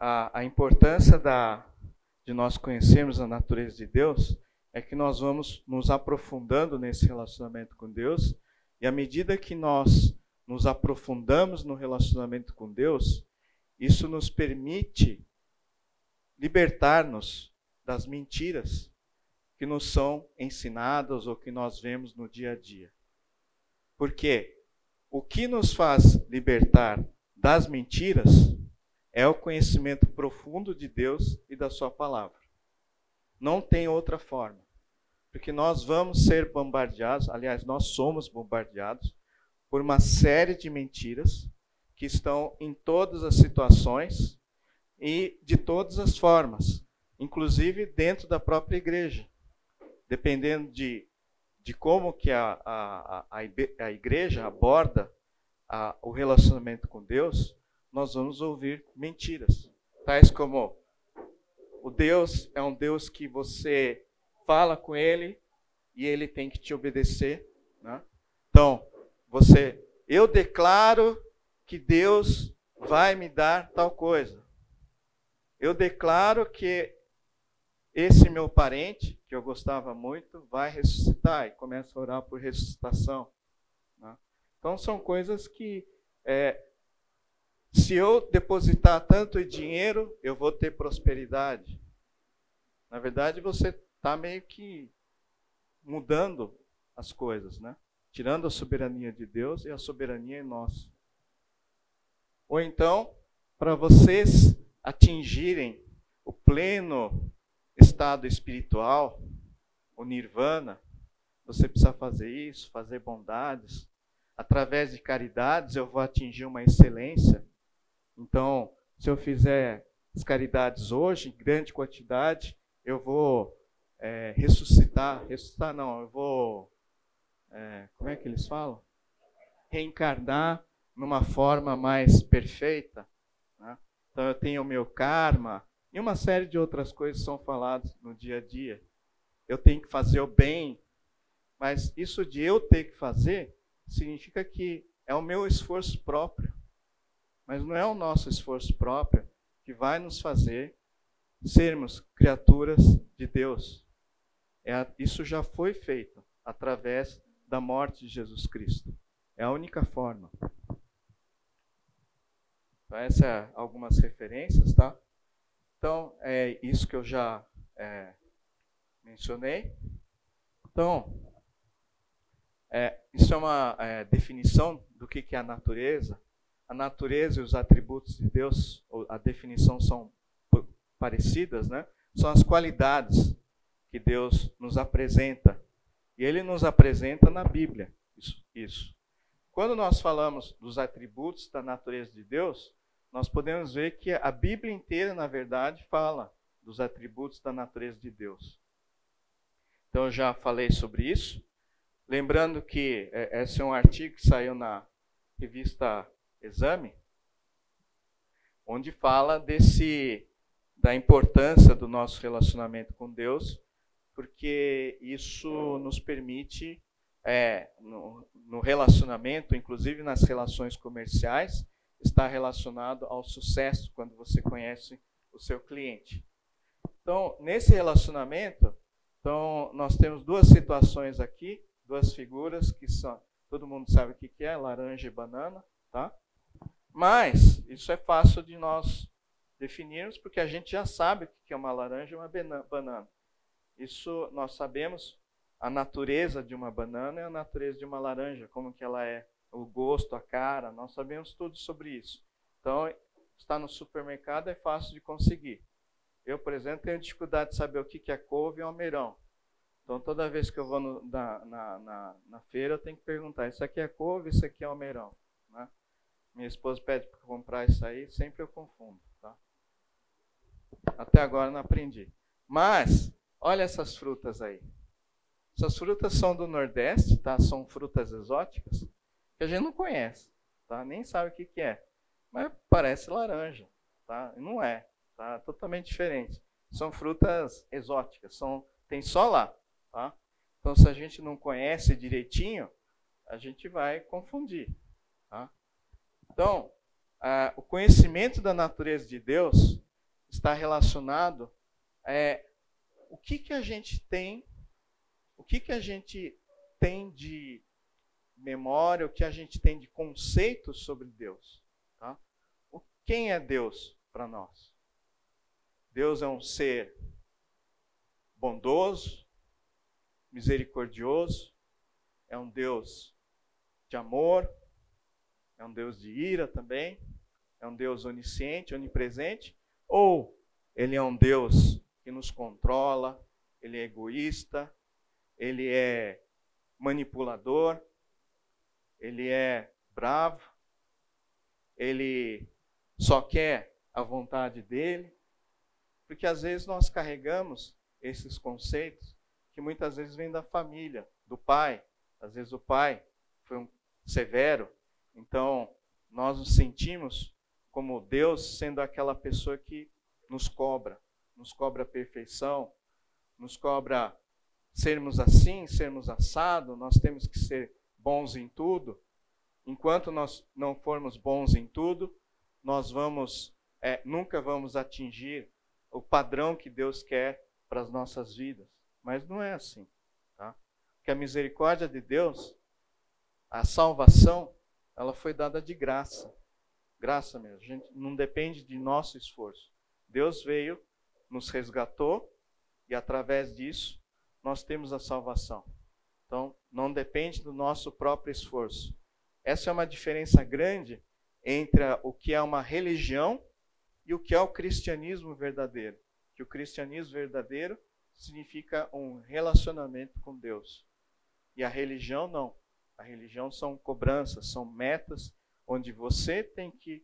a, 0.00 0.40
a 0.40 0.44
importância 0.44 1.18
da, 1.18 1.66
de 2.24 2.32
nós 2.32 2.56
conhecermos 2.56 3.20
a 3.20 3.26
natureza 3.28 3.76
de 3.76 3.86
Deus 3.86 4.38
é 4.72 4.80
que 4.80 4.94
nós 4.94 5.20
vamos 5.20 5.62
nos 5.66 5.90
aprofundando 5.90 6.78
nesse 6.78 7.06
relacionamento 7.06 7.76
com 7.76 7.90
Deus, 7.90 8.34
e 8.80 8.86
à 8.86 8.92
medida 8.92 9.36
que 9.36 9.54
nós 9.54 10.16
nos 10.46 10.64
aprofundamos 10.64 11.64
no 11.64 11.74
relacionamento 11.74 12.54
com 12.54 12.72
Deus, 12.72 13.26
isso 13.78 14.08
nos 14.08 14.30
permite 14.30 15.22
libertar-nos 16.38 17.52
das 17.84 18.06
mentiras 18.06 18.90
que 19.58 19.66
nos 19.66 19.84
são 19.92 20.26
ensinadas 20.38 21.26
ou 21.26 21.36
que 21.36 21.50
nós 21.50 21.80
vemos 21.80 22.14
no 22.14 22.28
dia 22.28 22.52
a 22.52 22.56
dia. 22.56 22.90
Porque 23.98 24.64
o 25.10 25.20
que 25.20 25.46
nos 25.46 25.74
faz 25.74 26.14
libertar 26.30 27.04
das 27.36 27.66
mentiras 27.66 28.56
é 29.12 29.26
o 29.26 29.34
conhecimento 29.34 30.06
profundo 30.06 30.74
de 30.74 30.88
Deus 30.88 31.38
e 31.48 31.56
da 31.56 31.68
Sua 31.68 31.90
palavra. 31.90 32.38
Não 33.40 33.60
tem 33.60 33.88
outra 33.88 34.18
forma. 34.18 34.60
Porque 35.32 35.52
nós 35.52 35.84
vamos 35.84 36.24
ser 36.26 36.50
bombardeados, 36.52 37.28
aliás, 37.28 37.64
nós 37.64 37.88
somos 37.88 38.28
bombardeados 38.28 39.14
por 39.70 39.80
uma 39.80 40.00
série 40.00 40.56
de 40.56 40.68
mentiras 40.68 41.48
que 41.94 42.06
estão 42.06 42.56
em 42.58 42.74
todas 42.74 43.22
as 43.22 43.36
situações 43.36 44.38
e 44.98 45.38
de 45.42 45.56
todas 45.56 45.98
as 45.98 46.18
formas, 46.18 46.84
inclusive 47.18 47.86
dentro 47.86 48.28
da 48.28 48.40
própria 48.40 48.76
igreja. 48.76 49.26
Dependendo 50.08 50.70
de, 50.72 51.06
de 51.62 51.72
como 51.72 52.12
que 52.12 52.32
a, 52.32 52.60
a, 52.64 53.26
a, 53.30 53.38
a 53.78 53.92
igreja 53.92 54.44
aborda 54.44 55.10
a, 55.68 55.96
o 56.02 56.10
relacionamento 56.10 56.88
com 56.88 57.02
Deus, 57.02 57.56
nós 57.92 58.14
vamos 58.14 58.40
ouvir 58.40 58.84
mentiras. 58.94 59.70
Tais 60.04 60.30
como 60.30 60.76
o 61.82 61.90
Deus 61.90 62.50
é 62.54 62.62
um 62.62 62.74
Deus 62.74 63.08
que 63.08 63.26
você 63.26 64.04
fala 64.46 64.76
com 64.76 64.94
ele 64.94 65.38
e 65.94 66.06
ele 66.06 66.28
tem 66.28 66.48
que 66.48 66.58
te 66.58 66.74
obedecer. 66.74 67.48
Né? 67.82 68.02
Então, 68.50 68.86
você, 69.28 69.82
eu 70.06 70.26
declaro 70.26 71.20
que 71.66 71.78
Deus 71.78 72.54
vai 72.78 73.14
me 73.14 73.28
dar 73.28 73.70
tal 73.70 73.90
coisa. 73.90 74.42
Eu 75.58 75.74
declaro 75.74 76.48
que 76.50 76.94
esse 77.94 78.30
meu 78.30 78.48
parente, 78.48 79.20
que 79.28 79.34
eu 79.34 79.42
gostava 79.42 79.94
muito, 79.94 80.46
vai 80.50 80.70
ressuscitar 80.70 81.46
e 81.46 81.50
começa 81.50 81.98
a 81.98 82.02
orar 82.02 82.22
por 82.22 82.40
ressuscitação. 82.40 83.30
Né? 83.98 84.16
Então, 84.58 84.78
são 84.78 84.98
coisas 84.98 85.46
que 85.46 85.86
é, 86.24 86.60
se 87.72 87.94
eu 87.94 88.28
depositar 88.30 89.00
tanto 89.06 89.44
dinheiro, 89.44 90.16
eu 90.22 90.34
vou 90.34 90.50
ter 90.50 90.72
prosperidade. 90.72 91.78
Na 92.90 92.98
verdade, 92.98 93.40
você 93.40 93.68
está 93.96 94.16
meio 94.16 94.42
que 94.42 94.90
mudando 95.82 96.52
as 96.96 97.12
coisas, 97.12 97.58
né? 97.58 97.76
Tirando 98.12 98.46
a 98.46 98.50
soberania 98.50 99.12
de 99.12 99.24
Deus 99.24 99.64
e 99.64 99.70
a 99.70 99.78
soberania 99.78 100.38
é 100.38 100.42
nossa. 100.42 100.88
Ou 102.48 102.60
então, 102.60 103.14
para 103.56 103.76
vocês 103.76 104.56
atingirem 104.82 105.80
o 106.24 106.32
pleno 106.32 107.32
estado 107.76 108.26
espiritual, 108.26 109.20
o 109.96 110.04
nirvana, 110.04 110.80
você 111.44 111.68
precisa 111.68 111.92
fazer 111.92 112.30
isso, 112.30 112.70
fazer 112.70 112.98
bondades. 113.00 113.88
Através 114.36 114.92
de 114.92 114.98
caridades 114.98 115.76
eu 115.76 115.86
vou 115.86 116.00
atingir 116.00 116.44
uma 116.44 116.62
excelência. 116.62 117.44
Então, 118.20 118.70
se 118.98 119.08
eu 119.08 119.16
fizer 119.16 119.86
as 120.14 120.22
caridades 120.22 120.92
hoje, 120.92 121.30
em 121.30 121.42
grande 121.42 121.72
quantidade, 121.72 122.54
eu 122.84 123.02
vou 123.02 123.56
é, 123.98 124.34
ressuscitar. 124.36 125.26
Ressuscitar 125.26 125.72
não, 125.72 126.02
eu 126.02 126.08
vou. 126.08 126.70
É, 127.50 127.88
como 127.96 128.10
é 128.10 128.16
que 128.16 128.28
eles 128.28 128.46
falam? 128.46 128.82
Reencarnar 129.70 130.62
numa 130.94 131.24
forma 131.24 131.74
mais 131.76 132.22
perfeita. 132.22 133.08
Né? 133.58 133.78
Então, 134.12 134.24
eu 134.28 134.34
tenho 134.34 134.60
o 134.60 134.66
meu 134.66 134.84
karma 134.84 135.64
e 135.90 135.98
uma 135.98 136.14
série 136.14 136.46
de 136.46 136.58
outras 136.58 136.92
coisas 136.92 137.24
são 137.24 137.38
faladas 137.38 137.96
no 138.02 138.14
dia 138.14 138.36
a 138.36 138.40
dia. 138.40 138.82
Eu 139.48 139.56
tenho 139.56 139.80
que 139.80 139.88
fazer 139.88 140.20
o 140.20 140.26
bem, 140.26 140.78
mas 141.58 141.92
isso 141.96 142.24
de 142.24 142.42
eu 142.42 142.60
ter 142.60 142.84
que 142.84 142.96
fazer 142.96 143.56
significa 143.88 144.44
que 144.44 144.86
é 145.06 145.14
o 145.14 145.22
meu 145.22 145.46
esforço 145.46 145.98
próprio. 146.04 146.52
Mas 147.50 147.64
não 147.64 147.74
é 147.74 147.84
o 147.84 147.94
nosso 147.94 148.28
esforço 148.28 148.72
próprio 148.74 149.28
que 149.64 149.74
vai 149.74 149.98
nos 149.98 150.20
fazer 150.20 150.72
sermos 151.44 151.98
criaturas 152.14 152.78
de 153.18 153.26
Deus. 153.26 153.84
É, 154.64 154.86
isso 154.96 155.24
já 155.24 155.42
foi 155.42 155.74
feito 155.74 156.22
através 156.44 157.20
da 157.48 157.60
morte 157.60 158.06
de 158.06 158.08
Jesus 158.08 158.46
Cristo. 158.46 158.96
É 159.36 159.42
a 159.42 159.50
única 159.50 159.84
forma. 159.84 160.30
Então, 162.86 162.96
essas 162.98 163.22
é 163.22 163.50
algumas 163.56 163.98
referências, 163.98 164.72
tá? 164.72 164.96
Então, 165.76 166.14
é 166.20 166.56
isso 166.62 166.86
que 166.86 166.94
eu 166.94 167.02
já 167.02 167.44
é, 167.76 168.14
mencionei. 169.02 169.74
Então, 170.70 171.12
é, 172.70 173.00
isso 173.12 173.34
é 173.34 173.36
uma 173.36 173.74
é, 173.80 174.04
definição 174.04 174.80
do 174.94 175.08
que, 175.08 175.20
que 175.20 175.34
é 175.34 175.40
a 175.40 175.42
natureza 175.42 176.16
a 176.70 176.74
natureza 176.74 177.40
e 177.40 177.42
os 177.42 177.52
atributos 177.52 178.16
de 178.16 178.30
Deus, 178.30 178.84
a 179.08 179.18
definição 179.18 179.80
são 179.80 180.12
parecidas, 181.00 181.66
né? 181.68 181.84
São 182.14 182.30
as 182.30 182.44
qualidades 182.44 183.36
que 183.90 183.98
Deus 183.98 184.48
nos 184.56 184.78
apresenta. 184.78 185.60
E 186.16 186.24
ele 186.24 186.44
nos 186.44 186.62
apresenta 186.62 187.28
na 187.28 187.42
Bíblia. 187.42 187.92
Isso, 188.16 188.40
isso. 188.54 188.94
Quando 189.50 189.74
nós 189.74 190.00
falamos 190.00 190.52
dos 190.60 190.78
atributos 190.78 191.50
da 191.50 191.60
natureza 191.60 192.12
de 192.12 192.22
Deus, 192.22 192.72
nós 193.10 193.28
podemos 193.28 193.74
ver 193.74 193.98
que 193.98 194.12
a 194.12 194.30
Bíblia 194.30 194.72
inteira, 194.72 195.12
na 195.12 195.26
verdade, 195.26 195.84
fala 195.90 196.32
dos 196.62 196.78
atributos 196.78 197.40
da 197.40 197.52
natureza 197.52 197.98
de 198.00 198.12
Deus. 198.12 198.60
Então, 199.88 200.04
eu 200.04 200.10
já 200.12 200.32
falei 200.32 200.70
sobre 200.70 201.10
isso. 201.10 201.44
Lembrando 202.08 202.62
que 202.62 203.10
é, 203.12 203.42
esse 203.42 203.60
é 203.60 203.64
um 203.64 203.74
artigo 203.74 204.14
que 204.14 204.24
saiu 204.24 204.54
na 204.54 204.86
revista 205.36 206.06
exame, 206.42 206.94
onde 208.66 208.92
fala 208.92 209.38
desse 209.38 210.26
da 210.76 210.94
importância 210.94 211.74
do 211.74 211.86
nosso 211.86 212.22
relacionamento 212.22 212.94
com 212.94 213.12
Deus, 213.12 213.60
porque 214.14 214.98
isso 215.02 215.78
nos 215.78 215.98
permite 215.98 216.82
é, 217.22 217.70
no, 217.80 218.26
no 218.46 218.60
relacionamento, 218.60 219.54
inclusive 219.54 220.02
nas 220.02 220.22
relações 220.22 220.76
comerciais, 220.76 221.66
está 222.02 222.26
relacionado 222.26 223.04
ao 223.06 223.22
sucesso 223.22 223.92
quando 223.94 224.16
você 224.16 224.40
conhece 224.40 224.98
o 225.32 225.38
seu 225.38 225.60
cliente. 225.60 226.24
Então, 227.02 227.36
nesse 227.40 227.72
relacionamento, 227.72 228.74
então 229.20 229.70
nós 229.74 229.96
temos 229.96 230.24
duas 230.24 230.48
situações 230.48 231.20
aqui, 231.20 231.62
duas 231.86 232.14
figuras 232.14 232.72
que 232.72 232.90
são, 232.90 233.20
todo 233.50 233.66
mundo 233.66 233.90
sabe 233.90 234.12
o 234.12 234.14
que 234.14 234.44
é, 234.44 234.56
laranja 234.56 235.08
e 235.08 235.10
banana, 235.10 235.62
tá? 235.92 236.14
Mas 236.92 237.58
isso 237.68 237.90
é 237.92 237.96
fácil 237.96 238.42
de 238.42 238.56
nós 238.56 239.08
definirmos, 239.58 240.18
porque 240.18 240.40
a 240.40 240.46
gente 240.46 240.72
já 240.72 240.86
sabe 240.86 241.26
o 241.26 241.28
que 241.46 241.52
é 241.52 241.56
uma 241.56 241.72
laranja 241.72 242.14
e 242.14 242.16
uma 242.16 242.28
banana. 242.62 243.08
Isso 243.78 244.28
nós 244.32 244.54
sabemos 244.54 245.18
a 245.60 245.68
natureza 245.68 246.42
de 246.42 246.54
uma 246.54 246.70
banana 246.70 247.20
e 247.20 247.24
a 247.24 247.30
natureza 247.30 247.78
de 247.78 247.84
uma 247.84 248.00
laranja, 248.00 248.48
como 248.48 248.72
que 248.72 248.82
ela 248.82 249.04
é, 249.04 249.26
o 249.52 249.64
gosto, 249.66 250.16
a 250.16 250.20
cara, 250.20 250.72
nós 250.72 250.92
sabemos 250.92 251.34
tudo 251.34 251.58
sobre 251.58 251.90
isso. 251.90 252.24
Então, 252.60 252.92
está 253.36 253.58
no 253.58 253.68
supermercado 253.68 254.48
é 254.48 254.54
fácil 254.54 254.94
de 254.94 255.00
conseguir. 255.00 255.62
Eu, 256.24 256.38
por 256.38 256.52
exemplo, 256.52 256.84
tenho 256.84 256.98
dificuldade 256.98 257.50
de 257.50 257.56
saber 257.56 257.78
o 257.78 257.84
que 257.84 258.10
é 258.10 258.16
couve 258.16 258.60
e 258.60 258.62
almeirão. 258.62 259.16
Então, 259.84 259.98
toda 259.98 260.30
vez 260.30 260.50
que 260.50 260.58
eu 260.58 260.66
vou 260.66 260.78
no, 260.78 261.04
na, 261.06 261.44
na, 261.44 261.78
na, 261.78 262.16
na, 262.28 262.40
feira, 262.42 262.74
eu 262.74 262.78
tenho 262.78 262.96
que 262.96 263.02
perguntar: 263.02 263.48
isso 263.48 263.64
aqui 263.64 263.80
é 263.80 263.88
couve, 263.88 264.30
isso 264.30 264.46
aqui 264.46 264.62
é 264.62 264.66
almeirão? 264.66 265.14
Minha 266.40 266.48
esposa 266.48 266.80
pede 266.80 267.06
para 267.06 267.18
comprar 267.18 267.68
isso 267.68 267.84
aí, 267.84 268.10
sempre 268.10 268.42
eu 268.42 268.48
confundo. 268.48 268.98
Tá? 269.20 269.36
Até 270.96 271.20
agora 271.20 271.50
não 271.50 271.60
aprendi. 271.60 272.10
Mas, 272.48 273.12
olha 273.38 273.62
essas 273.62 273.94
frutas 273.94 274.40
aí. 274.40 274.58
Essas 275.54 275.76
frutas 275.76 276.14
são 276.14 276.34
do 276.34 276.46
Nordeste, 276.46 277.18
tá? 277.18 277.38
São 277.38 277.66
frutas 277.66 278.10
exóticas 278.10 278.88
que 279.36 279.44
a 279.44 279.46
gente 279.46 279.62
não 279.62 279.70
conhece, 279.70 280.30
tá? 280.66 280.82
Nem 280.82 281.04
sabe 281.04 281.28
o 281.28 281.34
que, 281.34 281.44
que 281.44 281.60
é. 281.60 281.84
Mas 282.32 282.50
parece 282.70 283.10
laranja, 283.10 283.68
tá? 284.06 284.32
Não 284.38 284.62
é, 284.62 284.88
tá? 285.18 285.40
Totalmente 285.40 285.88
diferente. 285.88 286.42
São 286.70 286.90
frutas 286.90 287.66
exóticas, 287.70 288.34
são 288.34 288.64
tem 288.88 289.02
só 289.02 289.28
lá, 289.28 289.54
tá? 289.92 290.14
Então, 290.60 290.74
se 290.74 290.88
a 290.88 290.94
gente 290.94 291.20
não 291.20 291.36
conhece 291.36 291.94
direitinho, 291.94 292.66
a 293.26 293.36
gente 293.36 293.68
vai 293.68 294.00
confundir, 294.00 294.74
Então, 296.32 296.72
o 297.56 297.62
conhecimento 297.62 298.40
da 298.40 298.54
natureza 298.54 299.06
de 299.06 299.18
Deus 299.18 299.80
está 300.28 300.54
relacionado 300.54 301.52
é 302.06 302.46
o 303.10 303.16
que 303.18 303.38
que 303.38 303.52
a 303.52 303.60
gente 303.60 304.00
tem, 304.04 304.46
o 305.36 305.44
que 305.44 305.60
que 305.60 305.72
a 305.72 305.80
gente 305.80 306.38
tem 306.78 307.10
de 307.10 307.62
memória, 308.36 309.04
o 309.04 309.12
que 309.12 309.24
a 309.24 309.30
gente 309.30 309.58
tem 309.58 309.78
de 309.78 309.88
conceitos 309.88 310.84
sobre 310.84 311.08
Deus, 311.08 311.62
tá? 311.98 312.18
O 312.70 312.80
quem 313.04 313.32
é 313.32 313.40
Deus 313.40 313.98
para 314.12 314.26
nós? 314.26 314.72
Deus 315.92 316.22
é 316.22 316.28
um 316.28 316.40
ser 316.40 316.96
bondoso, 318.36 319.26
misericordioso, 320.32 321.52
é 322.28 322.38
um 322.38 322.48
Deus 322.48 323.14
de 323.88 323.96
amor, 323.96 324.48
é 325.60 325.64
um 325.64 325.72
Deus 325.72 326.00
de 326.00 326.08
ira 326.10 326.48
também, 326.48 326.98
é 327.60 327.66
um 327.66 327.76
Deus 327.76 328.06
onisciente, 328.06 328.74
onipresente, 328.74 329.54
ou 329.86 330.34
ele 330.74 330.96
é 330.96 331.02
um 331.02 331.14
Deus 331.14 331.78
que 332.02 332.10
nos 332.10 332.30
controla, 332.30 333.22
ele 333.60 333.76
é 333.76 333.82
egoísta, 333.82 334.74
ele 335.36 335.68
é 335.68 336.24
manipulador, 336.78 337.78
ele 338.98 339.28
é 339.28 339.70
bravo, 339.94 340.42
ele 341.76 342.48
só 342.98 343.20
quer 343.20 343.76
a 343.92 344.02
vontade 344.02 344.62
dele, 344.62 345.14
porque 346.06 346.26
às 346.26 346.40
vezes 346.40 346.66
nós 346.66 346.88
carregamos 346.88 347.76
esses 348.00 348.38
conceitos 348.38 349.14
que 349.54 349.60
muitas 349.60 349.96
vezes 349.96 350.16
vêm 350.16 350.30
da 350.30 350.42
família, 350.42 351.06
do 351.26 351.36
pai. 351.36 351.84
Às 352.18 352.32
vezes 352.32 352.50
o 352.54 352.58
pai 352.58 353.02
foi 353.44 353.58
um 353.58 353.68
severo, 354.06 354.66
então 355.20 355.72
nós 356.10 356.38
nos 356.38 356.54
sentimos 356.54 357.34
como 357.70 358.00
Deus 358.00 358.58
sendo 358.58 358.80
aquela 358.80 359.14
pessoa 359.14 359.56
que 359.56 359.90
nos 360.28 360.48
cobra, 360.48 361.00
nos 361.36 361.52
cobra 361.52 361.84
perfeição, 361.84 362.72
nos 363.38 363.56
cobra 363.56 364.16
sermos 364.72 365.20
assim, 365.20 365.66
sermos 365.66 366.08
assado, 366.08 366.76
nós 366.76 366.96
temos 366.96 367.26
que 367.26 367.38
ser 367.38 367.72
bons 367.98 368.34
em 368.34 368.48
tudo. 368.48 369.00
Enquanto 369.66 370.10
nós 370.10 370.44
não 370.54 370.74
formos 370.74 371.16
bons 371.16 371.54
em 371.54 371.66
tudo, 371.66 372.14
nós 372.62 372.90
vamos 372.90 373.54
é, 373.80 374.00
nunca 374.04 374.40
vamos 374.40 374.76
atingir 374.76 375.48
o 375.90 376.02
padrão 376.02 376.54
que 376.54 376.68
Deus 376.68 377.02
quer 377.02 377.42
para 377.68 377.80
as 377.80 377.90
nossas 377.90 378.36
vidas. 378.36 378.68
Mas 379.02 379.26
não 379.26 379.42
é 379.42 379.54
assim. 379.54 379.86
Tá? 380.36 380.54
Porque 380.96 381.10
a 381.10 381.14
misericórdia 381.14 381.88
de 381.88 382.00
Deus, 382.00 382.54
a 383.50 383.64
salvação, 383.64 384.52
ela 384.96 385.14
foi 385.14 385.32
dada 385.32 385.60
de 385.60 385.74
graça. 385.74 386.34
Graça 386.98 387.38
mesmo. 387.38 387.58
A 387.58 387.66
gente 387.66 387.86
não 387.92 388.14
depende 388.14 388.64
de 388.64 388.78
nosso 388.78 389.16
esforço. 389.16 389.72
Deus 390.08 390.42
veio, 390.42 390.80
nos 391.30 391.48
resgatou 391.48 392.30
e 392.88 392.94
através 392.94 393.54
disso 393.56 394.00
nós 394.42 394.62
temos 394.62 394.92
a 394.92 394.98
salvação. 394.98 395.64
Então, 396.26 396.54
não 396.70 396.92
depende 396.92 397.42
do 397.42 397.52
nosso 397.52 397.90
próprio 397.90 398.32
esforço. 398.32 398.96
Essa 399.42 399.70
é 399.70 399.72
uma 399.72 399.86
diferença 399.86 400.44
grande 400.44 401.02
entre 401.44 401.82
o 402.02 402.12
que 402.12 402.34
é 402.34 402.42
uma 402.42 402.60
religião 402.60 403.42
e 404.04 404.14
o 404.14 404.18
que 404.18 404.34
é 404.34 404.40
o 404.40 404.48
cristianismo 404.48 405.34
verdadeiro. 405.34 405.96
Que 406.34 406.42
o 406.42 406.46
cristianismo 406.46 407.12
verdadeiro 407.12 407.78
significa 408.14 408.88
um 408.92 409.20
relacionamento 409.20 410.20
com 410.20 410.36
Deus. 410.36 410.86
E 411.56 411.64
a 411.64 411.68
religião 411.68 412.28
não. 412.28 412.54
A 413.00 413.02
religião 413.02 413.50
são 413.50 413.78
cobranças, 413.78 414.48
são 414.48 414.62
metas 414.62 415.34
onde 415.66 415.90
você 415.90 416.42
tem 416.44 416.70
que 416.70 417.02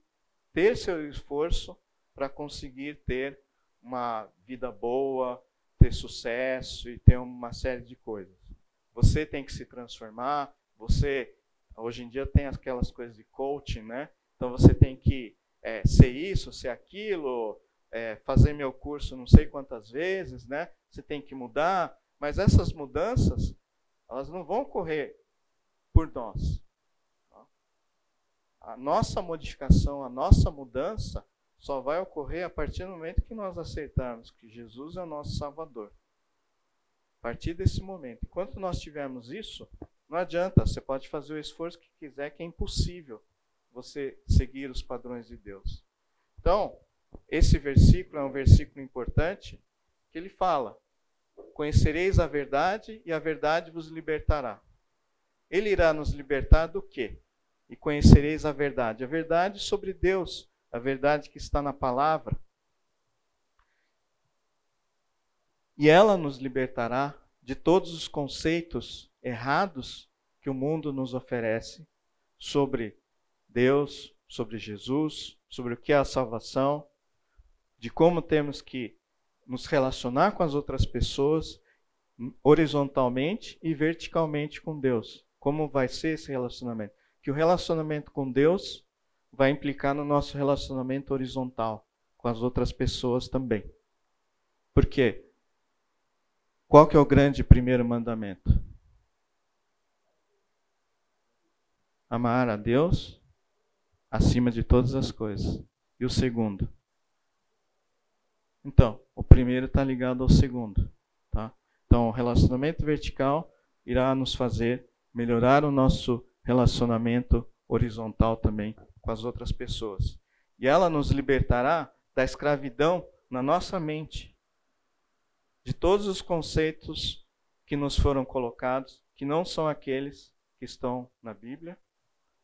ter 0.53 0.77
seu 0.77 1.09
esforço 1.09 1.75
para 2.15 2.29
conseguir 2.29 2.97
ter 3.07 3.41
uma 3.81 4.29
vida 4.45 4.71
boa, 4.71 5.43
ter 5.79 5.95
sucesso 5.95 6.91
e 6.91 6.99
ter 6.99 7.17
uma 7.17 7.55
série 7.55 7.81
de 7.81 7.97
coisas. 7.97 8.37
Você 8.93 9.25
tem 9.25 9.43
que 9.43 9.51
se 9.51 9.65
transformar, 9.65 10.55
você 10.77 11.35
hoje 11.75 12.03
em 12.03 12.11
dia 12.11 12.27
tem 12.27 12.45
aquelas 12.45 12.91
coisas 12.91 13.17
de 13.17 13.25
coaching, 13.25 13.85
né? 13.85 14.11
Então 14.37 14.51
você 14.51 14.75
tem 14.75 14.97
que 14.97 15.35
é, 15.63 15.83
ser 15.87 16.11
isso, 16.11 16.53
ser 16.53 16.69
aquilo, 16.69 17.59
é, 17.91 18.17
fazer 18.17 18.53
meu 18.53 18.71
curso 18.71 19.17
não 19.17 19.27
sei 19.27 19.47
quantas 19.47 19.91
vezes, 19.91 20.47
né? 20.47 20.71
Você 20.91 21.01
tem 21.01 21.23
que 21.23 21.35
mudar, 21.35 21.99
mas 22.21 22.39
essas 22.39 22.71
mudanças 22.71 23.55
elas 24.11 24.29
não 24.29 24.45
vão 24.45 24.61
ocorrer 24.61 25.17
por 25.97 26.13
nós. 26.13 26.61
Tá? 27.31 27.47
A 28.61 28.77
nossa 28.77 29.23
modificação, 29.23 30.05
a 30.05 30.11
nossa 30.11 30.51
mudança 30.51 31.25
só 31.59 31.81
vai 31.81 31.99
ocorrer 31.99 32.45
a 32.45 32.51
partir 32.51 32.85
do 32.85 32.91
momento 32.91 33.23
que 33.23 33.35
nós 33.35 33.57
aceitarmos 33.57 34.31
que 34.31 34.47
Jesus 34.47 34.99
é 34.99 35.03
o 35.03 35.07
nosso 35.07 35.39
Salvador. 35.39 35.91
A 37.19 37.23
partir 37.23 37.55
desse 37.55 37.81
momento. 37.81 38.27
Enquanto 38.27 38.61
nós 38.61 38.79
tivermos 38.79 39.31
isso, 39.31 39.67
não 40.07 40.19
adianta, 40.19 40.67
você 40.67 40.83
pode 40.83 41.09
fazer 41.09 41.33
o 41.33 41.39
esforço 41.39 41.79
que 41.79 41.89
quiser, 41.99 42.29
que 42.29 42.43
é 42.43 42.47
impossível 42.47 43.25
você 43.73 44.19
seguir 44.29 44.71
os 44.71 44.83
padrões 44.83 45.27
de 45.27 45.37
Deus. 45.39 45.83
Então, 46.39 46.79
esse 47.27 47.59
versículo 47.59 48.19
é 48.19 48.23
um 48.23 48.31
versículo 48.31 48.85
importante, 48.85 49.59
que 50.13 50.19
ele 50.19 50.29
fala: 50.29 50.79
Conhecereis 51.55 52.19
a 52.19 52.27
verdade 52.27 53.01
e 53.07 53.15
a 53.15 53.19
verdade 53.19 53.71
vos 53.71 53.89
libertará. 53.89 54.61
Ele 55.51 55.71
irá 55.71 55.93
nos 55.93 56.11
libertar 56.11 56.67
do 56.67 56.83
quê? 56.83 57.19
E 57.69 57.77
conhecereis 57.77 58.45
a 58.45 58.53
verdade. 58.53 59.05
A 59.05 59.07
verdade 59.07 59.61
sobre 59.61 59.93
Deus, 59.93 60.49
a 60.71 60.79
verdade 60.79 61.31
que 61.31 61.39
está 61.39 61.63
na 61.63 61.73
palavra. 61.73 62.37
E 65.77 65.89
ela 65.89 66.17
nos 66.17 66.39
libertará 66.39 67.15
de 67.43 67.55
todos 67.55 67.93
os 67.93 68.09
conceitos 68.09 69.11
errados 69.23 70.09
que 70.41 70.49
o 70.49 70.55
mundo 70.55 70.93
nos 70.93 71.13
oferece 71.13 71.87
sobre 72.39 72.97
Deus, 73.49 74.15
sobre 74.29 74.59
Jesus, 74.59 75.37
sobre 75.49 75.75
o 75.75 75.77
que 75.77 75.93
é 75.93 75.97
a 75.97 76.05
salvação, 76.05 76.87
de 77.79 77.91
como 77.91 78.23
temos 78.23 78.63
que 78.63 78.97
nos 79.47 79.67
relacionar 79.67 80.33
com 80.33 80.43
as 80.43 80.55
outras 80.55 80.87
pessoas 80.87 81.61
horizontalmente 82.43 83.59
e 83.63 83.75
verticalmente 83.75 84.61
com 84.61 84.79
Deus. 84.79 85.26
Como 85.39 85.69
vai 85.69 85.89
ser 85.89 86.15
esse 86.15 86.31
relacionamento? 86.31 86.95
Que 87.23 87.31
o 87.31 87.35
relacionamento 87.35 88.11
com 88.11 88.31
Deus 88.31 88.85
vai 89.33 89.51
implicar 89.51 89.95
no 89.95 90.05
nosso 90.05 90.37
relacionamento 90.37 91.13
horizontal 91.13 91.87
com 92.17 92.29
as 92.29 92.43
outras 92.43 92.73
pessoas 92.73 93.29
também. 93.29 93.65
Por 94.73 94.87
quê? 94.87 95.25
Qual 96.69 96.87
que 96.87 96.97
é 96.97 96.99
o 96.99 97.07
grande 97.07 97.45
primeiro 97.45 97.85
mandamento? 97.85 98.61
Amar 102.09 102.49
a 102.49 102.57
Deus 102.57 103.21
acima 104.11 104.51
de 104.51 104.63
todas 104.63 104.95
as 104.95 105.11
coisas. 105.11 105.63
E 105.99 106.05
o 106.05 106.11
segundo? 106.11 106.69
Então, 108.65 109.01
o 109.15 109.23
primeiro 109.23 109.67
está 109.67 109.85
ligado 109.85 110.23
ao 110.23 110.29
segundo. 110.29 110.91
Tá? 111.31 111.53
Então, 111.87 112.09
o 112.09 112.11
relacionamento 112.11 112.85
vertical 112.85 113.53
irá 113.85 114.15
nos 114.15 114.35
fazer 114.35 114.89
melhorar 115.17 115.65
o 115.65 115.71
nosso 115.71 116.23
relacionamento 116.45 117.49
horizontal 117.67 118.37
também 118.37 118.77
com 119.01 119.11
as 119.11 119.25
outras 119.25 119.51
pessoas. 119.51 120.21
E 120.59 120.69
ela 120.69 120.91
nos 120.91 121.11
libertará 121.11 121.91
da 122.15 122.23
escravidão 122.23 123.03
na 123.31 123.43
nossa 123.43 123.81
mente, 123.81 124.37
de 125.65 125.73
todos 125.73 126.07
os 126.07 126.21
conceitos 126.21 127.27
que 127.65 127.77
nos 127.77 127.99
foram 127.99 128.27
colocados, 128.27 129.03
que 129.15 129.25
não 129.25 129.43
são 129.43 129.67
aqueles 129.67 130.31
que 130.59 130.67
estão 130.67 131.11
na 131.23 131.33
Bíblia, 131.33 131.79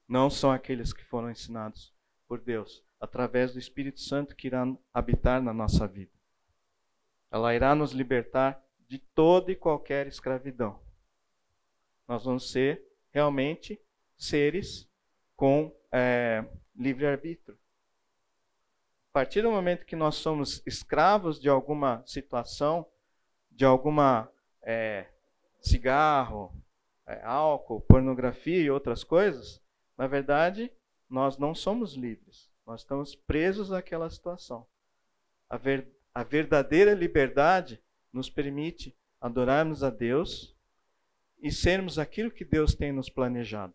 não 0.09 0.31
são 0.31 0.51
aqueles 0.51 0.95
que 0.95 1.05
foram 1.05 1.31
ensinados 1.31 1.93
por 2.27 2.41
Deus 2.41 2.83
através 2.99 3.53
do 3.53 3.59
Espírito 3.59 4.01
Santo 4.01 4.35
que 4.35 4.47
irá 4.47 4.67
habitar 4.95 5.43
na 5.43 5.53
nossa 5.53 5.87
vida. 5.87 6.13
Ela 7.31 7.55
irá 7.55 7.75
nos 7.75 7.93
libertar 7.93 8.65
de 8.89 8.99
toda 8.99 9.53
e 9.53 9.57
qualquer 9.57 10.07
escravidão. 10.07 10.81
Nós 12.13 12.25
vamos 12.25 12.51
ser 12.51 12.85
realmente 13.11 13.81
seres 14.19 14.87
com 15.35 15.75
é, 15.91 16.45
livre-arbítrio. 16.77 17.59
A 19.09 19.13
partir 19.15 19.41
do 19.41 19.51
momento 19.51 19.87
que 19.87 19.97
nós 19.97 20.17
somos 20.17 20.63
escravos 20.67 21.41
de 21.41 21.49
alguma 21.49 22.05
situação, 22.07 22.87
de 23.51 23.65
alguma 23.65 24.31
é, 24.61 25.07
cigarro, 25.59 26.55
é, 27.07 27.19
álcool, 27.25 27.81
pornografia 27.81 28.61
e 28.61 28.71
outras 28.71 29.03
coisas, 29.03 29.63
na 29.97 30.07
verdade, 30.07 30.71
nós 31.09 31.39
não 31.39 31.55
somos 31.55 31.95
livres. 31.95 32.53
Nós 32.67 32.83
estamos 32.83 33.15
presos 33.15 33.73
àquela 33.73 34.11
situação. 34.11 34.67
A, 35.49 35.57
ver, 35.57 35.89
a 36.15 36.23
verdadeira 36.23 36.93
liberdade 36.93 37.83
nos 38.13 38.29
permite 38.29 38.95
adorarmos 39.19 39.83
a 39.83 39.89
Deus 39.89 40.55
e 41.43 41.51
sermos 41.51 41.99
aquilo 41.99 42.31
que 42.31 42.45
Deus 42.45 42.73
tem 42.73 42.93
nos 42.93 43.11
planejado. 43.11 43.75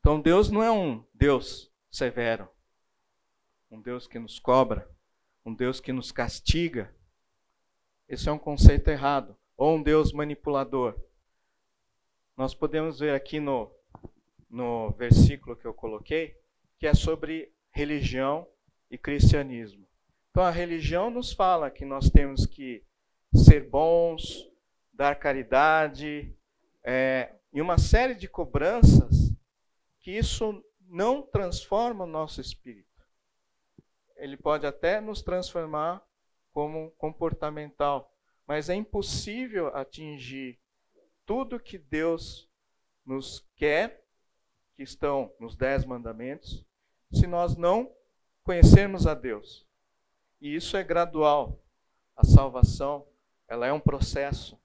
Então, 0.00 0.20
Deus 0.20 0.50
não 0.50 0.62
é 0.62 0.72
um 0.72 1.04
Deus 1.12 1.70
severo. 1.90 2.48
um 3.70 3.80
Deus 3.80 4.06
que 4.06 4.18
nos 4.18 4.38
cobra, 4.38 4.88
um 5.44 5.52
Deus 5.52 5.80
que 5.80 5.92
nos 5.92 6.10
castiga. 6.10 6.94
Esse 8.08 8.28
é 8.28 8.32
um 8.32 8.38
conceito 8.38 8.88
errado. 8.88 9.36
Ou 9.56 9.76
um 9.76 9.82
Deus 9.82 10.12
manipulador. 10.12 10.98
Nós 12.36 12.54
podemos 12.54 13.00
ver 13.00 13.14
aqui 13.14 13.40
no, 13.40 13.70
no 14.48 14.90
versículo 14.92 15.56
que 15.56 15.66
eu 15.66 15.74
coloquei, 15.74 16.36
que 16.78 16.86
é 16.86 16.94
sobre 16.94 17.52
religião 17.70 18.46
e 18.90 18.96
cristianismo. 18.96 19.86
Então 20.30 20.42
a 20.42 20.50
religião 20.50 21.10
nos 21.10 21.32
fala 21.32 21.70
que 21.70 21.84
nós 21.84 22.08
temos 22.08 22.46
que 22.46 22.84
ser 23.34 23.68
bons, 23.68 24.48
dar 24.96 25.14
caridade, 25.16 26.34
é, 26.82 27.34
e 27.52 27.60
uma 27.60 27.78
série 27.78 28.14
de 28.14 28.26
cobranças 28.26 29.32
que 30.00 30.10
isso 30.10 30.64
não 30.88 31.22
transforma 31.22 32.04
o 32.04 32.08
nosso 32.08 32.40
espírito. 32.40 32.86
Ele 34.16 34.36
pode 34.36 34.66
até 34.66 35.00
nos 35.00 35.20
transformar 35.20 36.02
como 36.52 36.90
comportamental, 36.92 38.10
mas 38.46 38.70
é 38.70 38.74
impossível 38.74 39.68
atingir 39.76 40.58
tudo 41.26 41.60
que 41.60 41.76
Deus 41.76 42.48
nos 43.04 43.46
quer, 43.56 44.02
que 44.74 44.82
estão 44.82 45.34
nos 45.38 45.56
dez 45.56 45.84
mandamentos, 45.84 46.64
se 47.12 47.26
nós 47.26 47.56
não 47.56 47.92
conhecermos 48.42 49.06
a 49.06 49.14
Deus. 49.14 49.66
E 50.40 50.54
isso 50.54 50.76
é 50.76 50.84
gradual. 50.84 51.62
A 52.16 52.24
salvação, 52.24 53.06
ela 53.48 53.66
é 53.66 53.72
um 53.72 53.80
processo. 53.80 54.58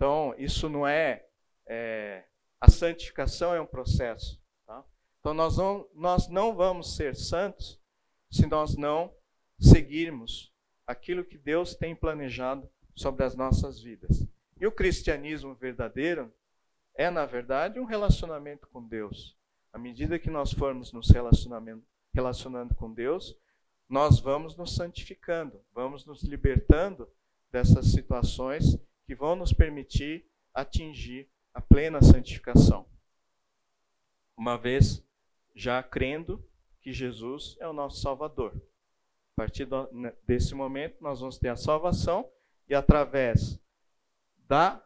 Então, 0.00 0.34
isso 0.38 0.66
não 0.66 0.88
é, 0.88 1.26
é 1.66 2.24
a 2.58 2.70
santificação 2.70 3.54
é 3.54 3.60
um 3.60 3.66
processo. 3.66 4.40
Tá? 4.66 4.82
Então, 5.18 5.34
nós 5.34 5.58
não, 5.58 5.86
nós 5.94 6.26
não 6.26 6.56
vamos 6.56 6.96
ser 6.96 7.14
santos 7.14 7.78
se 8.30 8.46
nós 8.46 8.78
não 8.78 9.14
seguirmos 9.58 10.50
aquilo 10.86 11.22
que 11.22 11.36
Deus 11.36 11.74
tem 11.74 11.94
planejado 11.94 12.66
sobre 12.96 13.26
as 13.26 13.34
nossas 13.34 13.78
vidas. 13.78 14.26
E 14.58 14.66
o 14.66 14.72
cristianismo 14.72 15.54
verdadeiro 15.54 16.32
é, 16.94 17.10
na 17.10 17.26
verdade, 17.26 17.78
um 17.78 17.84
relacionamento 17.84 18.66
com 18.68 18.82
Deus. 18.82 19.36
À 19.70 19.78
medida 19.78 20.18
que 20.18 20.30
nós 20.30 20.50
formos 20.50 20.94
nos 20.94 21.10
relacionando 22.14 22.74
com 22.74 22.90
Deus, 22.90 23.36
nós 23.86 24.18
vamos 24.18 24.56
nos 24.56 24.74
santificando, 24.74 25.60
vamos 25.74 26.06
nos 26.06 26.22
libertando 26.22 27.06
dessas 27.52 27.88
situações 27.88 28.80
que 29.10 29.14
vão 29.16 29.34
nos 29.34 29.52
permitir 29.52 30.24
atingir 30.54 31.28
a 31.52 31.60
plena 31.60 32.00
santificação. 32.00 32.86
Uma 34.36 34.56
vez 34.56 35.04
já 35.52 35.82
crendo 35.82 36.48
que 36.80 36.92
Jesus 36.92 37.56
é 37.58 37.66
o 37.66 37.72
nosso 37.72 38.00
Salvador. 38.00 38.54
A 38.54 39.34
partir 39.34 39.66
né, 39.90 40.14
desse 40.22 40.54
momento, 40.54 41.02
nós 41.02 41.18
vamos 41.18 41.38
ter 41.38 41.48
a 41.48 41.56
salvação 41.56 42.30
e 42.68 42.72
através 42.72 43.60
da 44.46 44.80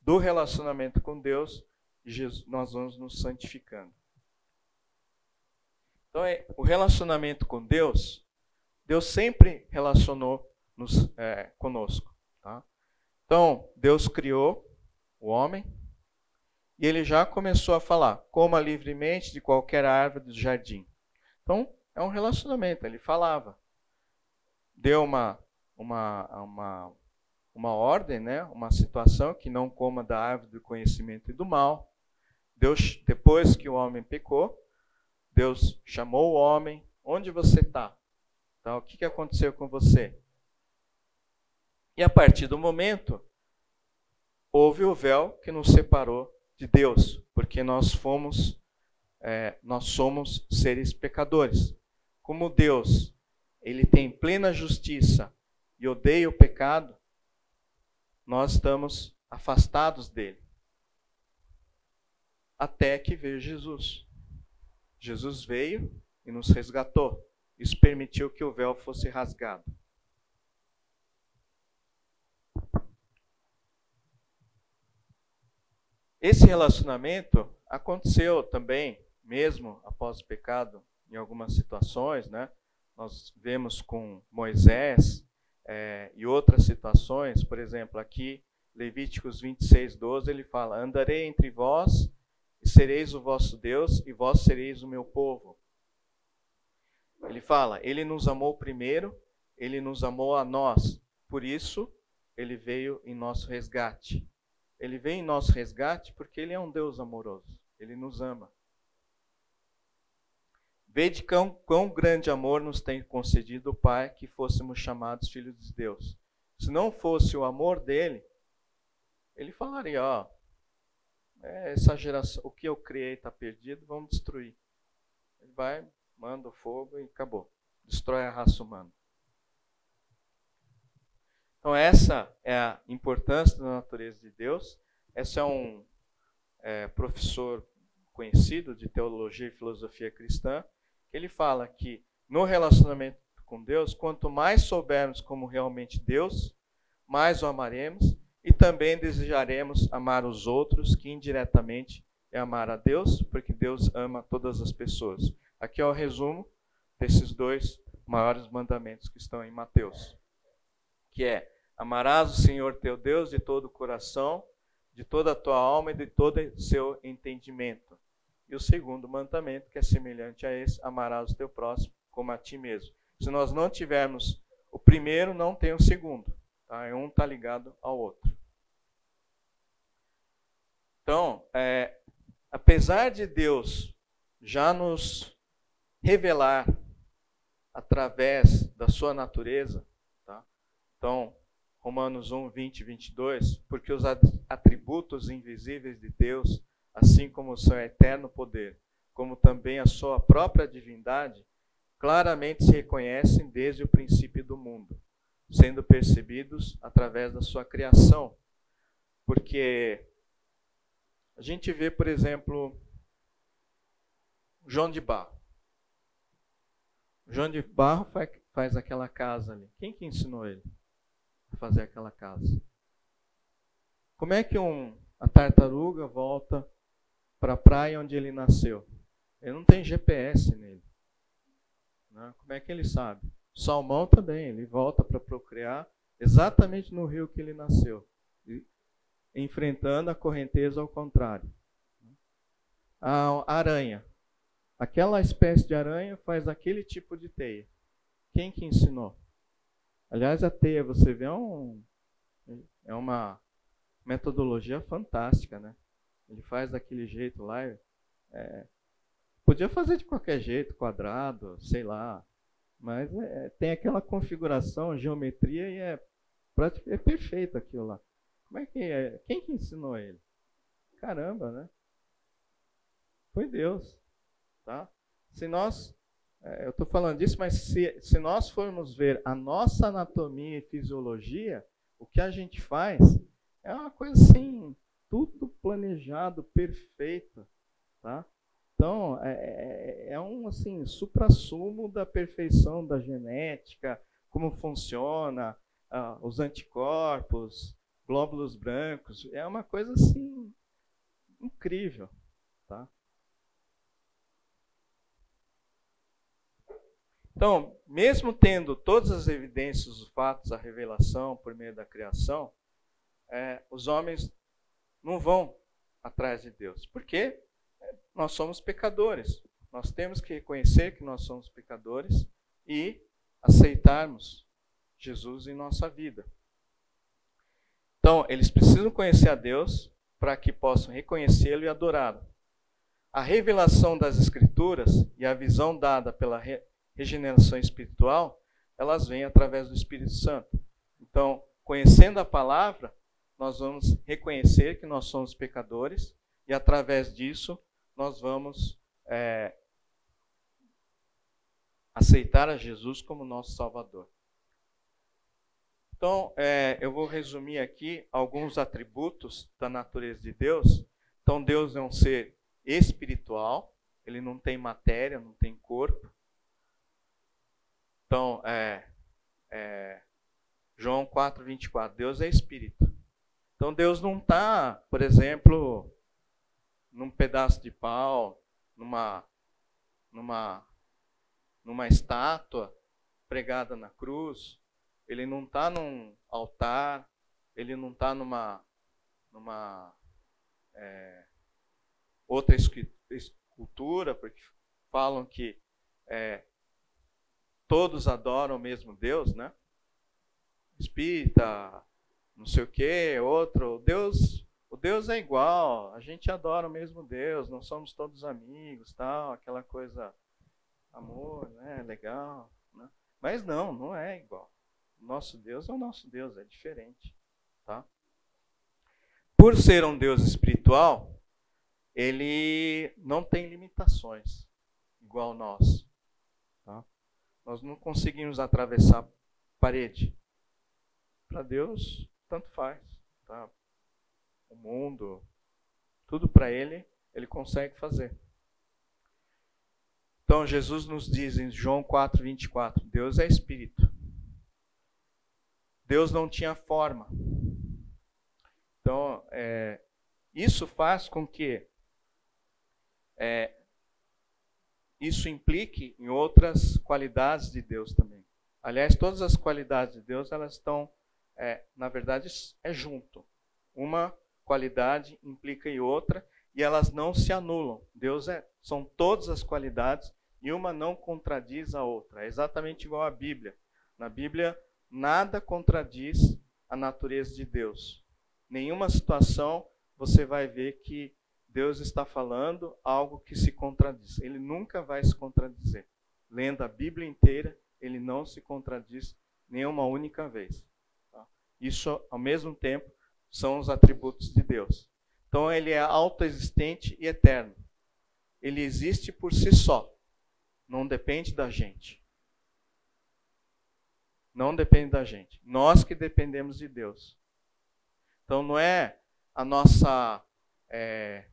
do 0.00 0.18
relacionamento 0.18 1.00
com 1.00 1.20
Deus, 1.20 1.64
Jesus, 2.04 2.44
nós 2.48 2.72
vamos 2.72 2.98
nos 2.98 3.20
santificando. 3.20 3.94
Então, 6.10 6.24
é, 6.24 6.44
o 6.56 6.62
relacionamento 6.62 7.46
com 7.46 7.64
Deus, 7.64 8.26
Deus 8.84 9.04
sempre 9.04 9.68
relacionou 9.70 10.52
nos, 10.76 11.16
é, 11.16 11.52
conosco. 11.60 12.17
Tá? 13.28 13.34
Então, 13.36 13.68
Deus 13.76 14.08
criou 14.08 14.66
o 15.20 15.28
homem 15.28 15.62
e 16.78 16.86
ele 16.86 17.04
já 17.04 17.26
começou 17.26 17.74
a 17.74 17.80
falar: 17.80 18.16
coma 18.32 18.58
livremente 18.58 19.32
de 19.32 19.40
qualquer 19.40 19.84
árvore 19.84 20.24
do 20.24 20.32
jardim. 20.32 20.86
Então, 21.42 21.68
é 21.94 22.02
um 22.02 22.08
relacionamento. 22.08 22.86
Ele 22.86 22.98
falava. 22.98 23.56
Deu 24.74 25.02
uma, 25.02 25.38
uma, 25.76 26.42
uma, 26.42 26.92
uma 27.54 27.74
ordem, 27.74 28.20
né? 28.20 28.44
uma 28.44 28.70
situação 28.70 29.34
que 29.34 29.50
não 29.50 29.68
coma 29.68 30.04
da 30.04 30.18
árvore 30.18 30.52
do 30.52 30.60
conhecimento 30.60 31.30
e 31.30 31.34
do 31.34 31.44
mal. 31.44 31.92
Deus, 32.56 33.02
depois 33.06 33.56
que 33.56 33.68
o 33.68 33.74
homem 33.74 34.02
pecou, 34.02 34.56
Deus 35.32 35.78
chamou 35.84 36.32
o 36.32 36.36
homem: 36.36 36.82
onde 37.04 37.30
você 37.30 37.60
está? 37.60 37.94
Então, 38.60 38.78
o 38.78 38.82
que, 38.82 38.96
que 38.96 39.04
aconteceu 39.04 39.52
com 39.52 39.68
você? 39.68 40.16
E 41.98 42.02
a 42.04 42.08
partir 42.08 42.46
do 42.46 42.56
momento, 42.56 43.20
houve 44.52 44.84
o 44.84 44.94
véu 44.94 45.32
que 45.42 45.50
nos 45.50 45.72
separou 45.72 46.32
de 46.56 46.68
Deus, 46.68 47.20
porque 47.34 47.64
nós 47.64 47.92
fomos 47.92 48.56
é, 49.20 49.58
nós 49.64 49.86
somos 49.86 50.46
seres 50.48 50.92
pecadores. 50.92 51.76
Como 52.22 52.48
Deus, 52.48 53.12
ele 53.60 53.84
tem 53.84 54.08
plena 54.08 54.52
justiça 54.52 55.34
e 55.76 55.88
odeia 55.88 56.28
o 56.28 56.32
pecado, 56.32 56.96
nós 58.24 58.52
estamos 58.52 59.18
afastados 59.28 60.08
dele. 60.08 60.40
Até 62.56 62.96
que 62.96 63.16
veio 63.16 63.40
Jesus. 63.40 64.06
Jesus 65.00 65.44
veio 65.44 65.92
e 66.24 66.30
nos 66.30 66.48
resgatou. 66.50 67.28
Isso 67.58 67.76
permitiu 67.80 68.30
que 68.30 68.44
o 68.44 68.52
véu 68.52 68.76
fosse 68.76 69.08
rasgado. 69.08 69.64
Esse 76.20 76.46
relacionamento 76.46 77.48
aconteceu 77.68 78.42
também 78.42 78.98
mesmo 79.22 79.80
após 79.84 80.20
o 80.20 80.24
pecado, 80.24 80.82
em 81.10 81.16
algumas 81.16 81.54
situações, 81.54 82.28
né? 82.28 82.50
Nós 82.96 83.32
vemos 83.36 83.80
com 83.80 84.22
Moisés 84.30 85.24
é, 85.66 86.10
e 86.16 86.26
outras 86.26 86.64
situações, 86.64 87.44
por 87.44 87.58
exemplo, 87.58 88.00
aqui, 88.00 88.42
Levíticos 88.74 89.40
26, 89.40 89.96
12, 89.96 90.30
ele 90.30 90.44
fala: 90.44 90.78
Andarei 90.78 91.24
entre 91.24 91.50
vós 91.50 92.10
e 92.62 92.68
sereis 92.68 93.14
o 93.14 93.20
vosso 93.20 93.56
Deus, 93.56 94.00
e 94.06 94.12
vós 94.12 94.40
sereis 94.40 94.82
o 94.82 94.88
meu 94.88 95.04
povo. 95.04 95.58
Ele 97.24 97.40
fala: 97.40 97.78
Ele 97.82 98.04
nos 98.04 98.26
amou 98.26 98.56
primeiro, 98.56 99.14
ele 99.56 99.80
nos 99.80 100.02
amou 100.02 100.36
a 100.36 100.44
nós, 100.44 101.00
por 101.28 101.44
isso 101.44 101.92
ele 102.36 102.56
veio 102.56 103.00
em 103.04 103.14
nosso 103.14 103.48
resgate. 103.48 104.26
Ele 104.78 104.98
veio 104.98 105.20
em 105.20 105.22
nosso 105.22 105.52
resgate 105.52 106.12
porque 106.12 106.40
ele 106.40 106.52
é 106.52 106.58
um 106.58 106.70
Deus 106.70 107.00
amoroso, 107.00 107.58
ele 107.78 107.96
nos 107.96 108.20
ama. 108.20 108.50
Vede 110.88 111.22
quão, 111.22 111.50
quão 111.50 111.88
grande 111.88 112.30
amor 112.30 112.60
nos 112.60 112.80
tem 112.80 113.02
concedido 113.02 113.70
o 113.70 113.74
Pai 113.74 114.10
que 114.10 114.26
fôssemos 114.26 114.78
chamados 114.78 115.28
filhos 115.28 115.56
de 115.60 115.72
Deus. 115.72 116.16
Se 116.58 116.70
não 116.70 116.90
fosse 116.90 117.36
o 117.36 117.44
amor 117.44 117.78
dele, 117.80 118.24
ele 119.36 119.52
falaria: 119.52 120.02
ó, 120.02 120.26
é, 121.42 121.72
essa 121.72 121.96
geração, 121.96 122.42
o 122.44 122.50
que 122.50 122.68
eu 122.68 122.76
criei 122.76 123.14
está 123.14 123.30
perdido, 123.30 123.86
vamos 123.86 124.10
destruir. 124.10 124.56
Ele 125.40 125.52
vai, 125.52 125.86
manda 126.16 126.48
o 126.48 126.52
fogo 126.52 126.98
e 126.98 127.04
acabou. 127.04 127.50
Destrói 127.84 128.24
a 128.24 128.30
raça 128.30 128.62
humana. 128.62 128.90
Então, 131.68 131.76
essa 131.76 132.34
é 132.42 132.56
a 132.56 132.80
importância 132.88 133.58
da 133.58 133.66
natureza 133.66 134.18
de 134.20 134.30
Deus. 134.30 134.80
Esse 135.14 135.38
é 135.38 135.44
um 135.44 135.84
é, 136.62 136.88
professor 136.88 137.62
conhecido 138.14 138.74
de 138.74 138.88
teologia 138.88 139.48
e 139.48 139.50
filosofia 139.50 140.10
cristã 140.10 140.64
ele 141.12 141.28
fala 141.28 141.68
que 141.68 142.02
no 142.26 142.44
relacionamento 142.44 143.18
com 143.44 143.62
Deus, 143.62 143.92
quanto 143.92 144.30
mais 144.30 144.62
soubermos 144.62 145.20
como 145.20 145.44
realmente 145.44 146.00
Deus, 146.00 146.56
mais 147.06 147.42
o 147.42 147.46
amaremos 147.46 148.16
e 148.42 148.50
também 148.50 148.96
desejaremos 148.96 149.92
amar 149.92 150.24
os 150.24 150.46
outros, 150.46 150.96
que 150.96 151.10
indiretamente 151.10 152.02
é 152.32 152.38
amar 152.38 152.70
a 152.70 152.76
Deus, 152.76 153.20
porque 153.24 153.52
Deus 153.52 153.94
ama 153.94 154.22
todas 154.22 154.62
as 154.62 154.72
pessoas. 154.72 155.34
Aqui 155.60 155.82
é 155.82 155.84
o 155.84 155.92
resumo 155.92 156.48
desses 156.98 157.34
dois 157.34 157.78
maiores 158.06 158.48
mandamentos 158.48 159.10
que 159.10 159.18
estão 159.18 159.44
em 159.44 159.50
Mateus, 159.50 160.16
que 161.12 161.24
é: 161.24 161.57
amarás 161.78 162.30
o 162.32 162.42
Senhor 162.42 162.74
teu 162.74 162.96
Deus 162.96 163.30
de 163.30 163.38
todo 163.38 163.66
o 163.66 163.70
coração, 163.70 164.44
de 164.92 165.04
toda 165.04 165.30
a 165.30 165.36
tua 165.36 165.56
alma 165.56 165.92
e 165.92 165.94
de 165.94 166.06
todo 166.06 166.40
o 166.40 166.60
seu 166.60 166.98
entendimento. 167.04 167.96
E 168.48 168.56
o 168.56 168.60
segundo 168.60 169.08
mandamento, 169.08 169.70
que 169.70 169.78
é 169.78 169.82
semelhante 169.82 170.44
a 170.44 170.52
esse, 170.52 170.80
amarás 170.82 171.30
o 171.30 171.36
teu 171.36 171.48
próximo 171.48 171.94
como 172.10 172.32
a 172.32 172.38
ti 172.38 172.58
mesmo. 172.58 172.92
Se 173.20 173.30
nós 173.30 173.52
não 173.52 173.70
tivermos 173.70 174.42
o 174.72 174.78
primeiro, 174.78 175.32
não 175.32 175.54
tem 175.54 175.72
o 175.72 175.80
segundo. 175.80 176.32
Tá? 176.66 176.82
Um 176.94 177.06
está 177.06 177.24
ligado 177.24 177.74
ao 177.80 177.96
outro. 177.96 178.36
Então, 181.02 181.46
é, 181.54 181.96
apesar 182.50 183.10
de 183.10 183.26
Deus 183.26 183.94
já 184.42 184.72
nos 184.72 185.36
revelar 186.02 186.66
através 187.72 188.68
da 188.74 188.88
sua 188.88 189.14
natureza, 189.14 189.86
tá? 190.26 190.44
então, 190.96 191.34
Romanos 191.88 192.32
1, 192.32 192.50
20 192.50 192.80
e 192.80 192.84
22, 192.84 193.56
porque 193.66 193.90
os 193.94 194.04
atributos 194.46 195.30
invisíveis 195.30 195.98
de 195.98 196.10
Deus 196.10 196.62
assim 196.92 197.30
como 197.30 197.52
o 197.52 197.56
seu 197.56 197.78
eterno 197.78 198.28
poder, 198.28 198.78
como 199.14 199.34
também 199.34 199.78
a 199.78 199.86
sua 199.86 200.20
própria 200.20 200.68
divindade, 200.68 201.42
claramente 201.98 202.62
se 202.62 202.72
reconhecem 202.72 203.48
desde 203.48 203.84
o 203.84 203.88
princípio 203.88 204.44
do 204.44 204.54
mundo, 204.54 205.00
sendo 205.50 205.82
percebidos 205.82 206.76
através 206.82 207.32
da 207.32 207.40
sua 207.40 207.64
criação. 207.64 208.36
Porque 209.24 210.04
a 211.38 211.40
gente 211.40 211.72
vê, 211.72 211.90
por 211.90 212.06
exemplo, 212.06 212.78
João 214.66 214.90
de 214.90 215.00
Barro. 215.00 215.40
João 217.26 217.50
de 217.50 217.62
Barro 217.62 218.06
faz, 218.52 218.76
aquela 218.76 219.08
casa 219.08 219.54
ali. 219.54 219.70
Quem 219.78 219.90
que 219.90 220.04
ensinou 220.04 220.46
ele 220.46 220.62
fazer 221.58 221.82
aquela 221.82 222.10
casa? 222.10 222.60
Como 224.16 224.32
é 224.32 224.42
que 224.42 224.58
um, 224.58 224.96
a 225.20 225.28
tartaruga 225.28 226.06
volta 226.06 226.66
para 227.38 227.52
a 227.52 227.56
praia 227.56 228.00
onde 228.00 228.16
ele 228.16 228.32
nasceu? 228.32 228.86
Ele 229.40 229.52
não 229.52 229.64
tem 229.64 229.84
GPS 229.84 230.54
nele. 230.56 230.82
Né? 232.10 232.34
Como 232.38 232.52
é 232.52 232.60
que 232.60 232.72
ele 232.72 232.84
sabe? 232.84 233.24
O 233.56 233.60
salmão 233.60 234.06
também, 234.06 234.46
ele 234.46 234.66
volta 234.66 235.04
para 235.04 235.20
procriar 235.20 235.88
exatamente 236.18 236.92
no 236.92 237.06
rio 237.06 237.28
que 237.28 237.40
ele 237.40 237.54
nasceu, 237.54 238.06
enfrentando 239.34 240.10
a 240.10 240.14
correnteza 240.14 240.80
ao 240.80 240.88
contrário. 240.88 241.48
A 243.00 243.44
aranha. 243.46 244.04
Aquela 244.78 245.20
espécie 245.20 245.66
de 245.66 245.74
aranha 245.74 246.16
faz 246.18 246.48
aquele 246.48 246.82
tipo 246.82 247.16
de 247.16 247.28
teia. 247.28 247.68
Quem 248.32 248.50
que 248.50 248.64
ensinou? 248.64 249.16
Aliás, 250.10 250.42
a 250.42 250.50
teia, 250.50 250.82
você 250.82 251.12
vê, 251.12 251.26
é, 251.26 251.32
um, 251.32 251.82
é 252.84 252.94
uma 252.94 253.40
metodologia 254.04 254.80
fantástica, 254.80 255.58
né? 255.60 255.74
Ele 256.28 256.42
faz 256.42 256.70
daquele 256.70 257.06
jeito 257.06 257.42
lá. 257.42 257.62
É, 258.32 258.66
podia 259.44 259.68
fazer 259.68 259.96
de 259.96 260.04
qualquer 260.04 260.40
jeito, 260.40 260.74
quadrado, 260.74 261.58
sei 261.60 261.82
lá. 261.82 262.24
Mas 262.80 263.12
é, 263.14 263.50
tem 263.58 263.70
aquela 263.70 264.00
configuração, 264.00 264.96
geometria 264.96 265.70
e 265.70 265.78
é, 265.78 266.02
é 266.86 266.96
perfeito 266.96 267.58
aquilo 267.58 267.86
lá. 267.86 268.00
Como 268.46 268.58
é 268.60 268.66
que 268.66 268.78
é? 268.78 269.18
Quem 269.26 269.40
que 269.42 269.52
ensinou 269.52 269.98
ele? 269.98 270.18
Caramba, 271.00 271.50
né? 271.50 271.68
Foi 273.34 273.46
Deus, 273.46 273.96
tá? 274.64 274.88
Se 275.32 275.46
nós, 275.46 275.94
é, 275.94 275.97
eu 276.60 276.70
estou 276.70 276.86
falando 276.86 277.18
disso, 277.18 277.36
mas 277.38 277.54
se, 277.54 278.00
se 278.00 278.18
nós 278.18 278.50
formos 278.50 278.94
ver 278.94 279.20
a 279.24 279.34
nossa 279.34 279.88
anatomia 279.88 280.58
e 280.58 280.62
fisiologia, 280.62 281.64
o 281.98 282.06
que 282.06 282.20
a 282.20 282.30
gente 282.30 282.60
faz 282.60 283.18
é 283.62 283.74
uma 283.74 283.90
coisa 283.90 284.14
assim, 284.14 284.74
tudo 285.10 285.48
planejado, 285.60 286.42
perfeito, 286.42 287.46
tá? 288.00 288.24
Então, 288.74 289.18
é, 289.24 289.32
é, 289.32 290.12
é 290.12 290.20
um 290.20 290.46
assim, 290.46 290.86
supra-sumo 290.86 291.88
da 291.88 292.06
perfeição 292.06 292.86
da 292.86 293.00
genética, 293.00 294.00
como 294.30 294.52
funciona, 294.52 295.56
uh, 295.90 296.24
os 296.24 296.38
anticorpos, 296.38 297.76
glóbulos 298.06 298.54
brancos, 298.54 299.28
é 299.32 299.44
uma 299.44 299.64
coisa 299.64 299.92
assim 299.92 300.54
incrível, 301.40 302.08
tá? 302.68 302.88
Então, 307.38 307.72
mesmo 307.86 308.32
tendo 308.32 308.74
todas 308.74 309.12
as 309.12 309.28
evidências, 309.28 310.00
os 310.00 310.08
fatos, 310.08 310.50
a 310.50 310.56
revelação 310.56 311.36
por 311.36 311.54
meio 311.54 311.72
da 311.72 311.84
criação, 311.84 312.52
é, 313.30 313.62
os 313.70 313.86
homens 313.86 314.28
não 315.00 315.20
vão 315.20 315.54
atrás 316.02 316.42
de 316.42 316.50
Deus. 316.50 316.84
Porque 316.84 317.40
nós 318.12 318.32
somos 318.32 318.60
pecadores. 318.60 319.40
Nós 319.72 319.92
temos 319.92 320.20
que 320.20 320.34
reconhecer 320.34 320.96
que 320.96 321.04
nós 321.04 321.22
somos 321.22 321.48
pecadores 321.48 322.26
e 322.66 323.00
aceitarmos 323.40 324.44
Jesus 324.98 325.46
em 325.46 325.54
nossa 325.54 325.88
vida. 325.88 326.26
Então, 328.00 328.26
eles 328.28 328.50
precisam 328.50 328.90
conhecer 328.90 329.28
a 329.28 329.36
Deus 329.36 329.92
para 330.18 330.36
que 330.36 330.52
possam 330.52 330.92
reconhecê-lo 330.92 331.62
e 331.62 331.68
adorá-lo. 331.68 332.20
A 333.12 333.22
revelação 333.22 333.96
das 333.96 334.18
Escrituras 334.18 335.06
e 335.16 335.24
a 335.24 335.34
visão 335.34 335.78
dada 335.78 336.12
pela 336.12 336.42
regeneração 336.98 337.56
espiritual, 337.56 338.42
elas 338.76 339.06
vêm 339.06 339.22
através 339.22 339.68
do 339.68 339.74
Espírito 339.74 340.10
Santo. 340.10 340.58
Então, 341.00 341.40
conhecendo 341.62 342.18
a 342.18 342.24
palavra, 342.24 342.92
nós 343.38 343.60
vamos 343.60 343.96
reconhecer 344.04 344.80
que 344.80 344.86
nós 344.86 345.04
somos 345.04 345.32
pecadores 345.32 346.12
e, 346.48 346.52
através 346.52 347.14
disso, 347.14 347.56
nós 347.96 348.20
vamos 348.20 348.76
é, 349.06 349.54
aceitar 351.94 352.48
a 352.48 352.56
Jesus 352.56 353.00
como 353.00 353.24
nosso 353.24 353.52
Salvador. 353.52 354.08
Então, 355.96 356.32
é, 356.36 356.78
eu 356.80 356.90
vou 356.92 357.06
resumir 357.06 357.60
aqui 357.60 358.06
alguns 358.10 358.58
atributos 358.58 359.48
da 359.58 359.68
natureza 359.68 360.20
de 360.20 360.32
Deus. 360.32 360.84
Então, 361.22 361.42
Deus 361.42 361.76
é 361.76 361.80
um 361.80 361.92
ser 361.92 362.36
espiritual, 362.64 363.72
ele 364.04 364.20
não 364.20 364.36
tem 364.36 364.58
matéria, 364.58 365.20
não 365.20 365.32
tem 365.34 365.54
corpo. 365.54 366.12
Então, 368.08 368.40
é, 368.42 368.88
é, 369.50 370.00
João 370.78 371.04
4, 371.04 371.44
24, 371.44 371.94
Deus 371.94 372.22
é 372.22 372.28
espírito. 372.28 372.90
Então 373.54 373.74
Deus 373.74 374.00
não 374.00 374.16
está, 374.16 374.82
por 374.88 375.02
exemplo, 375.02 375.94
num 376.90 377.10
pedaço 377.10 377.60
de 377.60 377.70
pau, 377.70 378.42
numa, 378.74 379.22
numa, 380.10 380.66
numa 381.62 381.86
estátua 381.86 382.74
pregada 383.28 383.76
na 383.76 383.90
cruz. 383.90 384.58
Ele 385.06 385.26
não 385.26 385.44
está 385.44 385.68
num 385.68 386.16
altar, 386.30 387.06
ele 387.54 387.76
não 387.76 387.92
está 387.92 388.14
numa, 388.14 388.64
numa 389.30 389.94
é, 390.74 391.26
outra 392.26 392.56
escultura, 393.10 394.14
porque 394.14 394.40
falam 394.90 395.26
que 395.26 395.60
é, 396.06 396.42
todos 397.68 398.08
adoram 398.08 398.56
o 398.56 398.58
mesmo 398.58 398.96
Deus, 398.96 399.34
né? 399.34 399.52
Espírita, 400.80 401.84
não 402.34 402.46
sei 402.46 402.64
o 402.64 402.66
que, 402.66 403.20
outro. 403.20 403.82
Deus, 403.84 404.46
o 404.70 404.76
Deus 404.76 405.08
é 405.08 405.18
igual, 405.18 405.94
a 405.94 406.00
gente 406.00 406.30
adora 406.30 406.66
o 406.66 406.70
mesmo 406.70 407.02
Deus, 407.02 407.48
não 407.48 407.60
somos 407.60 407.92
todos 407.92 408.24
amigos, 408.24 408.92
tal, 408.94 409.32
aquela 409.32 409.62
coisa, 409.62 410.14
amor, 410.92 411.50
né, 411.50 411.82
legal. 411.82 412.50
Né? 412.74 412.88
Mas 413.20 413.44
não, 413.44 413.72
não 413.72 413.94
é 413.94 414.18
igual. 414.18 414.50
Nosso 414.98 415.36
Deus 415.36 415.68
é 415.68 415.72
o 415.72 415.78
nosso 415.78 416.08
Deus, 416.08 416.36
é 416.38 416.44
diferente, 416.44 417.14
tá? 417.64 417.84
Por 419.36 419.56
ser 419.56 419.84
um 419.84 419.96
Deus 419.96 420.22
espiritual, 420.22 421.14
ele 421.94 422.92
não 422.96 423.22
tem 423.22 423.48
limitações 423.48 424.48
igual 425.00 425.34
nós, 425.34 425.86
tá? 426.64 426.84
Nós 427.48 427.62
não 427.62 427.74
conseguimos 427.74 428.38
atravessar 428.38 429.08
parede. 429.58 430.14
Para 431.26 431.42
Deus, 431.42 432.06
tanto 432.28 432.46
faz. 432.50 432.78
Tá? 433.26 433.48
O 434.50 434.54
mundo, 434.54 435.22
tudo 436.06 436.28
para 436.28 436.52
ele, 436.52 436.84
ele 437.14 437.26
consegue 437.26 437.74
fazer. 437.78 438.14
Então 440.24 440.46
Jesus 440.46 440.84
nos 440.84 441.10
diz 441.10 441.38
em 441.38 441.50
João 441.50 441.82
4, 441.82 442.22
24: 442.22 442.84
Deus 442.84 443.18
é 443.18 443.26
espírito. 443.26 443.90
Deus 445.86 446.12
não 446.12 446.28
tinha 446.28 446.54
forma. 446.54 447.08
Então, 448.82 449.24
é, 449.30 449.80
isso 450.34 450.66
faz 450.66 451.08
com 451.08 451.26
que 451.26 451.66
é, 453.16 453.57
isso 455.00 455.28
implique 455.28 455.94
em 455.98 456.08
outras 456.08 456.76
qualidades 456.78 457.50
de 457.52 457.62
Deus 457.62 457.94
também. 457.94 458.24
Aliás, 458.62 458.96
todas 458.96 459.22
as 459.22 459.36
qualidades 459.36 459.94
de 459.94 460.00
Deus 460.00 460.32
elas 460.32 460.54
estão 460.54 460.90
é, 461.38 461.62
na 461.76 461.88
verdade, 461.88 462.28
é 462.64 462.72
junto. 462.72 463.24
Uma 463.74 464.12
qualidade 464.44 465.18
implica 465.22 465.70
em 465.70 465.78
outra 465.78 466.26
e 466.54 466.62
elas 466.62 466.92
não 466.92 467.14
se 467.14 467.32
anulam. 467.32 467.80
Deus 467.94 468.26
é, 468.28 468.44
são 468.60 468.84
todas 468.84 469.28
as 469.28 469.44
qualidades 469.44 470.12
e 470.42 470.52
uma 470.52 470.72
não 470.72 470.96
contradiz 470.96 471.74
a 471.74 471.84
outra. 471.84 472.24
É 472.24 472.26
exatamente 472.26 472.86
igual 472.86 473.02
à 473.02 473.10
Bíblia. 473.10 473.54
Na 473.96 474.08
Bíblia, 474.08 474.58
nada 474.90 475.40
contradiz 475.40 476.36
a 476.68 476.76
natureza 476.76 477.34
de 477.34 477.44
Deus. 477.44 478.04
Nenhuma 478.50 478.88
situação 478.88 479.66
você 479.96 480.24
vai 480.24 480.48
ver 480.48 480.80
que 480.82 481.14
Deus 481.48 481.80
está 481.80 482.04
falando 482.04 482.76
algo 482.84 483.20
que 483.20 483.34
se 483.34 483.50
contradiz. 483.50 484.18
Ele 484.20 484.38
nunca 484.38 484.82
vai 484.82 485.02
se 485.02 485.14
contradizer. 485.14 485.86
Lendo 486.30 486.62
a 486.62 486.68
Bíblia 486.68 487.08
inteira, 487.08 487.58
ele 487.80 487.98
não 487.98 488.24
se 488.24 488.40
contradiz 488.40 489.16
nenhuma 489.48 489.86
única 489.86 490.28
vez. 490.28 490.64
Isso, 491.60 492.00
ao 492.10 492.18
mesmo 492.18 492.54
tempo, 492.54 492.90
são 493.30 493.58
os 493.58 493.68
atributos 493.68 494.32
de 494.32 494.42
Deus. 494.42 494.88
Então, 495.28 495.50
ele 495.50 495.70
é 495.70 495.80
autoexistente 495.80 496.96
e 497.00 497.06
eterno. 497.06 497.54
Ele 498.40 498.60
existe 498.60 499.10
por 499.10 499.32
si 499.32 499.52
só. 499.54 499.92
não 500.68 500.86
depende 500.86 501.34
da 501.34 501.50
gente. 501.50 502.02
Não 504.34 504.54
depende 504.54 504.90
da 504.92 505.04
gente. 505.04 505.40
Nós 505.42 505.82
que 505.82 505.94
dependemos 505.94 506.58
de 506.58 506.68
Deus. 506.68 507.18
Então 508.28 508.42
não 508.42 508.58
é 508.58 508.98
a 509.34 509.44
nossa 509.44 510.22
é, 510.68 511.24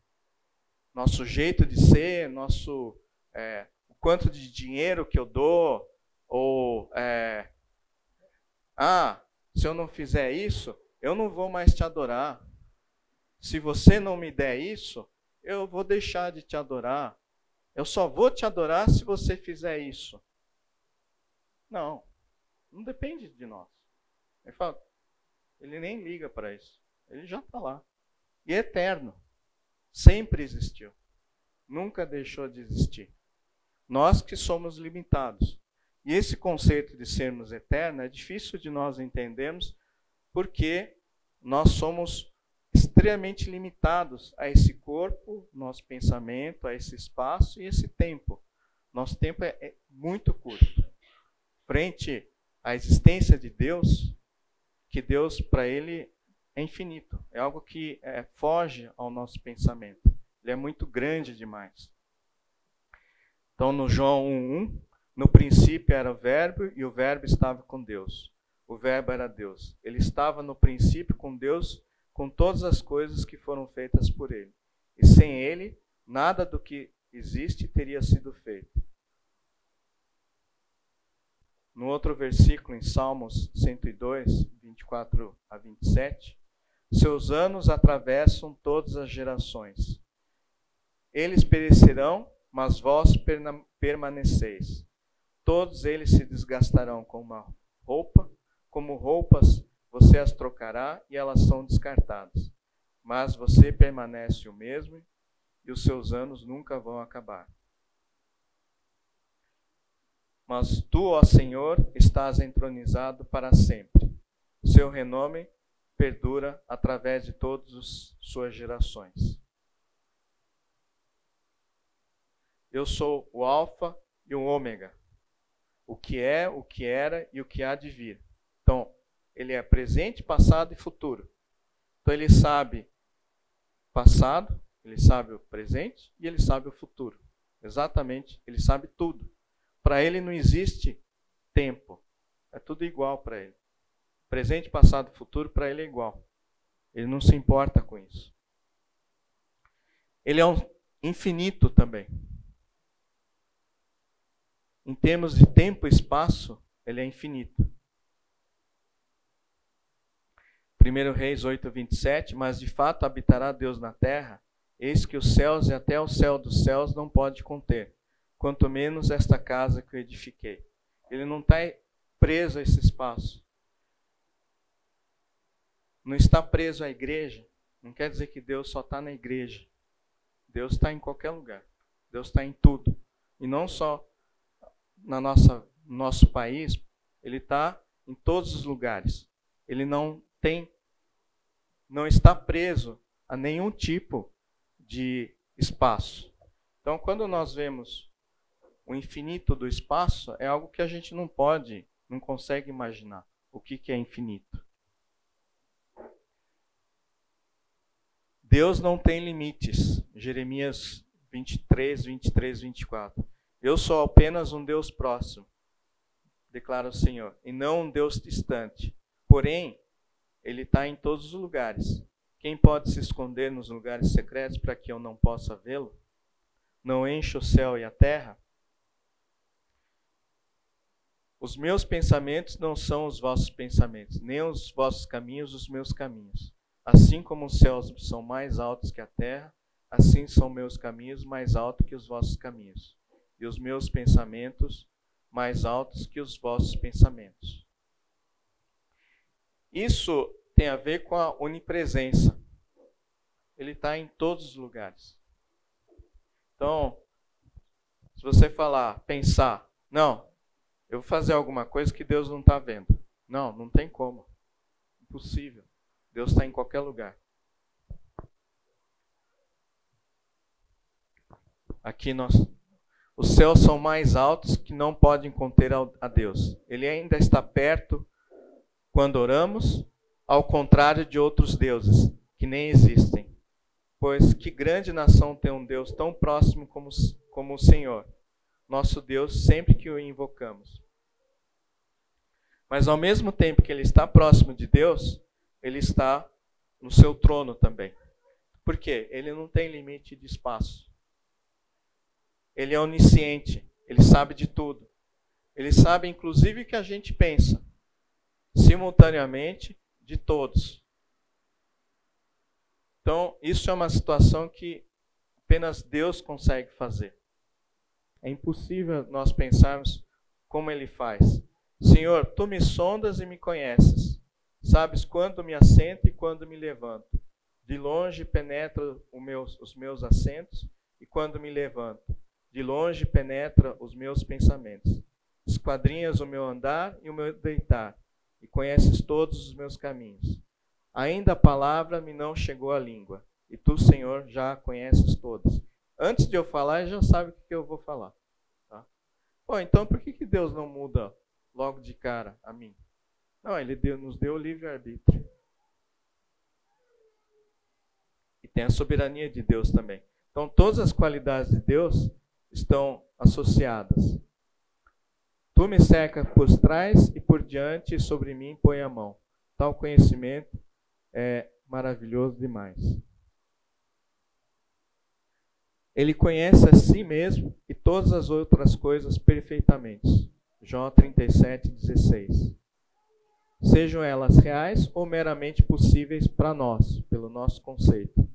nosso 0.95 1.25
jeito 1.25 1.65
de 1.65 1.77
ser, 1.77 2.29
nosso 2.29 2.97
é, 3.34 3.67
o 3.89 3.95
quanto 3.95 4.29
de 4.29 4.49
dinheiro 4.49 5.05
que 5.05 5.19
eu 5.19 5.25
dou, 5.25 5.86
ou 6.25 6.89
é, 6.95 7.51
ah, 8.77 9.21
se 9.53 9.67
eu 9.67 9.73
não 9.73 9.89
fizer 9.89 10.31
isso, 10.31 10.73
eu 11.01 11.13
não 11.13 11.29
vou 11.29 11.49
mais 11.49 11.75
te 11.75 11.84
adorar. 11.84 12.41
Se 13.41 13.60
você 13.60 13.99
não 13.99 14.15
me 14.15 14.31
der 14.31 14.58
isso, 14.58 15.08
eu 15.43 15.67
vou 15.67 15.84
deixar 15.84 16.31
de 16.31 16.41
te 16.41 16.55
adorar. 16.55 17.19
Eu 17.75 17.84
só 17.84 18.08
vou 18.08 18.31
te 18.31 18.45
adorar 18.45 18.89
se 18.89 19.03
você 19.03 19.36
fizer 19.36 19.77
isso. 19.79 20.23
Não, 21.69 22.01
não 22.71 22.81
depende 22.84 23.29
de 23.29 23.45
nós. 23.45 23.67
Ele 24.45 24.55
fala, 24.55 24.81
ele 25.60 25.77
nem 25.77 26.01
liga 26.01 26.29
para 26.29 26.53
isso. 26.53 26.81
Ele 27.10 27.27
já 27.27 27.39
está 27.39 27.60
lá. 27.60 27.84
E 28.45 28.53
é 28.53 28.58
eterno. 28.58 29.13
Sempre 29.95 30.43
existiu. 30.43 30.91
Nunca 31.65 32.05
deixou 32.05 32.49
de 32.49 32.60
existir. 32.60 33.10
Nós 33.88 34.21
que 34.21 34.36
somos 34.36 34.77
limitados. 34.77 35.58
E 36.03 36.13
esse 36.13 36.36
conceito 36.36 36.97
de 36.97 37.05
sermos 37.05 37.53
eternos 37.53 38.03
é 38.03 38.10
difícil 38.10 38.60
de 38.60 38.69
nós 38.69 38.99
entendermos 38.99 39.73
porque 40.34 40.97
nós 41.41 41.71
somos 41.71 42.29
extremamente 42.73 43.49
limitados 43.49 44.34
a 44.38 44.49
esse 44.49 44.73
corpo, 44.73 45.47
nosso 45.53 45.81
pensamento, 45.86 46.67
a 46.67 46.73
esse 46.73 46.93
espaço 46.93 47.62
e 47.62 47.65
esse 47.65 47.88
tempo. 47.88 48.43
Nosso 48.91 49.15
tempo 49.15 49.45
é, 49.45 49.55
é 49.62 49.75
muito 49.89 50.34
curto. 50.34 50.86
Frente 51.65 52.27
à 52.62 52.75
existência 52.75 53.38
de 53.38 53.49
Deus, 53.49 54.13
que 54.89 55.01
Deus 55.01 55.39
para 55.39 55.65
ele 55.65 56.13
é 56.55 56.61
infinito, 56.61 57.19
é 57.31 57.39
algo 57.39 57.59
que 57.59 57.99
é, 58.01 58.23
foge 58.35 58.89
ao 58.95 59.11
nosso 59.11 59.39
pensamento. 59.41 60.09
Ele 60.41 60.53
é 60.53 60.55
muito 60.55 60.87
grande 60.87 61.35
demais. 61.35 61.91
Então, 63.53 63.71
no 63.71 63.89
João 63.89 64.25
1:1, 64.25 64.81
no 65.15 65.27
princípio 65.27 65.95
era 65.95 66.11
o 66.11 66.15
Verbo 66.15 66.71
e 66.75 66.85
o 66.85 66.91
Verbo 66.91 67.25
estava 67.25 67.61
com 67.63 67.81
Deus. 67.81 68.33
O 68.67 68.77
Verbo 68.77 69.11
era 69.11 69.27
Deus. 69.27 69.75
Ele 69.83 69.97
estava 69.97 70.41
no 70.41 70.55
princípio 70.55 71.15
com 71.15 71.35
Deus 71.35 71.83
com 72.13 72.29
todas 72.29 72.63
as 72.63 72.81
coisas 72.81 73.25
que 73.25 73.37
foram 73.37 73.67
feitas 73.67 74.09
por 74.09 74.31
ele. 74.31 74.53
E 74.97 75.05
sem 75.05 75.41
ele, 75.41 75.77
nada 76.07 76.45
do 76.45 76.57
que 76.57 76.89
existe 77.11 77.67
teria 77.67 78.01
sido 78.01 78.31
feito. 78.31 78.83
No 81.75 81.87
outro 81.87 82.15
versículo, 82.15 82.77
em 82.77 82.81
Salmos 82.81 83.51
102, 83.53 84.45
24 84.63 85.37
a 85.49 85.57
27, 85.57 86.37
seus 86.99 87.31
anos 87.31 87.69
atravessam 87.69 88.53
todas 88.62 88.95
as 88.95 89.10
gerações. 89.10 90.01
Eles 91.13 91.43
perecerão, 91.43 92.29
mas 92.51 92.79
vós 92.79 93.13
permaneceis. 93.79 94.86
Todos 95.43 95.86
eles 95.86 96.12
se 96.12 96.25
desgastarão 96.25 97.03
como 97.03 97.25
uma 97.25 97.53
roupa, 97.86 98.29
como 98.69 98.95
roupas 98.95 99.63
você 99.91 100.17
as 100.17 100.34
trocará 100.34 101.01
e 101.10 101.15
elas 101.15 101.41
são 101.41 101.63
descartadas. 101.65 102.51
Mas 103.01 103.36
você 103.36 103.71
permanece 103.71 104.49
o 104.49 104.53
mesmo 104.53 105.01
e 105.63 105.71
os 105.71 105.84
seus 105.84 106.12
anos 106.12 106.45
nunca 106.45 106.79
vão 106.79 106.99
acabar. 106.99 107.47
Mas 110.47 110.81
tu, 110.91 111.05
ó 111.05 111.23
Senhor, 111.23 111.79
estás 111.95 112.39
entronizado 112.39 113.23
para 113.23 113.53
sempre. 113.53 114.13
Seu 114.63 114.89
renome 114.89 115.47
perdura 115.97 116.62
através 116.67 117.25
de 117.25 117.34
todas 117.34 117.73
as 117.73 118.17
suas 118.21 118.53
gerações. 118.55 119.39
Eu 122.71 122.86
sou 122.86 123.29
o 123.31 123.45
Alfa 123.45 123.97
e 124.27 124.36
o 124.36 124.43
Ômega, 124.43 124.93
o 125.88 125.95
que 125.95 126.19
é, 126.19 126.49
o 126.49 126.63
que 126.63 126.86
era 126.86 127.27
e 127.31 127.39
o 127.39 127.45
que 127.45 127.63
há 127.63 127.75
de 127.75 127.89
vir. 127.89 128.21
Então, 128.62 128.93
ele 129.36 129.53
é 129.53 129.62
presente, 129.62 130.23
passado 130.23 130.73
e 130.73 130.75
futuro. 130.75 131.29
Então 132.01 132.13
ele 132.13 132.29
sabe 132.29 132.88
passado, 133.91 134.62
ele 134.84 134.99
sabe 134.99 135.34
o 135.34 135.39
presente 135.39 136.13
e 136.19 136.27
ele 136.27 136.39
sabe 136.39 136.67
o 136.67 136.71
futuro. 136.71 137.19
Exatamente, 137.62 138.41
ele 138.45 138.60
sabe 138.60 138.88
tudo. 138.88 139.27
Para 139.81 140.03
ele 140.03 140.21
não 140.21 140.31
existe 140.31 141.01
tempo. 141.53 142.01
É 142.51 142.60
tudo 142.60 142.86
igual 142.86 143.17
para 143.17 143.41
ele. 143.41 143.55
Presente, 144.36 144.69
passado 144.69 145.10
e 145.13 145.17
futuro 145.17 145.50
para 145.50 145.71
ele 145.71 145.82
é 145.82 145.86
igual. 145.86 146.21
Ele 146.93 147.08
não 147.08 147.21
se 147.21 147.34
importa 147.34 147.82
com 147.82 147.98
isso. 147.98 148.36
Ele 150.26 150.41
é 150.41 150.45
um 150.45 150.60
infinito 151.02 151.69
também. 151.69 152.06
Em 154.86 154.93
termos 154.93 155.38
de 155.38 155.45
tempo 155.48 155.88
e 155.88 155.89
espaço, 155.89 156.62
ele 156.86 157.00
é 157.00 157.06
infinito. 157.06 157.65
1 160.86 161.13
Reis 161.13 161.45
8, 161.45 161.71
27, 161.71 162.36
mas 162.36 162.60
de 162.60 162.67
fato 162.67 163.06
habitará 163.06 163.54
Deus 163.54 163.80
na 163.80 163.93
terra, 163.93 164.41
eis 164.78 165.06
que 165.06 165.15
os 165.15 165.34
céus 165.34 165.69
e 165.69 165.74
até 165.74 165.98
o 165.98 166.10
céu 166.10 166.38
dos 166.38 166.65
céus 166.65 166.93
não 166.93 167.08
pode 167.08 167.41
conter, 167.41 167.95
quanto 168.38 168.69
menos 168.69 169.12
esta 169.12 169.39
casa 169.39 169.82
que 169.82 169.95
eu 169.95 170.02
edifiquei. 170.02 170.62
Ele 171.10 171.24
não 171.24 171.39
está 171.39 171.56
preso 172.19 172.60
a 172.60 172.62
esse 172.62 172.82
espaço. 172.82 173.44
Não 176.05 176.15
está 176.15 176.41
preso 176.41 176.83
à 176.83 176.89
igreja. 176.89 177.45
Não 177.81 177.91
quer 177.91 178.09
dizer 178.09 178.27
que 178.27 178.39
Deus 178.39 178.69
só 178.69 178.81
está 178.81 179.01
na 179.01 179.11
igreja. 179.11 179.67
Deus 180.47 180.73
está 180.73 180.93
em 180.93 180.99
qualquer 180.99 181.31
lugar. 181.31 181.63
Deus 182.11 182.27
está 182.27 182.45
em 182.45 182.53
tudo. 182.53 182.95
E 183.39 183.47
não 183.47 183.67
só 183.67 184.07
na 185.03 185.19
nossa 185.19 185.67
nosso 185.85 186.27
país, 186.27 186.79
ele 187.21 187.37
está 187.37 187.79
em 188.07 188.13
todos 188.13 188.55
os 188.55 188.63
lugares. 188.63 189.27
Ele 189.67 189.85
não 189.85 190.21
tem 190.39 190.71
não 191.89 192.07
está 192.07 192.33
preso 192.33 192.99
a 193.27 193.35
nenhum 193.35 193.71
tipo 193.71 194.31
de 194.79 195.35
espaço. 195.57 196.33
Então, 196.81 196.97
quando 196.97 197.27
nós 197.27 197.53
vemos 197.53 198.09
o 198.85 198.95
infinito 198.95 199.55
do 199.55 199.67
espaço, 199.67 200.35
é 200.39 200.47
algo 200.47 200.67
que 200.67 200.81
a 200.81 200.87
gente 200.87 201.13
não 201.13 201.27
pode, 201.27 201.87
não 202.07 202.19
consegue 202.19 202.69
imaginar 202.69 203.25
o 203.51 203.59
que, 203.59 203.77
que 203.77 203.91
é 203.91 203.97
infinito. 203.97 204.64
Deus 208.55 208.79
não 208.79 208.97
tem 208.97 209.19
limites. 209.19 210.01
Jeremias 210.15 211.05
23, 211.29 212.05
23, 212.05 212.61
24. 212.61 213.27
Eu 213.61 213.77
sou 213.77 214.01
apenas 214.01 214.53
um 214.53 214.63
Deus 214.63 214.89
próximo, 214.89 215.45
declara 216.53 216.87
o 216.87 216.93
Senhor, 216.93 217.35
e 217.43 217.51
não 217.51 217.81
um 217.81 217.91
Deus 217.91 218.17
distante. 218.17 218.95
Porém, 219.27 219.77
ele 220.41 220.61
está 220.61 220.87
em 220.87 220.95
todos 220.95 221.25
os 221.25 221.33
lugares. 221.33 222.01
Quem 222.39 222.55
pode 222.55 222.93
se 222.93 222.99
esconder 223.01 223.51
nos 223.51 223.67
lugares 223.67 224.13
secretos 224.13 224.57
para 224.57 224.73
que 224.73 224.89
eu 224.89 224.99
não 224.99 225.17
possa 225.17 225.57
vê-lo? 225.57 225.93
Não 226.81 227.05
enche 227.05 227.37
o 227.37 227.41
céu 227.41 227.77
e 227.77 227.83
a 227.83 227.91
terra? 227.91 228.37
Os 231.41 231.57
meus 231.57 231.83
pensamentos 231.83 232.57
não 232.57 232.73
são 232.73 233.05
os 233.05 233.19
vossos 233.19 233.49
pensamentos, 233.49 234.21
nem 234.21 234.41
os 234.41 234.71
vossos 234.71 235.05
caminhos 235.05 235.53
os 235.53 235.67
meus 235.67 235.91
caminhos. 235.91 236.54
Assim 236.86 237.24
como 237.24 237.48
os 237.48 237.58
céus 237.58 237.91
são 237.98 238.21
mais 238.21 238.60
altos 238.60 238.91
que 238.91 239.02
a 239.02 239.08
terra, 239.08 239.52
assim 239.89 240.28
são 240.28 240.50
meus 240.50 240.78
caminhos 240.78 241.26
mais 241.26 241.56
altos 241.56 241.88
que 241.88 241.95
os 241.95 242.08
vossos 242.08 242.38
caminhos, 242.38 242.95
e 243.39 243.48
os 243.48 243.58
meus 243.58 243.89
pensamentos 243.89 244.88
mais 245.32 245.65
altos 245.65 246.06
que 246.06 246.21
os 246.21 246.38
vossos 246.38 246.76
pensamentos. 246.76 247.65
Isso 249.74 250.34
tem 250.56 250.69
a 250.69 250.78
ver 250.78 251.04
com 251.04 251.15
a 251.15 251.36
onipresença. 251.41 252.39
Ele 253.58 253.71
está 253.71 253.98
em 253.98 254.08
todos 254.08 254.52
os 254.52 254.56
lugares. 254.56 255.17
Então, 256.56 256.98
se 258.15 258.24
você 258.24 258.50
falar, 258.50 259.00
pensar, 259.02 259.69
não, 259.91 260.26
eu 260.88 261.00
vou 261.00 261.08
fazer 261.08 261.34
alguma 261.34 261.65
coisa 261.65 261.93
que 261.93 262.04
Deus 262.04 262.30
não 262.30 262.39
está 262.39 262.60
vendo. 262.60 262.88
Não, 263.28 263.52
não 263.52 263.69
tem 263.69 263.89
como. 263.89 264.26
Impossível. 265.02 265.65
Deus 266.15 266.32
está 266.32 266.45
em 266.45 266.51
qualquer 266.51 266.80
lugar. 266.80 267.17
Aqui 271.84 272.13
nós, 272.13 272.34
os 273.17 273.36
céus 273.36 273.60
são 273.60 273.78
mais 273.78 274.15
altos 274.15 274.56
que 274.56 274.73
não 274.73 274.95
podem 274.95 275.30
conter 275.30 275.73
a 275.73 276.08
Deus. 276.08 276.58
Ele 276.69 276.88
ainda 276.88 277.17
está 277.17 277.43
perto 277.43 278.08
quando 278.93 279.17
oramos, 279.17 279.86
ao 280.25 280.41
contrário 280.41 281.06
de 281.06 281.19
outros 281.19 281.58
deuses 281.58 282.10
que 282.38 282.47
nem 282.47 282.69
existem. 282.69 283.30
Pois 283.99 284.34
que 284.34 284.49
grande 284.49 284.93
nação 284.93 285.36
tem 285.36 285.51
um 285.51 285.65
Deus 285.65 285.91
tão 285.91 286.13
próximo 286.13 286.65
como, 286.65 286.89
como 287.30 287.56
o 287.56 287.60
Senhor, 287.60 288.08
nosso 288.69 289.01
Deus 289.01 289.45
sempre 289.45 289.75
que 289.75 289.89
o 289.89 289.99
invocamos. 289.99 290.82
Mas 292.69 292.88
ao 292.88 292.95
mesmo 292.95 293.34
tempo 293.34 293.62
que 293.62 293.71
ele 293.71 293.82
está 293.82 294.08
próximo 294.08 294.54
de 294.54 294.65
Deus, 294.65 295.21
ele 295.65 295.80
está 295.80 296.30
no 296.80 296.91
seu 296.91 297.15
trono 297.15 297.56
também. 297.56 297.91
Por 298.63 298.78
quê? 298.78 299.08
Ele 299.10 299.34
não 299.34 299.47
tem 299.47 299.67
limite 299.67 300.15
de 300.15 300.23
espaço. 300.23 300.88
Ele 302.56 302.75
é 302.75 302.80
onisciente, 302.80 303.67
ele 303.88 304.04
sabe 304.04 304.36
de 304.36 304.45
tudo. 304.45 304.88
Ele 305.56 305.71
sabe 305.71 306.08
inclusive 306.08 306.62
o 306.62 306.65
que 306.65 306.75
a 306.75 306.84
gente 306.84 307.12
pensa, 307.12 307.60
simultaneamente 308.56 309.75
de 310.01 310.17
todos. 310.17 310.84
Então, 313.01 313.36
isso 313.41 313.67
é 313.67 313.73
uma 313.73 313.89
situação 313.89 314.47
que 314.47 314.86
apenas 315.36 315.82
Deus 315.82 316.21
consegue 316.21 316.69
fazer. 316.75 317.17
É 318.21 318.30
impossível 318.30 319.04
nós 319.08 319.32
pensarmos 319.32 320.06
como 320.47 320.69
ele 320.69 320.86
faz. 320.86 321.41
Senhor, 321.82 322.23
tu 322.23 322.45
me 322.45 322.62
sondas 322.62 323.19
e 323.19 323.25
me 323.25 323.38
conheces. 323.39 324.14
Sabes 324.65 325.06
quando 325.06 325.43
me 325.43 325.54
assento 325.54 326.08
e 326.08 326.12
quando 326.12 326.47
me 326.47 326.56
levanto. 326.56 327.21
De 327.63 327.78
longe 327.78 328.25
penetra 328.25 328.97
meus, 329.13 329.60
os 329.62 329.75
meus 329.75 330.04
assentos 330.04 330.67
e 330.99 331.06
quando 331.06 331.39
me 331.39 331.51
levanto. 331.51 332.17
De 332.51 332.63
longe 332.63 333.06
penetra 333.06 333.78
os 333.80 333.93
meus 333.93 334.23
pensamentos. 334.23 335.04
Esquadrinhas 335.45 336.19
o 336.19 336.25
meu 336.25 336.43
andar 336.43 336.97
e 337.04 337.12
o 337.12 337.13
meu 337.13 337.32
deitar, 337.32 337.95
e 338.41 338.47
conheces 338.47 339.01
todos 339.01 339.47
os 339.47 339.54
meus 339.54 339.78
caminhos. 339.78 340.41
Ainda 340.91 341.34
a 341.34 341.36
palavra 341.36 342.01
me 342.01 342.12
não 342.12 342.36
chegou 342.36 342.71
à 342.71 342.80
língua, 342.80 343.23
e 343.47 343.56
tu, 343.56 343.78
Senhor, 343.78 344.28
já 344.28 344.54
a 344.54 344.56
conheces 344.56 345.13
todas. 345.15 345.62
Antes 345.99 346.28
de 346.28 346.36
eu 346.36 346.43
falar, 346.43 346.88
já 346.88 347.04
sabe 347.04 347.30
o 347.30 347.34
que 347.47 347.54
eu 347.54 347.63
vou 347.63 347.78
falar. 347.78 348.12
Tá? 348.67 348.84
Bom, 349.47 349.60
então 349.60 349.86
por 349.86 349.99
que, 349.99 350.12
que 350.12 350.25
Deus 350.25 350.51
não 350.51 350.67
muda 350.67 351.13
logo 351.54 351.80
de 351.82 351.93
cara 351.93 352.36
a 352.43 352.51
mim? 352.51 352.75
Não, 353.45 353.60
ele 353.60 353.75
deu, 353.75 353.95
nos 353.95 354.17
deu 354.17 354.34
o 354.34 354.39
livre-arbítrio. 354.39 355.23
E 358.43 358.47
tem 358.47 358.63
a 358.63 358.71
soberania 358.71 359.29
de 359.29 359.43
Deus 359.43 359.71
também. 359.71 360.01
Então, 360.31 360.49
todas 360.49 360.79
as 360.79 360.91
qualidades 360.91 361.51
de 361.51 361.62
Deus 361.62 362.10
estão 362.51 363.03
associadas. 363.19 364.19
Tu 365.53 365.67
me 365.67 365.79
cerca 365.79 366.25
por 366.25 366.47
trás 366.58 367.10
e 367.10 367.19
por 367.19 367.43
diante, 367.43 367.93
e 367.93 367.99
sobre 367.99 368.34
mim 368.34 368.58
põe 368.63 368.81
a 368.81 368.89
mão. 368.89 369.15
Tal 369.55 369.75
conhecimento 369.75 370.60
é 371.13 371.47
maravilhoso 371.67 372.39
demais. 372.39 372.99
Ele 375.95 376.15
conhece 376.15 376.67
a 376.67 376.73
si 376.73 377.03
mesmo 377.03 377.55
e 377.69 377.75
todas 377.75 378.12
as 378.12 378.31
outras 378.31 378.75
coisas 378.75 379.19
perfeitamente. 379.19 380.34
Jó 380.63 380.89
37, 380.89 381.69
16. 381.69 382.64
Sejam 383.65 384.04
elas 384.04 384.38
reais 384.38 384.91
ou 384.93 385.08
meramente 385.08 385.63
possíveis 385.63 386.28
para 386.28 386.54
nós, 386.54 387.01
pelo 387.10 387.28
nosso 387.28 387.62
conceito, 387.63 388.30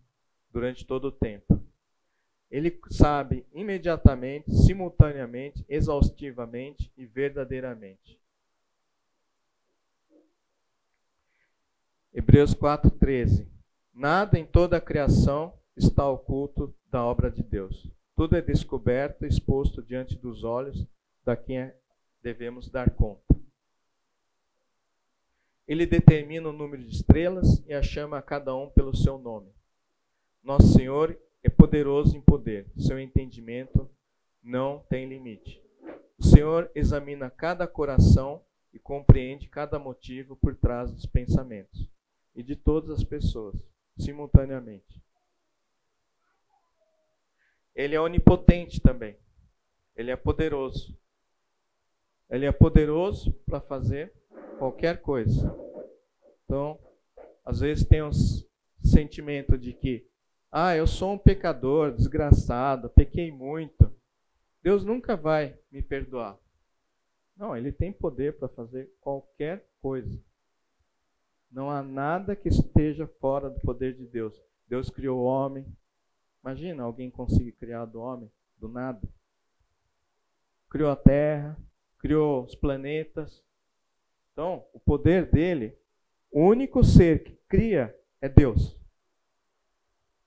durante 0.52 0.84
todo 0.84 1.04
o 1.04 1.12
tempo. 1.12 1.62
Ele 2.50 2.76
sabe 2.90 3.46
imediatamente, 3.52 4.52
simultaneamente, 4.52 5.64
exaustivamente 5.68 6.92
e 6.96 7.06
verdadeiramente. 7.06 8.18
Hebreus 12.12 12.52
4,13. 12.52 13.46
Nada 13.94 14.36
em 14.36 14.44
toda 14.44 14.78
a 14.78 14.80
criação 14.80 15.54
está 15.76 16.08
oculto 16.08 16.74
da 16.90 17.04
obra 17.04 17.30
de 17.30 17.44
Deus. 17.44 17.88
Tudo 18.16 18.36
é 18.36 18.42
descoberto 18.42 19.24
exposto 19.24 19.80
diante 19.80 20.16
dos 20.16 20.42
olhos 20.42 20.84
da 21.24 21.36
quem 21.36 21.72
devemos 22.20 22.68
dar 22.68 22.90
conta. 22.90 23.39
Ele 25.70 25.86
determina 25.86 26.48
o 26.48 26.52
número 26.52 26.82
de 26.82 26.96
estrelas 26.96 27.64
e 27.64 27.72
a 27.72 27.80
chama 27.80 28.18
a 28.18 28.22
cada 28.22 28.52
um 28.56 28.68
pelo 28.68 28.92
seu 28.92 29.16
nome. 29.16 29.54
Nosso 30.42 30.66
Senhor 30.72 31.16
é 31.44 31.48
poderoso 31.48 32.16
em 32.16 32.20
poder, 32.20 32.68
seu 32.76 32.98
entendimento 32.98 33.88
não 34.42 34.80
tem 34.90 35.08
limite. 35.08 35.62
O 36.18 36.24
Senhor 36.24 36.68
examina 36.74 37.30
cada 37.30 37.68
coração 37.68 38.44
e 38.74 38.80
compreende 38.80 39.48
cada 39.48 39.78
motivo 39.78 40.34
por 40.34 40.56
trás 40.56 40.90
dos 40.90 41.06
pensamentos 41.06 41.88
e 42.34 42.42
de 42.42 42.56
todas 42.56 42.90
as 42.90 43.04
pessoas, 43.04 43.54
simultaneamente. 43.96 45.00
Ele 47.76 47.94
é 47.94 48.00
onipotente 48.00 48.80
também. 48.80 49.16
Ele 49.94 50.10
é 50.10 50.16
poderoso. 50.16 50.98
Ele 52.28 52.44
é 52.44 52.50
poderoso 52.50 53.32
para 53.46 53.60
fazer 53.60 54.19
qualquer 54.58 55.00
coisa. 55.00 55.54
Então, 56.44 56.78
às 57.44 57.60
vezes 57.60 57.84
tem 57.84 58.02
um 58.02 58.10
sentimento 58.82 59.56
de 59.56 59.72
que, 59.72 60.06
ah, 60.50 60.76
eu 60.76 60.86
sou 60.86 61.12
um 61.12 61.18
pecador, 61.18 61.92
desgraçado, 61.92 62.90
pequei 62.90 63.30
muito. 63.30 63.92
Deus 64.62 64.84
nunca 64.84 65.16
vai 65.16 65.58
me 65.70 65.82
perdoar. 65.82 66.38
Não, 67.36 67.56
ele 67.56 67.72
tem 67.72 67.92
poder 67.92 68.38
para 68.38 68.48
fazer 68.48 68.92
qualquer 69.00 69.66
coisa. 69.80 70.22
Não 71.50 71.70
há 71.70 71.82
nada 71.82 72.36
que 72.36 72.48
esteja 72.48 73.06
fora 73.06 73.48
do 73.48 73.58
poder 73.60 73.94
de 73.94 74.06
Deus. 74.06 74.38
Deus 74.68 74.90
criou 74.90 75.20
o 75.20 75.24
homem. 75.24 75.66
Imagina 76.44 76.82
alguém 76.82 77.10
conseguir 77.10 77.52
criar 77.52 77.86
do 77.86 78.00
homem 78.00 78.30
do 78.56 78.68
nada. 78.68 79.00
Criou 80.68 80.90
a 80.90 80.96
terra, 80.96 81.58
criou 81.98 82.44
os 82.44 82.54
planetas. 82.54 83.42
Então, 84.32 84.64
o 84.72 84.80
poder 84.80 85.30
dele, 85.30 85.76
o 86.30 86.40
único 86.40 86.84
ser 86.84 87.24
que 87.24 87.32
cria 87.48 87.94
é 88.20 88.28
Deus. 88.28 88.78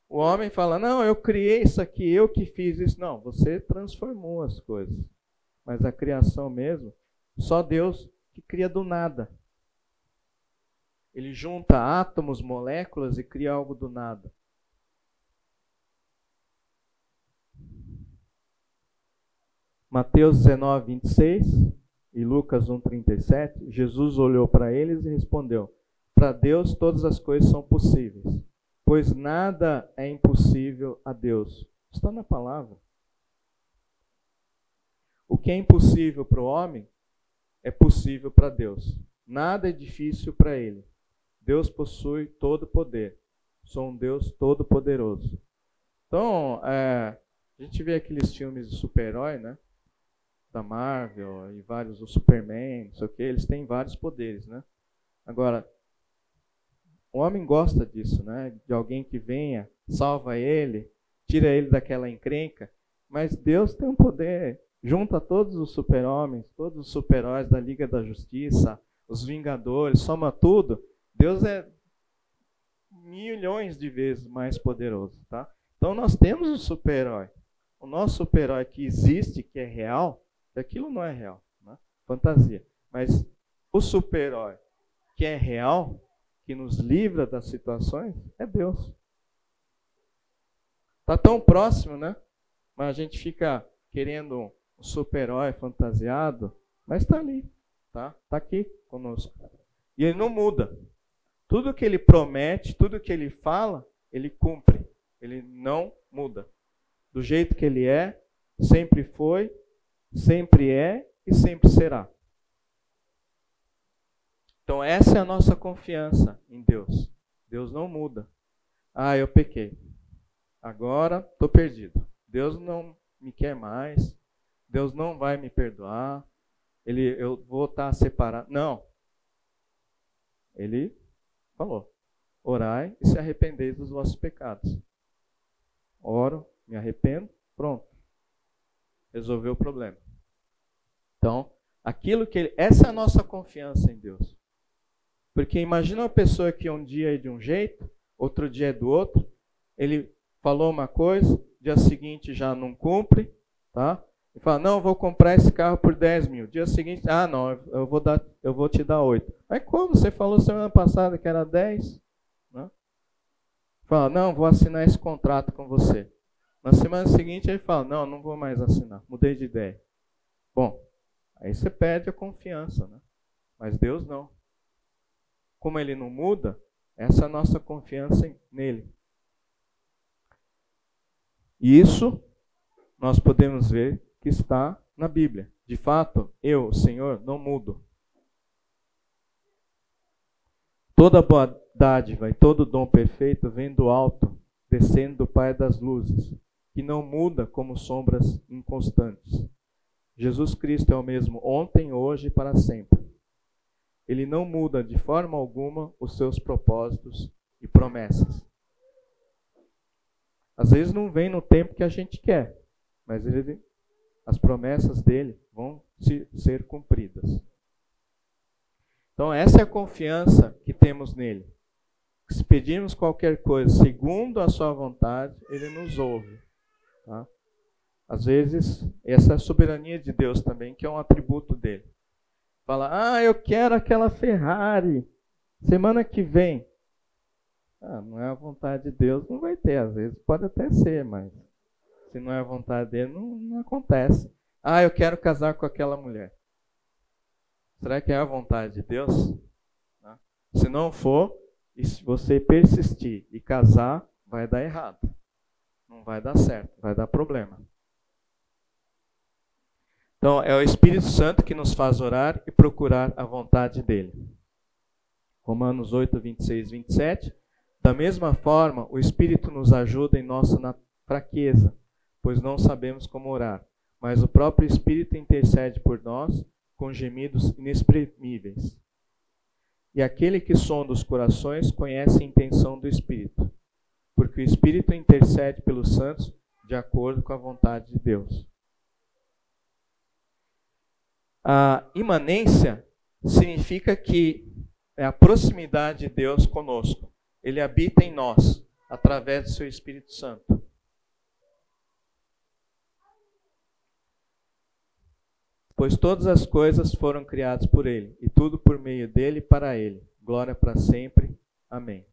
O 0.10 0.18
homem 0.18 0.50
fala: 0.50 0.78
Não, 0.78 1.04
eu 1.04 1.16
criei 1.16 1.64
isso 1.64 1.82
aqui, 1.82 2.10
eu 2.12 2.30
que 2.30 2.46
fiz 2.46 2.80
isso. 2.80 3.00
Não, 3.00 3.20
você 3.20 3.60
transformou 3.60 4.44
as 4.44 4.60
coisas. 4.60 4.96
Mas 5.66 5.84
a 5.84 5.92
criação 5.92 6.50
mesmo, 6.50 6.94
só 7.38 7.64
Deus 7.64 8.10
que 8.34 8.42
cria 8.42 8.68
do 8.68 8.84
nada. 8.84 9.32
Ele 11.14 11.34
junta 11.34 12.00
átomos, 12.00 12.42
moléculas 12.42 13.18
e 13.18 13.24
cria 13.24 13.52
algo 13.52 13.74
do 13.74 13.90
nada. 13.90 14.32
Mateus 19.90 20.44
19, 20.44 20.88
26 20.88 21.83
e 22.14 22.24
Lucas 22.24 22.70
1, 22.70 22.80
37, 22.80 23.72
Jesus 23.72 24.18
olhou 24.18 24.48
para 24.48 24.72
eles 24.72 25.04
e 25.06 25.10
respondeu: 25.10 25.74
Para 26.14 26.32
Deus 26.32 26.76
todas 26.76 27.04
as 27.04 27.20
coisas 27.20 27.50
são 27.50 27.64
possíveis, 27.64 28.40
pois 28.86 29.14
nada 29.14 29.92
é 29.98 30.08
impossível 30.08 31.02
a 31.04 31.12
Deus. 31.12 31.68
Está 31.92 32.12
na 32.12 32.24
palavra. 32.24 32.76
O 35.28 35.38
que 35.38 35.52
é 35.52 35.58
impossível 35.58 36.24
para 36.24 36.42
o 36.42 36.46
homem 36.46 36.88
é 37.64 37.72
possível 37.72 38.30
para 38.30 38.50
Deus. 38.50 38.98
Nada 39.26 39.70
é 39.70 39.72
difícil 39.72 40.34
para 40.34 40.58
ele. 40.58 40.86
Deus 41.42 41.70
possui 41.70 42.28
todo 42.28 42.64
o 42.64 42.68
poder. 42.68 43.18
Sou 43.64 43.90
um 43.90 43.96
Deus 43.96 44.32
todo 44.34 44.64
poderoso. 44.64 45.42
Então, 46.08 46.62
é, 46.64 47.18
a 47.58 47.64
gente 47.64 47.82
vê 47.82 47.96
aqueles 47.96 48.36
filmes 48.36 48.70
de 48.70 48.76
super-herói, 48.76 49.40
né? 49.40 49.58
Da 50.54 50.64
Marvel 50.64 51.52
e 51.52 51.62
vários, 51.62 52.02
o 52.02 52.08
Superman, 52.08 52.86
não 52.86 52.94
sei 52.94 53.08
o 53.08 53.10
que, 53.10 53.24
eles 53.24 53.46
têm 53.46 53.66
vários 53.66 53.96
poderes, 53.96 54.48
né? 54.48 54.64
Agora, 55.26 55.68
o 57.12 57.20
homem 57.20 57.46
gosta 57.46 57.86
disso, 57.86 58.24
né? 58.24 58.56
De 58.66 58.74
alguém 58.74 59.04
que 59.04 59.18
venha, 59.20 59.70
salva 59.90 60.38
ele, 60.38 60.90
tira 61.28 61.50
ele 61.50 61.70
daquela 61.70 62.10
encrenca. 62.10 62.72
Mas 63.10 63.36
Deus 63.36 63.74
tem 63.74 63.90
um 63.90 63.96
poder, 63.96 64.62
junta 64.82 65.20
todos 65.20 65.56
os 65.56 65.72
super-homens, 65.72 66.46
todos 66.56 66.80
os 66.80 66.92
super-heróis 66.92 67.50
da 67.50 67.60
Liga 67.60 67.88
da 67.88 68.04
Justiça, 68.04 68.80
os 69.08 69.26
Vingadores, 69.26 70.00
soma 70.00 70.32
tudo 70.32 70.82
Deus 71.24 71.44
é 71.44 71.66
milhões 72.92 73.78
de 73.78 73.90
vezes 73.90 74.28
mais 74.28 74.58
poderoso, 74.58 75.24
tá? 75.30 75.50
Então 75.78 75.94
nós 75.94 76.18
temos 76.18 76.50
um 76.50 76.58
super-herói. 76.58 77.30
O 77.80 77.88
nosso 77.88 78.18
super-herói 78.18 78.66
que 78.66 78.86
existe, 78.86 79.44
que 79.44 79.60
é 79.60 79.66
real, 79.66 80.22
aquilo 80.60 80.90
não 80.90 81.04
é 81.04 81.12
real, 81.12 81.44
né? 81.62 81.78
fantasia. 82.06 82.66
Mas 82.92 83.26
o 83.72 83.82
super-herói 83.82 84.58
que 85.16 85.26
é 85.26 85.36
real, 85.36 86.00
que 86.46 86.56
nos 86.56 86.80
livra 86.80 87.26
das 87.26 87.46
situações, 87.50 88.16
é 88.38 88.46
Deus. 88.46 88.92
Está 91.02 91.18
tão 91.18 91.40
próximo, 91.40 91.98
né? 91.98 92.16
Mas 92.76 92.90
a 92.90 92.94
gente 92.94 93.20
fica 93.20 93.66
querendo 93.92 94.52
um 94.78 94.84
super-herói 94.84 95.54
fantasiado, 95.54 96.56
mas 96.86 97.04
está 97.04 97.20
ali, 97.20 97.46
tá? 97.92 98.16
Está 98.24 98.38
aqui 98.38 98.64
conosco. 98.88 99.34
E 99.98 100.04
ele 100.04 100.18
não 100.18 100.30
muda. 100.30 100.78
Tudo 101.48 101.74
que 101.74 101.86
ele 101.86 102.00
promete, 102.00 102.76
tudo 102.76 103.00
que 103.00 103.12
ele 103.12 103.30
fala, 103.30 103.88
ele 104.12 104.30
cumpre. 104.30 104.86
Ele 105.22 105.42
não 105.42 105.94
muda. 106.12 106.48
Do 107.12 107.22
jeito 107.22 107.56
que 107.56 107.66
ele 107.66 107.86
é, 107.86 108.20
sempre 108.60 109.04
foi 109.04 109.54
sempre 110.16 110.72
é 110.72 111.10
e 111.26 111.34
sempre 111.34 111.70
será. 111.70 112.10
Então, 114.64 114.84
essa 114.84 115.18
é 115.18 115.22
a 115.22 115.26
nossa 115.26 115.56
confiança 115.56 116.40
em 116.50 116.62
Deus. 116.62 117.12
Deus 117.48 117.72
não 117.72 117.88
muda. 117.88 118.28
Ah, 118.94 119.18
eu 119.18 119.28
pequei. 119.28 119.78
Agora 120.62 121.28
estou 121.34 121.50
perdido. 121.50 122.08
Deus 122.28 122.58
não 122.58 122.96
me 123.20 123.32
quer 123.32 123.56
mais. 123.56 124.18
Deus 124.70 124.94
não 124.94 125.18
vai 125.18 125.38
me 125.38 125.50
perdoar. 125.50 126.26
Ele, 126.86 127.16
eu 127.22 127.38
vou 127.44 127.66
estar 127.66 127.92
separado. 127.94 128.52
Não. 128.52 128.84
Ele 130.56 130.96
falou: 131.58 131.94
orai 132.44 132.96
e 133.02 133.08
se 133.08 133.18
arrependei 133.18 133.72
dos 133.72 133.90
vossos 133.90 134.16
pecados. 134.16 134.78
Oro, 136.02 136.46
me 136.68 136.76
arrependo, 136.76 137.30
pronto. 137.56 137.86
Resolveu 139.14 139.54
o 139.54 139.56
problema. 139.56 139.98
Então, 141.24 141.50
aquilo 141.82 142.28
que 142.28 142.38
ele, 142.38 142.54
essa 142.58 142.88
é 142.88 142.90
a 142.90 142.94
nossa 142.94 143.24
confiança 143.24 143.90
em 143.90 143.96
Deus. 143.96 144.36
Porque 145.34 145.58
imagina 145.58 146.02
uma 146.02 146.10
pessoa 146.10 146.52
que 146.52 146.70
um 146.70 146.84
dia 146.84 147.16
é 147.16 147.18
de 147.18 147.30
um 147.30 147.40
jeito, 147.40 147.90
outro 148.18 148.50
dia 148.50 148.68
é 148.68 148.74
do 148.74 148.90
outro, 148.90 149.26
ele 149.78 150.14
falou 150.42 150.70
uma 150.70 150.86
coisa, 150.86 151.42
dia 151.62 151.78
seguinte 151.78 152.34
já 152.34 152.54
não 152.54 152.76
cumpre, 152.76 153.34
tá? 153.72 154.04
E 154.36 154.40
fala, 154.42 154.60
não, 154.60 154.82
vou 154.82 154.98
comprar 154.98 155.36
esse 155.36 155.50
carro 155.50 155.78
por 155.78 155.96
10 155.96 156.28
mil. 156.28 156.46
Dia 156.46 156.68
seguinte, 156.68 157.10
ah, 157.10 157.26
não, 157.26 157.52
eu 157.52 157.88
vou, 157.88 158.02
dar, 158.02 158.22
eu 158.44 158.54
vou 158.54 158.68
te 158.68 158.84
dar 158.84 159.02
8. 159.02 159.32
Mas 159.48 159.64
como? 159.64 159.96
Você 159.96 160.12
falou 160.12 160.42
semana 160.42 160.70
passada 160.70 161.18
que 161.18 161.28
era 161.28 161.46
10? 161.46 162.02
Né? 162.52 162.70
Fala, 163.84 164.10
não, 164.10 164.36
vou 164.36 164.46
assinar 164.46 164.86
esse 164.86 165.00
contrato 165.00 165.54
com 165.54 165.70
você. 165.70 166.12
Na 166.62 166.74
semana 166.74 167.08
seguinte 167.08 167.50
ele 167.50 167.60
fala, 167.60 167.86
não, 167.86 168.06
não 168.06 168.22
vou 168.22 168.36
mais 168.36 168.60
assinar, 168.60 169.02
mudei 169.08 169.36
de 169.36 169.46
ideia. 169.46 169.80
Bom, 170.54 170.83
aí 171.44 171.54
você 171.54 171.70
perde 171.70 172.10
a 172.10 172.14
confiança, 172.14 172.88
né? 172.88 173.00
Mas 173.60 173.78
Deus 173.78 174.06
não. 174.06 174.30
Como 175.60 175.78
ele 175.78 175.94
não 175.94 176.10
muda, 176.10 176.60
essa 176.98 177.24
é 177.24 177.26
a 177.26 177.30
nossa 177.30 177.60
confiança 177.60 178.34
nele. 178.52 178.90
E 181.60 181.80
isso 181.80 182.22
nós 182.98 183.20
podemos 183.20 183.70
ver 183.70 184.02
que 184.22 184.30
está 184.30 184.82
na 184.96 185.08
Bíblia. 185.08 185.52
De 185.68 185.76
fato, 185.76 186.32
eu, 186.42 186.74
Senhor, 186.74 187.22
não 187.22 187.38
mudo. 187.38 187.82
Toda 190.96 191.22
boa 191.22 191.62
dádiva 191.76 192.30
e 192.30 192.34
todo 192.34 192.66
dom 192.66 192.86
perfeito 192.86 193.50
vem 193.50 193.74
do 193.74 193.90
alto, 193.90 194.38
descendo 194.70 195.18
do 195.18 195.28
Pai 195.28 195.54
das 195.54 195.80
luzes, 195.80 196.34
que 196.74 196.82
não 196.82 197.02
muda 197.02 197.46
como 197.46 197.78
sombras 197.78 198.42
inconstantes. 198.50 199.46
Jesus 200.16 200.54
Cristo 200.54 200.92
é 200.94 200.96
o 200.96 201.04
mesmo 201.04 201.40
ontem, 201.44 201.92
hoje 201.92 202.28
e 202.28 202.32
para 202.32 202.56
sempre. 202.56 203.04
Ele 204.08 204.26
não 204.26 204.46
muda 204.46 204.84
de 204.84 204.98
forma 204.98 205.38
alguma 205.38 205.94
os 206.00 206.18
seus 206.18 206.38
propósitos 206.38 207.32
e 207.62 207.68
promessas. 207.68 208.46
Às 210.56 210.72
vezes 210.72 210.94
não 210.94 211.12
vem 211.12 211.30
no 211.30 211.42
tempo 211.42 211.74
que 211.74 211.84
a 211.84 211.90
gente 211.90 212.20
quer, 212.20 212.62
mas 213.06 213.26
ele 213.26 213.60
as 214.26 214.38
promessas 214.38 215.02
dele 215.02 215.38
vão 215.52 215.82
se, 216.00 216.28
ser 216.36 216.64
cumpridas. 216.64 217.42
Então, 219.14 219.34
essa 219.34 219.60
é 219.60 219.64
a 219.64 219.68
confiança 219.68 220.58
que 220.64 220.74
temos 220.74 221.14
nele. 221.14 221.46
Se 222.30 222.44
pedirmos 222.44 222.96
qualquer 222.96 223.42
coisa 223.42 223.84
segundo 223.84 224.40
a 224.40 224.50
sua 224.50 224.72
vontade, 224.74 225.36
ele 225.50 225.70
nos 225.70 226.00
ouve. 226.00 226.40
Tá? 227.06 227.28
Às 228.14 228.26
vezes, 228.26 228.88
essa 229.04 229.40
soberania 229.40 229.98
de 229.98 230.14
Deus 230.14 230.40
também, 230.40 230.76
que 230.76 230.86
é 230.86 230.90
um 230.90 231.00
atributo 231.00 231.56
dele. 231.56 231.84
Fala, 232.64 233.16
ah, 233.16 233.24
eu 233.24 233.34
quero 233.34 233.74
aquela 233.74 234.08
Ferrari. 234.08 235.04
Semana 235.64 236.04
que 236.04 236.22
vem. 236.22 236.64
Ah, 237.82 238.02
não 238.02 238.20
é 238.20 238.28
a 238.28 238.36
vontade 238.36 238.84
de 238.84 238.92
Deus, 238.92 239.28
não 239.28 239.40
vai 239.40 239.58
ter. 239.58 239.78
Às 239.78 239.96
vezes 239.96 240.16
pode 240.28 240.46
até 240.46 240.70
ser, 240.70 241.04
mas 241.04 241.34
se 242.12 242.20
não 242.20 242.32
é 242.32 242.40
a 242.40 242.44
vontade 242.44 242.92
dele, 242.92 243.12
não, 243.12 243.36
não 243.36 243.62
acontece. 243.62 244.32
Ah, 244.62 244.84
eu 244.84 244.92
quero 244.92 245.18
casar 245.18 245.56
com 245.56 245.66
aquela 245.66 245.98
mulher. 245.98 246.32
Será 247.80 248.00
que 248.00 248.12
é 248.12 248.18
a 248.18 248.24
vontade 248.24 248.76
de 248.76 248.84
Deus? 248.84 249.34
Se 250.54 250.70
não 250.70 250.92
for, 250.92 251.36
e 251.76 251.84
se 251.84 252.04
você 252.04 252.40
persistir 252.40 253.26
e 253.32 253.42
casar, 253.42 254.08
vai 254.28 254.48
dar 254.48 254.64
errado. 254.64 255.00
Não 255.90 256.04
vai 256.04 256.22
dar 256.22 256.38
certo, 256.38 256.80
vai 256.80 256.94
dar 256.94 257.08
problema. 257.08 257.60
Então, 260.24 260.42
é 260.42 260.56
o 260.56 260.62
Espírito 260.62 261.04
Santo 261.04 261.44
que 261.44 261.54
nos 261.54 261.74
faz 261.74 262.00
orar 262.00 262.42
e 262.48 262.52
procurar 262.52 263.12
a 263.18 263.26
vontade 263.26 263.84
dele. 263.84 264.14
Romanos 265.42 265.92
8, 265.92 266.18
26 266.18 266.72
27. 266.72 267.34
Da 267.82 267.94
mesma 267.94 268.34
forma, 268.34 268.88
o 268.90 268.98
Espírito 268.98 269.52
nos 269.52 269.74
ajuda 269.74 270.18
em 270.18 270.24
nossa 270.24 270.58
fraqueza 271.06 271.76
pois 272.22 272.42
não 272.42 272.58
sabemos 272.58 273.06
como 273.06 273.30
orar. 273.30 273.68
Mas 274.00 274.24
o 274.24 274.28
próprio 274.30 274.66
Espírito 274.66 275.18
intercede 275.18 275.82
por 275.82 276.02
nós 276.02 276.46
com 276.78 276.94
gemidos 276.94 277.50
inexprimíveis. 277.58 278.80
E 279.94 280.02
aquele 280.02 280.40
que 280.40 280.56
sonda 280.56 280.94
os 280.94 281.04
corações 281.04 281.70
conhece 281.70 282.24
a 282.24 282.26
intenção 282.26 282.80
do 282.80 282.88
Espírito, 282.88 283.52
porque 284.16 284.40
o 284.40 284.44
Espírito 284.46 284.94
intercede 284.94 285.62
pelos 285.64 285.94
santos 285.98 286.34
de 286.66 286.76
acordo 286.76 287.22
com 287.22 287.34
a 287.34 287.38
vontade 287.38 287.92
de 287.92 288.00
Deus. 288.00 288.53
A 291.44 291.84
imanência 291.94 292.86
significa 293.26 293.96
que 293.96 294.50
é 294.96 295.06
a 295.06 295.12
proximidade 295.12 296.08
de 296.08 296.10
Deus 296.10 296.46
conosco. 296.46 297.12
Ele 297.44 297.60
habita 297.60 298.04
em 298.04 298.14
nós 298.14 298.66
através 298.90 299.44
do 299.44 299.50
seu 299.50 299.68
Espírito 299.68 300.14
Santo. 300.14 300.64
Pois 305.76 305.98
todas 305.98 306.28
as 306.28 306.46
coisas 306.46 306.94
foram 306.94 307.26
criadas 307.26 307.66
por 307.66 307.88
ele, 307.88 308.16
e 308.22 308.30
tudo 308.30 308.58
por 308.58 308.80
meio 308.80 309.08
dele 309.08 309.40
e 309.40 309.42
para 309.42 309.76
ele. 309.76 310.02
Glória 310.22 310.56
para 310.56 310.78
sempre. 310.78 311.38
Amém. 311.70 312.06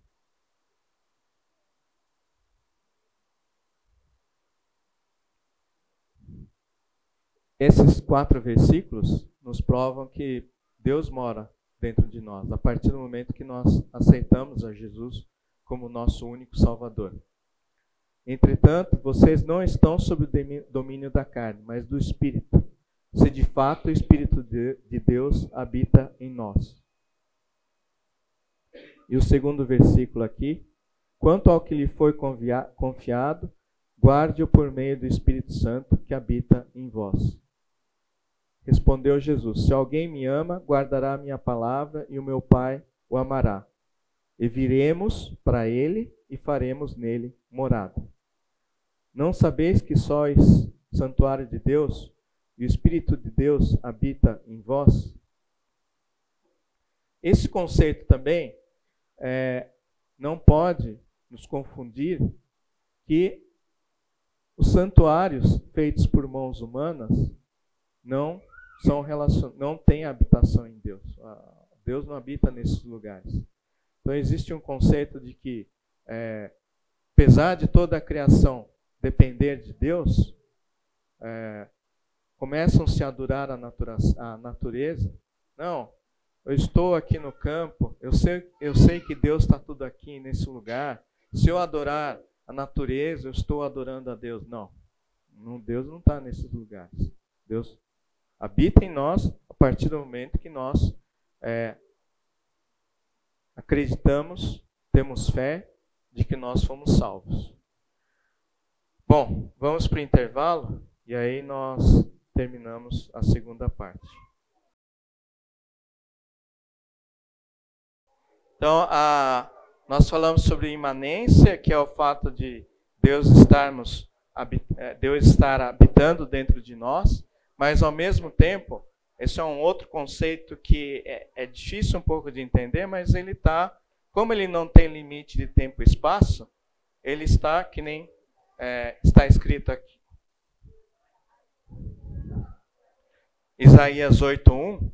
Esses 7.61 8.01
quatro 8.01 8.40
versículos 8.40 9.29
nos 9.42 9.61
provam 9.61 10.07
que 10.07 10.49
Deus 10.79 11.11
mora 11.11 11.51
dentro 11.79 12.09
de 12.09 12.18
nós, 12.18 12.51
a 12.51 12.57
partir 12.57 12.90
do 12.90 12.99
momento 12.99 13.35
que 13.35 13.44
nós 13.44 13.85
aceitamos 13.92 14.64
a 14.64 14.73
Jesus 14.73 15.27
como 15.66 15.87
nosso 15.87 16.27
único 16.27 16.59
Salvador. 16.59 17.14
Entretanto, 18.27 18.99
vocês 19.03 19.44
não 19.44 19.62
estão 19.62 19.99
sob 19.99 20.25
o 20.25 20.73
domínio 20.73 21.11
da 21.11 21.23
carne, 21.23 21.61
mas 21.66 21.87
do 21.87 21.99
Espírito 21.99 22.64
se 23.12 23.29
de 23.29 23.44
fato 23.44 23.88
o 23.88 23.90
Espírito 23.90 24.42
de 24.42 24.99
Deus 24.99 25.46
habita 25.53 26.14
em 26.18 26.31
nós. 26.31 26.83
E 29.07 29.18
o 29.18 29.23
segundo 29.23 29.66
versículo 29.66 30.25
aqui: 30.25 30.64
quanto 31.18 31.51
ao 31.51 31.61
que 31.61 31.75
lhe 31.75 31.88
foi 31.88 32.14
confiado, 32.14 33.53
guarde-o 34.03 34.49
por 34.49 34.70
meio 34.70 34.99
do 34.99 35.07
Espírito 35.07 35.53
Santo 35.53 35.99
que 35.99 36.14
habita 36.14 36.66
em 36.75 36.88
vós. 36.88 37.38
Respondeu 38.70 39.18
Jesus: 39.18 39.66
Se 39.66 39.72
alguém 39.72 40.09
me 40.09 40.24
ama, 40.24 40.62
guardará 40.66 41.14
a 41.14 41.18
minha 41.18 41.37
palavra, 41.37 42.06
e 42.09 42.18
o 42.18 42.22
meu 42.22 42.40
Pai 42.40 42.83
o 43.09 43.16
amará. 43.16 43.66
E 44.38 44.48
viremos 44.48 45.37
para 45.44 45.68
ele 45.68 46.12
e 46.29 46.37
faremos 46.37 46.96
nele 46.96 47.37
morada. 47.50 48.00
Não 49.12 49.33
sabeis 49.33 49.83
que 49.83 49.96
sois 49.96 50.71
santuário 50.92 51.46
de 51.46 51.58
Deus? 51.58 52.12
e 52.60 52.64
o 52.64 52.66
Espírito 52.66 53.16
de 53.16 53.31
Deus 53.31 53.83
habita 53.83 54.38
em 54.46 54.60
vós. 54.60 55.16
Esse 57.23 57.48
conceito 57.48 58.04
também 58.04 58.54
é, 59.16 59.71
não 60.18 60.38
pode 60.38 61.00
nos 61.31 61.46
confundir 61.46 62.21
que 63.06 63.42
os 64.58 64.73
santuários 64.73 65.56
feitos 65.73 66.06
por 66.06 66.29
mãos 66.29 66.60
humanas 66.60 67.33
não 68.04 68.42
são 68.83 69.00
relacion... 69.00 69.52
não 69.56 69.76
têm 69.76 70.04
habitação 70.04 70.66
em 70.66 70.78
Deus. 70.78 71.02
Deus 71.85 72.06
não 72.06 72.14
habita 72.14 72.50
nesses 72.50 72.83
lugares. 72.85 73.42
Então 74.00 74.14
existe 74.14 74.52
um 74.54 74.60
conceito 74.60 75.20
de 75.20 75.35
que, 75.35 75.66
é, 76.06 76.50
apesar 77.12 77.54
de 77.54 77.66
toda 77.66 77.96
a 77.96 78.00
criação 78.00 78.68
depender 79.00 79.56
de 79.56 79.72
Deus, 79.72 80.35
é, 81.20 81.68
começam-se 82.37 83.02
a 83.04 83.08
adorar 83.08 83.50
a, 83.50 83.56
natura, 83.56 83.96
a 84.18 84.37
natureza. 84.38 85.12
Não, 85.56 85.92
eu 86.44 86.54
estou 86.54 86.94
aqui 86.94 87.18
no 87.18 87.33
campo, 87.33 87.96
eu 88.00 88.12
sei, 88.12 88.50
eu 88.60 88.74
sei 88.74 89.00
que 89.00 89.14
Deus 89.14 89.42
está 89.42 89.58
tudo 89.58 89.85
aqui 89.85 90.18
nesse 90.18 90.48
lugar. 90.48 91.04
Se 91.35 91.48
eu 91.48 91.58
adorar 91.58 92.18
a 92.46 92.52
natureza, 92.52 93.28
eu 93.28 93.33
estou 93.33 93.62
adorando 93.62 94.10
a 94.10 94.14
Deus. 94.14 94.46
Não, 94.48 94.70
não 95.33 95.60
Deus 95.60 95.87
não 95.87 95.98
está 95.98 96.20
nesses 96.20 96.50
lugares. 96.50 97.12
Deus 97.46 97.78
habita 98.40 98.84
em 98.84 98.90
nós 98.90 99.30
a 99.48 99.54
partir 99.54 99.90
do 99.90 99.98
momento 99.98 100.38
que 100.38 100.48
nós 100.48 100.96
é, 101.42 101.76
acreditamos, 103.54 104.64
temos 104.90 105.28
fé 105.28 105.70
de 106.10 106.24
que 106.24 106.34
nós 106.34 106.64
fomos 106.64 106.96
salvos. 106.96 107.54
Bom, 109.06 109.52
vamos 109.58 109.86
para 109.86 109.98
o 109.98 110.02
intervalo 110.02 110.82
e 111.06 111.14
aí 111.14 111.42
nós 111.42 112.06
terminamos 112.34 113.10
a 113.12 113.22
segunda 113.22 113.68
parte. 113.68 114.08
Então, 118.56 118.86
a, 118.90 119.50
nós 119.88 120.08
falamos 120.08 120.44
sobre 120.44 120.70
imanência, 120.70 121.58
que 121.58 121.72
é 121.72 121.78
o 121.78 121.86
fato 121.86 122.30
de 122.30 122.66
Deus 123.02 123.26
estarmos 123.26 124.10
é, 124.76 124.94
Deus 124.94 125.26
estar 125.26 125.60
habitando 125.60 126.24
dentro 126.24 126.62
de 126.62 126.74
nós, 126.74 127.24
mas 127.61 127.83
ao 127.83 127.92
mesmo 127.92 128.31
tempo, 128.31 128.83
esse 129.19 129.38
é 129.38 129.44
um 129.44 129.61
outro 129.61 129.87
conceito 129.87 130.56
que 130.56 131.02
é, 131.04 131.29
é 131.37 131.44
difícil 131.44 131.98
um 131.98 132.02
pouco 132.02 132.33
de 132.33 132.40
entender, 132.40 132.87
mas 132.87 133.15
ele 133.15 133.33
está, 133.33 133.79
como 134.13 134.33
ele 134.33 134.48
não 134.48 134.67
tem 134.67 134.88
limite 134.88 135.37
de 135.37 135.46
tempo 135.46 135.83
e 135.83 135.85
espaço, 135.85 136.50
ele 137.04 137.25
está 137.25 137.63
que 137.63 137.83
nem 137.83 138.08
é, 138.58 138.96
está 139.04 139.27
escrito 139.27 139.71
aqui. 139.71 140.00
Isaías 143.58 144.23
8:1, 144.23 144.90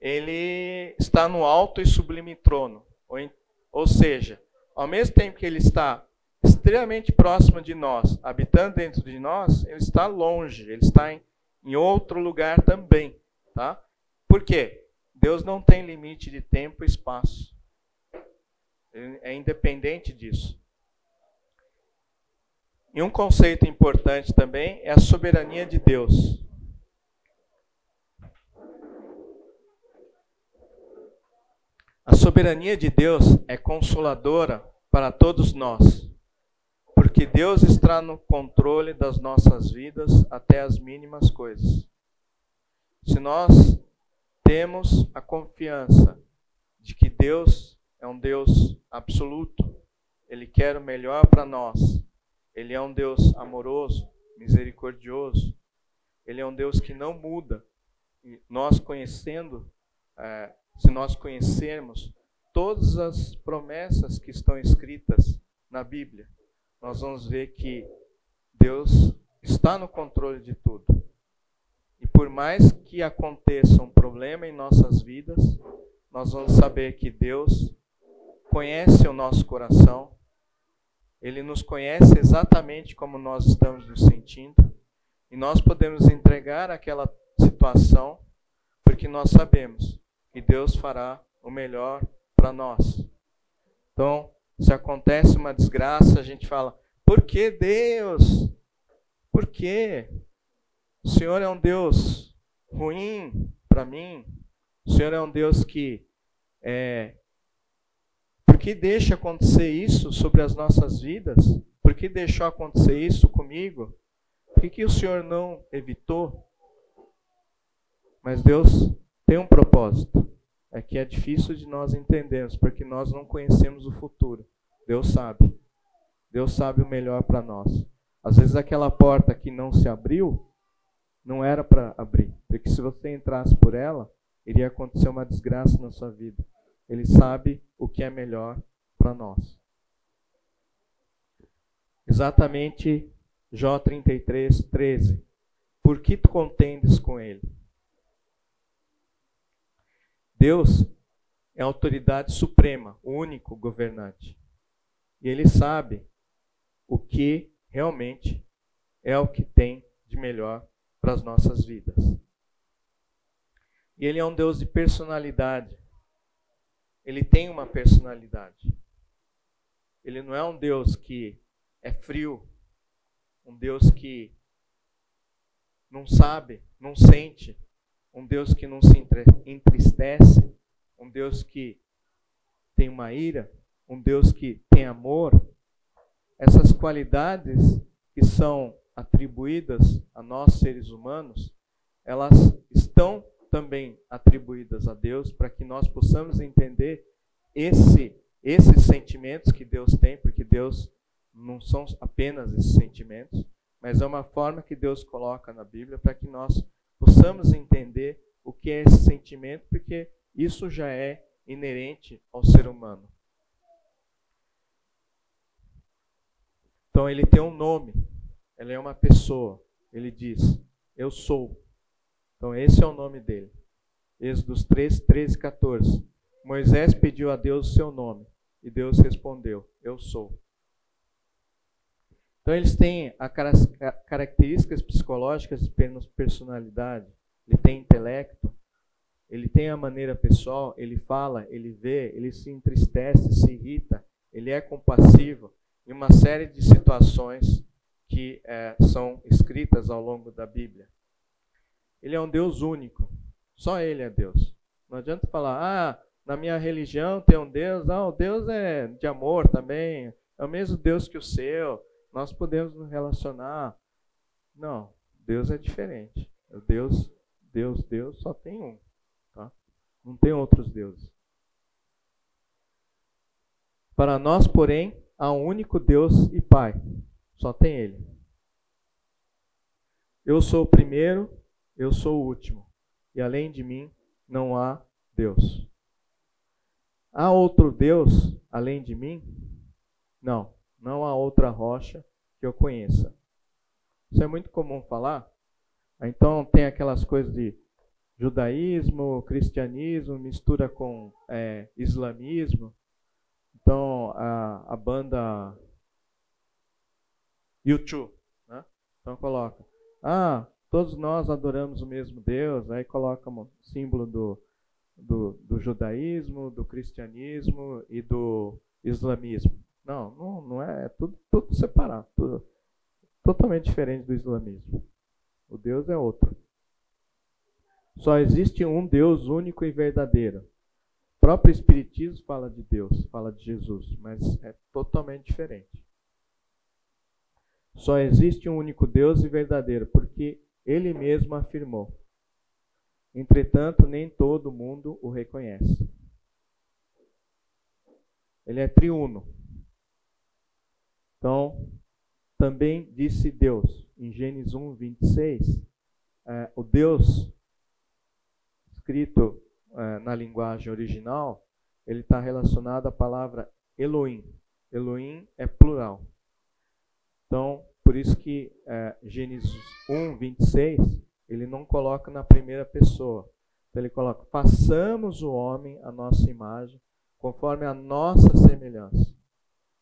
ele 0.00 0.96
está 0.98 1.28
no 1.28 1.44
alto 1.44 1.82
e 1.82 1.86
sublime 1.86 2.34
trono, 2.34 2.82
ou, 3.06 3.18
ou 3.70 3.86
seja, 3.86 4.40
ao 4.74 4.88
mesmo 4.88 5.14
tempo 5.14 5.36
que 5.36 5.44
ele 5.44 5.58
está 5.58 6.02
extremamente 6.42 7.12
próximo 7.12 7.60
de 7.60 7.74
nós, 7.74 8.18
habitando 8.22 8.76
dentro 8.76 9.02
de 9.02 9.18
nós, 9.18 9.66
ele 9.66 9.76
está 9.76 10.06
longe, 10.06 10.62
ele 10.62 10.80
está 10.82 11.12
em, 11.12 11.20
em 11.62 11.76
outro 11.76 12.20
lugar 12.20 12.62
também, 12.62 13.20
tá? 13.54 13.82
Por 14.28 14.44
quê? 14.44 14.86
Deus 15.14 15.44
não 15.44 15.60
tem 15.60 15.84
limite 15.84 16.30
de 16.30 16.40
tempo 16.40 16.82
e 16.82 16.86
espaço. 16.86 17.54
É 18.92 19.34
independente 19.34 20.12
disso. 20.12 20.60
E 22.92 23.02
um 23.02 23.10
conceito 23.10 23.66
importante 23.66 24.32
também 24.32 24.80
é 24.82 24.90
a 24.90 24.98
soberania 24.98 25.64
de 25.64 25.78
Deus. 25.78 26.44
A 32.04 32.16
soberania 32.16 32.76
de 32.76 32.90
Deus 32.90 33.22
é 33.46 33.56
consoladora 33.56 34.68
para 34.90 35.12
todos 35.12 35.52
nós, 35.52 36.09
porque 37.00 37.24
Deus 37.24 37.62
está 37.62 38.02
no 38.02 38.18
controle 38.18 38.92
das 38.92 39.18
nossas 39.18 39.70
vidas 39.70 40.10
até 40.30 40.60
as 40.60 40.78
mínimas 40.78 41.30
coisas. 41.30 41.88
Se 43.06 43.18
nós 43.18 43.80
temos 44.44 45.08
a 45.14 45.20
confiança 45.22 46.22
de 46.78 46.94
que 46.94 47.08
Deus 47.08 47.78
é 47.98 48.06
um 48.06 48.18
Deus 48.18 48.76
absoluto, 48.90 49.64
Ele 50.28 50.46
quer 50.46 50.76
o 50.76 50.80
melhor 50.82 51.26
para 51.26 51.46
nós, 51.46 52.04
ele 52.54 52.74
é 52.74 52.80
um 52.80 52.92
Deus 52.92 53.34
amoroso, 53.36 54.06
misericordioso. 54.36 55.56
Ele 56.26 56.42
é 56.42 56.46
um 56.46 56.54
Deus 56.54 56.80
que 56.80 56.92
não 56.92 57.14
muda. 57.14 57.64
E 58.22 58.38
nós 58.46 58.78
conhecendo, 58.78 59.72
é, 60.18 60.52
se 60.78 60.90
nós 60.90 61.16
conhecermos 61.16 62.12
todas 62.52 62.98
as 62.98 63.34
promessas 63.36 64.18
que 64.18 64.30
estão 64.30 64.58
escritas 64.58 65.40
na 65.70 65.82
Bíblia, 65.82 66.28
nós 66.80 67.00
vamos 67.00 67.26
ver 67.26 67.48
que 67.54 67.86
Deus 68.54 69.12
está 69.42 69.78
no 69.78 69.88
controle 69.88 70.40
de 70.40 70.54
tudo. 70.54 70.84
E 72.00 72.06
por 72.06 72.28
mais 72.28 72.72
que 72.72 73.02
aconteça 73.02 73.82
um 73.82 73.88
problema 73.88 74.46
em 74.46 74.52
nossas 74.52 75.02
vidas, 75.02 75.58
nós 76.10 76.32
vamos 76.32 76.52
saber 76.52 76.94
que 76.94 77.10
Deus 77.10 77.74
conhece 78.50 79.06
o 79.06 79.12
nosso 79.12 79.44
coração, 79.44 80.10
ele 81.22 81.42
nos 81.42 81.62
conhece 81.62 82.18
exatamente 82.18 82.96
como 82.96 83.18
nós 83.18 83.46
estamos 83.46 83.86
nos 83.86 84.04
sentindo 84.06 84.74
e 85.30 85.36
nós 85.36 85.60
podemos 85.60 86.08
entregar 86.08 86.70
aquela 86.70 87.08
situação 87.38 88.18
porque 88.82 89.06
nós 89.06 89.30
sabemos 89.30 90.00
que 90.32 90.40
Deus 90.40 90.74
fará 90.74 91.22
o 91.42 91.50
melhor 91.50 92.02
para 92.34 92.52
nós. 92.52 93.06
Então, 93.92 94.30
se 94.60 94.72
acontece 94.72 95.36
uma 95.36 95.54
desgraça, 95.54 96.20
a 96.20 96.22
gente 96.22 96.46
fala: 96.46 96.78
por 97.04 97.22
que 97.22 97.50
Deus? 97.50 98.50
Por 99.32 99.46
quê? 99.46 100.10
O 101.02 101.08
Senhor 101.08 101.40
é 101.40 101.48
um 101.48 101.58
Deus 101.58 102.36
ruim 102.72 103.52
para 103.68 103.84
mim. 103.84 104.24
O 104.84 104.92
Senhor 104.92 105.12
é 105.12 105.20
um 105.20 105.30
Deus 105.30 105.64
que 105.64 106.04
é, 106.62 107.14
que 108.60 108.74
deixa 108.74 109.14
acontecer 109.14 109.70
isso 109.70 110.12
sobre 110.12 110.42
as 110.42 110.54
nossas 110.54 111.00
vidas? 111.00 111.58
Por 111.82 111.94
que 111.94 112.10
deixou 112.10 112.46
acontecer 112.46 112.98
isso 112.98 113.26
comigo? 113.26 113.98
Por 114.52 114.60
que, 114.60 114.68
que 114.68 114.84
o 114.84 114.90
Senhor 114.90 115.24
não 115.24 115.64
evitou? 115.72 116.46
Mas 118.22 118.42
Deus 118.42 118.94
tem 119.26 119.38
um 119.38 119.46
propósito. 119.46 120.30
É 120.72 120.80
que 120.80 120.98
é 120.98 121.04
difícil 121.04 121.54
de 121.54 121.66
nós 121.66 121.94
entendermos, 121.94 122.56
porque 122.56 122.84
nós 122.84 123.12
não 123.12 123.24
conhecemos 123.24 123.86
o 123.86 123.92
futuro. 123.92 124.46
Deus 124.86 125.08
sabe. 125.08 125.52
Deus 126.30 126.52
sabe 126.52 126.82
o 126.82 126.88
melhor 126.88 127.22
para 127.22 127.42
nós. 127.42 127.86
Às 128.22 128.36
vezes 128.36 128.54
aquela 128.54 128.90
porta 128.90 129.34
que 129.34 129.50
não 129.50 129.72
se 129.72 129.88
abriu, 129.88 130.46
não 131.24 131.44
era 131.44 131.64
para 131.64 131.94
abrir. 131.98 132.32
Porque 132.46 132.68
se 132.68 132.80
você 132.80 133.12
entrasse 133.14 133.56
por 133.56 133.74
ela, 133.74 134.10
iria 134.46 134.68
acontecer 134.68 135.08
uma 135.08 135.24
desgraça 135.24 135.80
na 135.80 135.90
sua 135.90 136.10
vida. 136.10 136.44
Ele 136.88 137.04
sabe 137.04 137.62
o 137.78 137.88
que 137.88 138.02
é 138.02 138.10
melhor 138.10 138.60
para 138.96 139.14
nós. 139.14 139.58
Exatamente 142.06 143.10
Jó 143.52 143.80
33, 143.80 144.62
13. 144.64 145.20
Por 145.82 146.00
que 146.00 146.16
tu 146.16 146.28
contendes 146.28 147.00
com 147.00 147.18
ele? 147.18 147.40
Deus 150.40 150.84
é 151.54 151.62
a 151.62 151.66
autoridade 151.66 152.32
suprema, 152.32 152.98
o 153.02 153.12
único 153.12 153.54
governante. 153.54 154.36
E 155.22 155.28
ele 155.28 155.46
sabe 155.46 156.04
o 156.88 156.98
que 156.98 157.52
realmente 157.68 158.44
é 159.04 159.16
o 159.16 159.28
que 159.28 159.44
tem 159.44 159.84
de 160.06 160.16
melhor 160.16 160.66
para 161.00 161.12
as 161.12 161.22
nossas 161.22 161.64
vidas. 161.64 161.96
E 163.96 164.04
ele 164.06 164.18
é 164.18 164.24
um 164.24 164.34
Deus 164.34 164.58
de 164.58 164.66
personalidade 164.66 165.80
ele 167.04 167.24
tem 167.24 167.48
uma 167.48 167.66
personalidade. 167.66 168.72
Ele 170.04 170.22
não 170.22 170.34
é 170.34 170.44
um 170.44 170.56
Deus 170.56 170.96
que 170.96 171.40
é 171.82 171.92
frio, 171.92 172.48
um 173.44 173.56
Deus 173.56 173.90
que 173.90 174.32
não 175.90 176.06
sabe, 176.06 176.62
não 176.78 176.94
sente, 176.94 177.58
um 178.12 178.26
Deus 178.26 178.54
que 178.54 178.66
não 178.66 178.82
se 178.82 179.06
entristece, 179.46 180.42
um 180.98 181.08
Deus 181.08 181.42
que 181.42 181.80
tem 182.76 182.88
uma 182.88 183.12
ira, 183.12 183.50
um 183.88 184.00
Deus 184.00 184.32
que 184.32 184.60
tem 184.70 184.84
amor. 184.84 185.40
Essas 186.38 186.72
qualidades 186.72 187.80
que 188.14 188.24
são 188.24 188.74
atribuídas 188.96 190.02
a 190.14 190.22
nós 190.22 190.54
seres 190.54 190.90
humanos, 190.90 191.52
elas 192.04 192.32
estão 192.70 193.24
também 193.50 193.98
atribuídas 194.08 194.86
a 194.86 194.94
Deus 194.94 195.32
para 195.32 195.50
que 195.50 195.64
nós 195.64 195.88
possamos 195.88 196.40
entender 196.40 197.04
esse, 197.54 198.14
esses 198.42 198.84
sentimentos 198.84 199.52
que 199.52 199.64
Deus 199.64 199.94
tem, 199.96 200.16
porque 200.16 200.44
Deus 200.44 200.90
não 201.34 201.60
são 201.60 201.84
apenas 202.00 202.52
esses 202.52 202.74
sentimentos, 202.74 203.44
mas 203.80 204.00
é 204.00 204.06
uma 204.06 204.22
forma 204.22 204.62
que 204.62 204.76
Deus 204.76 205.02
coloca 205.02 205.52
na 205.52 205.64
Bíblia 205.64 205.98
para 205.98 206.14
que 206.14 206.26
nós 206.26 206.64
possamos 207.00 207.52
entender 207.52 208.22
o 208.44 208.52
que 208.52 208.70
é 208.70 208.82
esse 208.82 209.04
sentimento, 209.04 209.66
porque 209.68 210.08
isso 210.34 210.70
já 210.70 210.88
é 210.88 211.26
inerente 211.46 212.22
ao 212.32 212.44
ser 212.44 212.68
humano. 212.68 213.08
Então 216.90 217.10
ele 217.10 217.26
tem 217.26 217.40
um 217.40 217.52
nome, 217.52 217.94
ele 218.58 218.72
é 218.72 218.78
uma 218.78 218.94
pessoa. 218.94 219.60
Ele 219.92 220.10
diz: 220.10 220.60
Eu 220.96 221.10
sou. 221.10 221.60
Então, 222.36 222.54
esse 222.54 222.82
é 222.82 222.86
o 222.86 222.92
nome 222.92 223.20
dele. 223.20 223.50
Êxodos 224.18 224.64
3, 224.64 225.00
13 225.00 225.34
e 225.34 225.38
14. 225.38 226.10
Moisés 226.44 226.94
pediu 226.94 227.30
a 227.30 227.36
Deus 227.36 227.70
o 227.70 227.74
seu 227.74 227.90
nome 227.90 228.26
e 228.62 228.70
Deus 228.70 228.98
respondeu: 228.98 229.68
Eu 229.82 229.98
sou. 229.98 230.38
Então, 232.42 232.54
eles 232.54 232.74
têm 232.74 233.14
a 233.18 233.28
características 233.28 234.82
psicológicas 234.82 235.60
de 235.60 235.70
personalidade. 236.16 237.06
Ele 237.46 237.58
tem 237.58 237.80
intelecto, 237.80 238.52
ele 239.28 239.48
tem 239.48 239.68
a 239.68 239.76
maneira 239.76 240.14
pessoal, 240.14 240.74
ele 240.76 240.96
fala, 240.96 241.46
ele 241.50 241.72
vê, 241.72 242.12
ele 242.14 242.32
se 242.32 242.50
entristece, 242.50 243.32
se 243.32 243.52
irrita, 243.52 244.04
ele 244.32 244.50
é 244.50 244.60
compassivo, 244.60 245.52
e 245.86 245.92
uma 245.92 246.10
série 246.12 246.46
de 246.46 246.62
situações 246.62 247.64
que 248.08 248.40
é, 248.44 248.76
são 248.80 249.20
escritas 249.24 249.90
ao 249.90 250.02
longo 250.02 250.30
da 250.30 250.46
Bíblia. 250.46 250.88
Ele 252.02 252.14
é 252.14 252.20
um 252.20 252.28
Deus 252.28 252.62
único. 252.62 253.08
Só 253.60 253.78
Ele 253.78 254.02
é 254.02 254.08
Deus. 254.08 254.54
Não 254.88 254.98
adianta 254.98 255.26
falar, 255.26 255.58
ah, 255.60 256.02
na 256.24 256.34
minha 256.34 256.56
religião 256.56 257.20
tem 257.20 257.38
um 257.38 257.48
Deus, 257.48 257.88
ah, 257.90 258.08
o 258.08 258.12
Deus 258.12 258.48
é 258.48 258.86
de 258.86 259.06
amor 259.06 259.46
também, 259.48 260.12
é 260.38 260.44
o 260.44 260.48
mesmo 260.48 260.78
Deus 260.78 261.06
que 261.06 261.18
o 261.18 261.22
seu, 261.22 261.78
nós 262.12 262.32
podemos 262.32 262.74
nos 262.74 262.90
relacionar. 262.90 263.78
Não, 264.54 264.92
Deus 265.20 265.50
é 265.50 265.58
diferente. 265.58 266.30
Deus, 266.66 267.10
Deus, 267.52 267.82
Deus 267.84 268.20
só 268.20 268.34
tem 268.34 268.60
um, 268.60 268.78
tá? 269.34 269.50
Não 270.04 270.16
tem 270.16 270.32
outros 270.32 270.68
deuses. 270.68 271.10
Para 273.94 274.18
nós, 274.18 274.46
porém, 274.46 274.96
há 275.16 275.30
um 275.32 275.44
único 275.44 275.78
Deus 275.78 276.26
e 276.32 276.40
Pai. 276.40 276.74
Só 277.36 277.52
tem 277.52 277.76
Ele. 277.76 278.06
Eu 280.24 280.40
sou 280.40 280.64
o 280.64 280.66
primeiro, 280.66 281.30
eu 281.76 281.92
sou 281.92 282.22
o 282.22 282.26
último. 282.26 282.66
E 283.14 283.20
além 283.20 283.50
de 283.50 283.62
mim, 283.62 283.90
não 284.28 284.56
há 284.56 284.82
Deus. 285.14 285.66
Há 287.12 287.30
outro 287.30 287.70
Deus 287.72 288.36
além 288.50 288.82
de 288.82 288.94
mim? 288.94 289.22
Não, 290.22 290.52
não 290.80 291.04
há 291.04 291.14
outra 291.14 291.50
rocha 291.50 292.04
que 292.38 292.46
eu 292.46 292.52
conheça. 292.52 293.14
Isso 294.10 294.22
é 294.22 294.26
muito 294.26 294.50
comum 294.50 294.82
falar. 294.82 295.30
Então 296.02 296.44
tem 296.44 296.64
aquelas 296.64 297.04
coisas 297.04 297.32
de 297.34 297.54
judaísmo, 298.18 299.22
cristianismo, 299.22 300.18
mistura 300.18 300.68
com 300.68 301.12
é, 301.28 301.68
islamismo. 301.76 302.74
Então, 303.54 304.12
a, 304.16 304.74
a 304.74 304.76
banda 304.76 305.56
YouTube, 307.64 308.12
né? 308.48 308.64
Então 309.00 309.16
coloca, 309.16 309.64
ah, 310.02 310.46
todos 310.70 310.96
nós 310.96 311.30
adoramos 311.30 311.82
o 311.82 311.86
mesmo 311.86 312.20
Deus, 312.20 312.70
aí 312.70 312.84
coloca 312.84 313.30
o 313.30 313.48
símbolo 313.62 314.06
do, 314.06 314.42
do, 314.96 315.38
do, 315.42 315.60
judaísmo, 315.60 316.50
do 316.50 316.64
cristianismo 316.64 317.82
e 317.88 318.02
do 318.02 318.58
islamismo. 318.82 319.52
Não, 319.84 320.14
não, 320.14 320.40
não 320.42 320.62
é, 320.62 320.86
é 320.86 320.88
tudo, 320.88 321.18
tudo 321.30 321.54
separado, 321.54 322.06
tudo, 322.16 322.46
totalmente 323.22 323.64
diferente 323.64 324.06
do 324.06 324.14
islamismo. 324.14 324.84
O 325.48 325.58
Deus 325.58 325.88
é 325.88 325.96
outro. 325.96 326.36
Só 327.98 328.18
existe 328.18 328.64
um 328.64 328.86
Deus 328.86 329.26
único 329.26 329.64
e 329.64 329.70
verdadeiro 329.70 330.48
próprio 331.30 331.52
Espiritismo 331.52 332.24
fala 332.24 332.50
de 332.50 332.62
Deus, 332.62 333.06
fala 333.06 333.30
de 333.30 333.44
Jesus, 333.44 333.96
mas 334.00 334.42
é 334.42 334.52
totalmente 334.72 335.26
diferente. 335.26 335.68
Só 337.76 337.98
existe 337.98 338.48
um 338.48 338.56
único 338.56 338.86
Deus 338.86 339.22
e 339.22 339.28
verdadeiro, 339.28 339.86
porque 339.86 340.42
ele 340.66 340.92
mesmo 340.92 341.34
afirmou. 341.34 341.96
Entretanto, 343.14 343.86
nem 343.86 344.08
todo 344.08 344.50
mundo 344.50 344.98
o 345.02 345.08
reconhece. 345.08 345.88
Ele 348.46 348.60
é 348.60 348.66
triuno. 348.66 349.24
Então, 351.20 351.68
também 352.38 352.90
disse 352.94 353.30
Deus, 353.30 353.86
em 353.98 354.10
Gênesis 354.10 354.54
1, 354.54 354.74
26, 354.74 355.60
é, 356.24 356.50
o 356.56 356.62
Deus 356.64 357.30
escrito 358.72 359.38
é, 359.72 359.98
na 359.98 360.14
linguagem 360.14 360.72
original, 360.72 361.46
ele 361.86 362.00
está 362.00 362.18
relacionado 362.18 362.86
à 362.86 362.92
palavra 362.92 363.50
Elohim. 363.76 364.24
Elohim 364.72 365.28
é 365.36 365.46
plural. 365.46 366.00
Então, 367.26 367.62
por 367.84 367.96
isso 367.96 368.16
que 368.16 368.50
é, 368.66 368.96
Gênesis 369.02 369.52
1, 369.90 370.16
26, 370.16 371.02
ele 371.28 371.46
não 371.46 371.66
coloca 371.66 372.10
na 372.10 372.24
primeira 372.24 372.64
pessoa. 372.64 373.30
Então, 373.68 373.82
ele 373.82 373.90
coloca: 373.90 374.24
façamos 374.32 375.22
o 375.22 375.30
homem 375.30 375.78
a 375.82 375.92
nossa 375.92 376.30
imagem, 376.30 376.80
conforme 377.18 377.66
a 377.66 377.74
nossa 377.74 378.34
semelhança. 378.38 379.14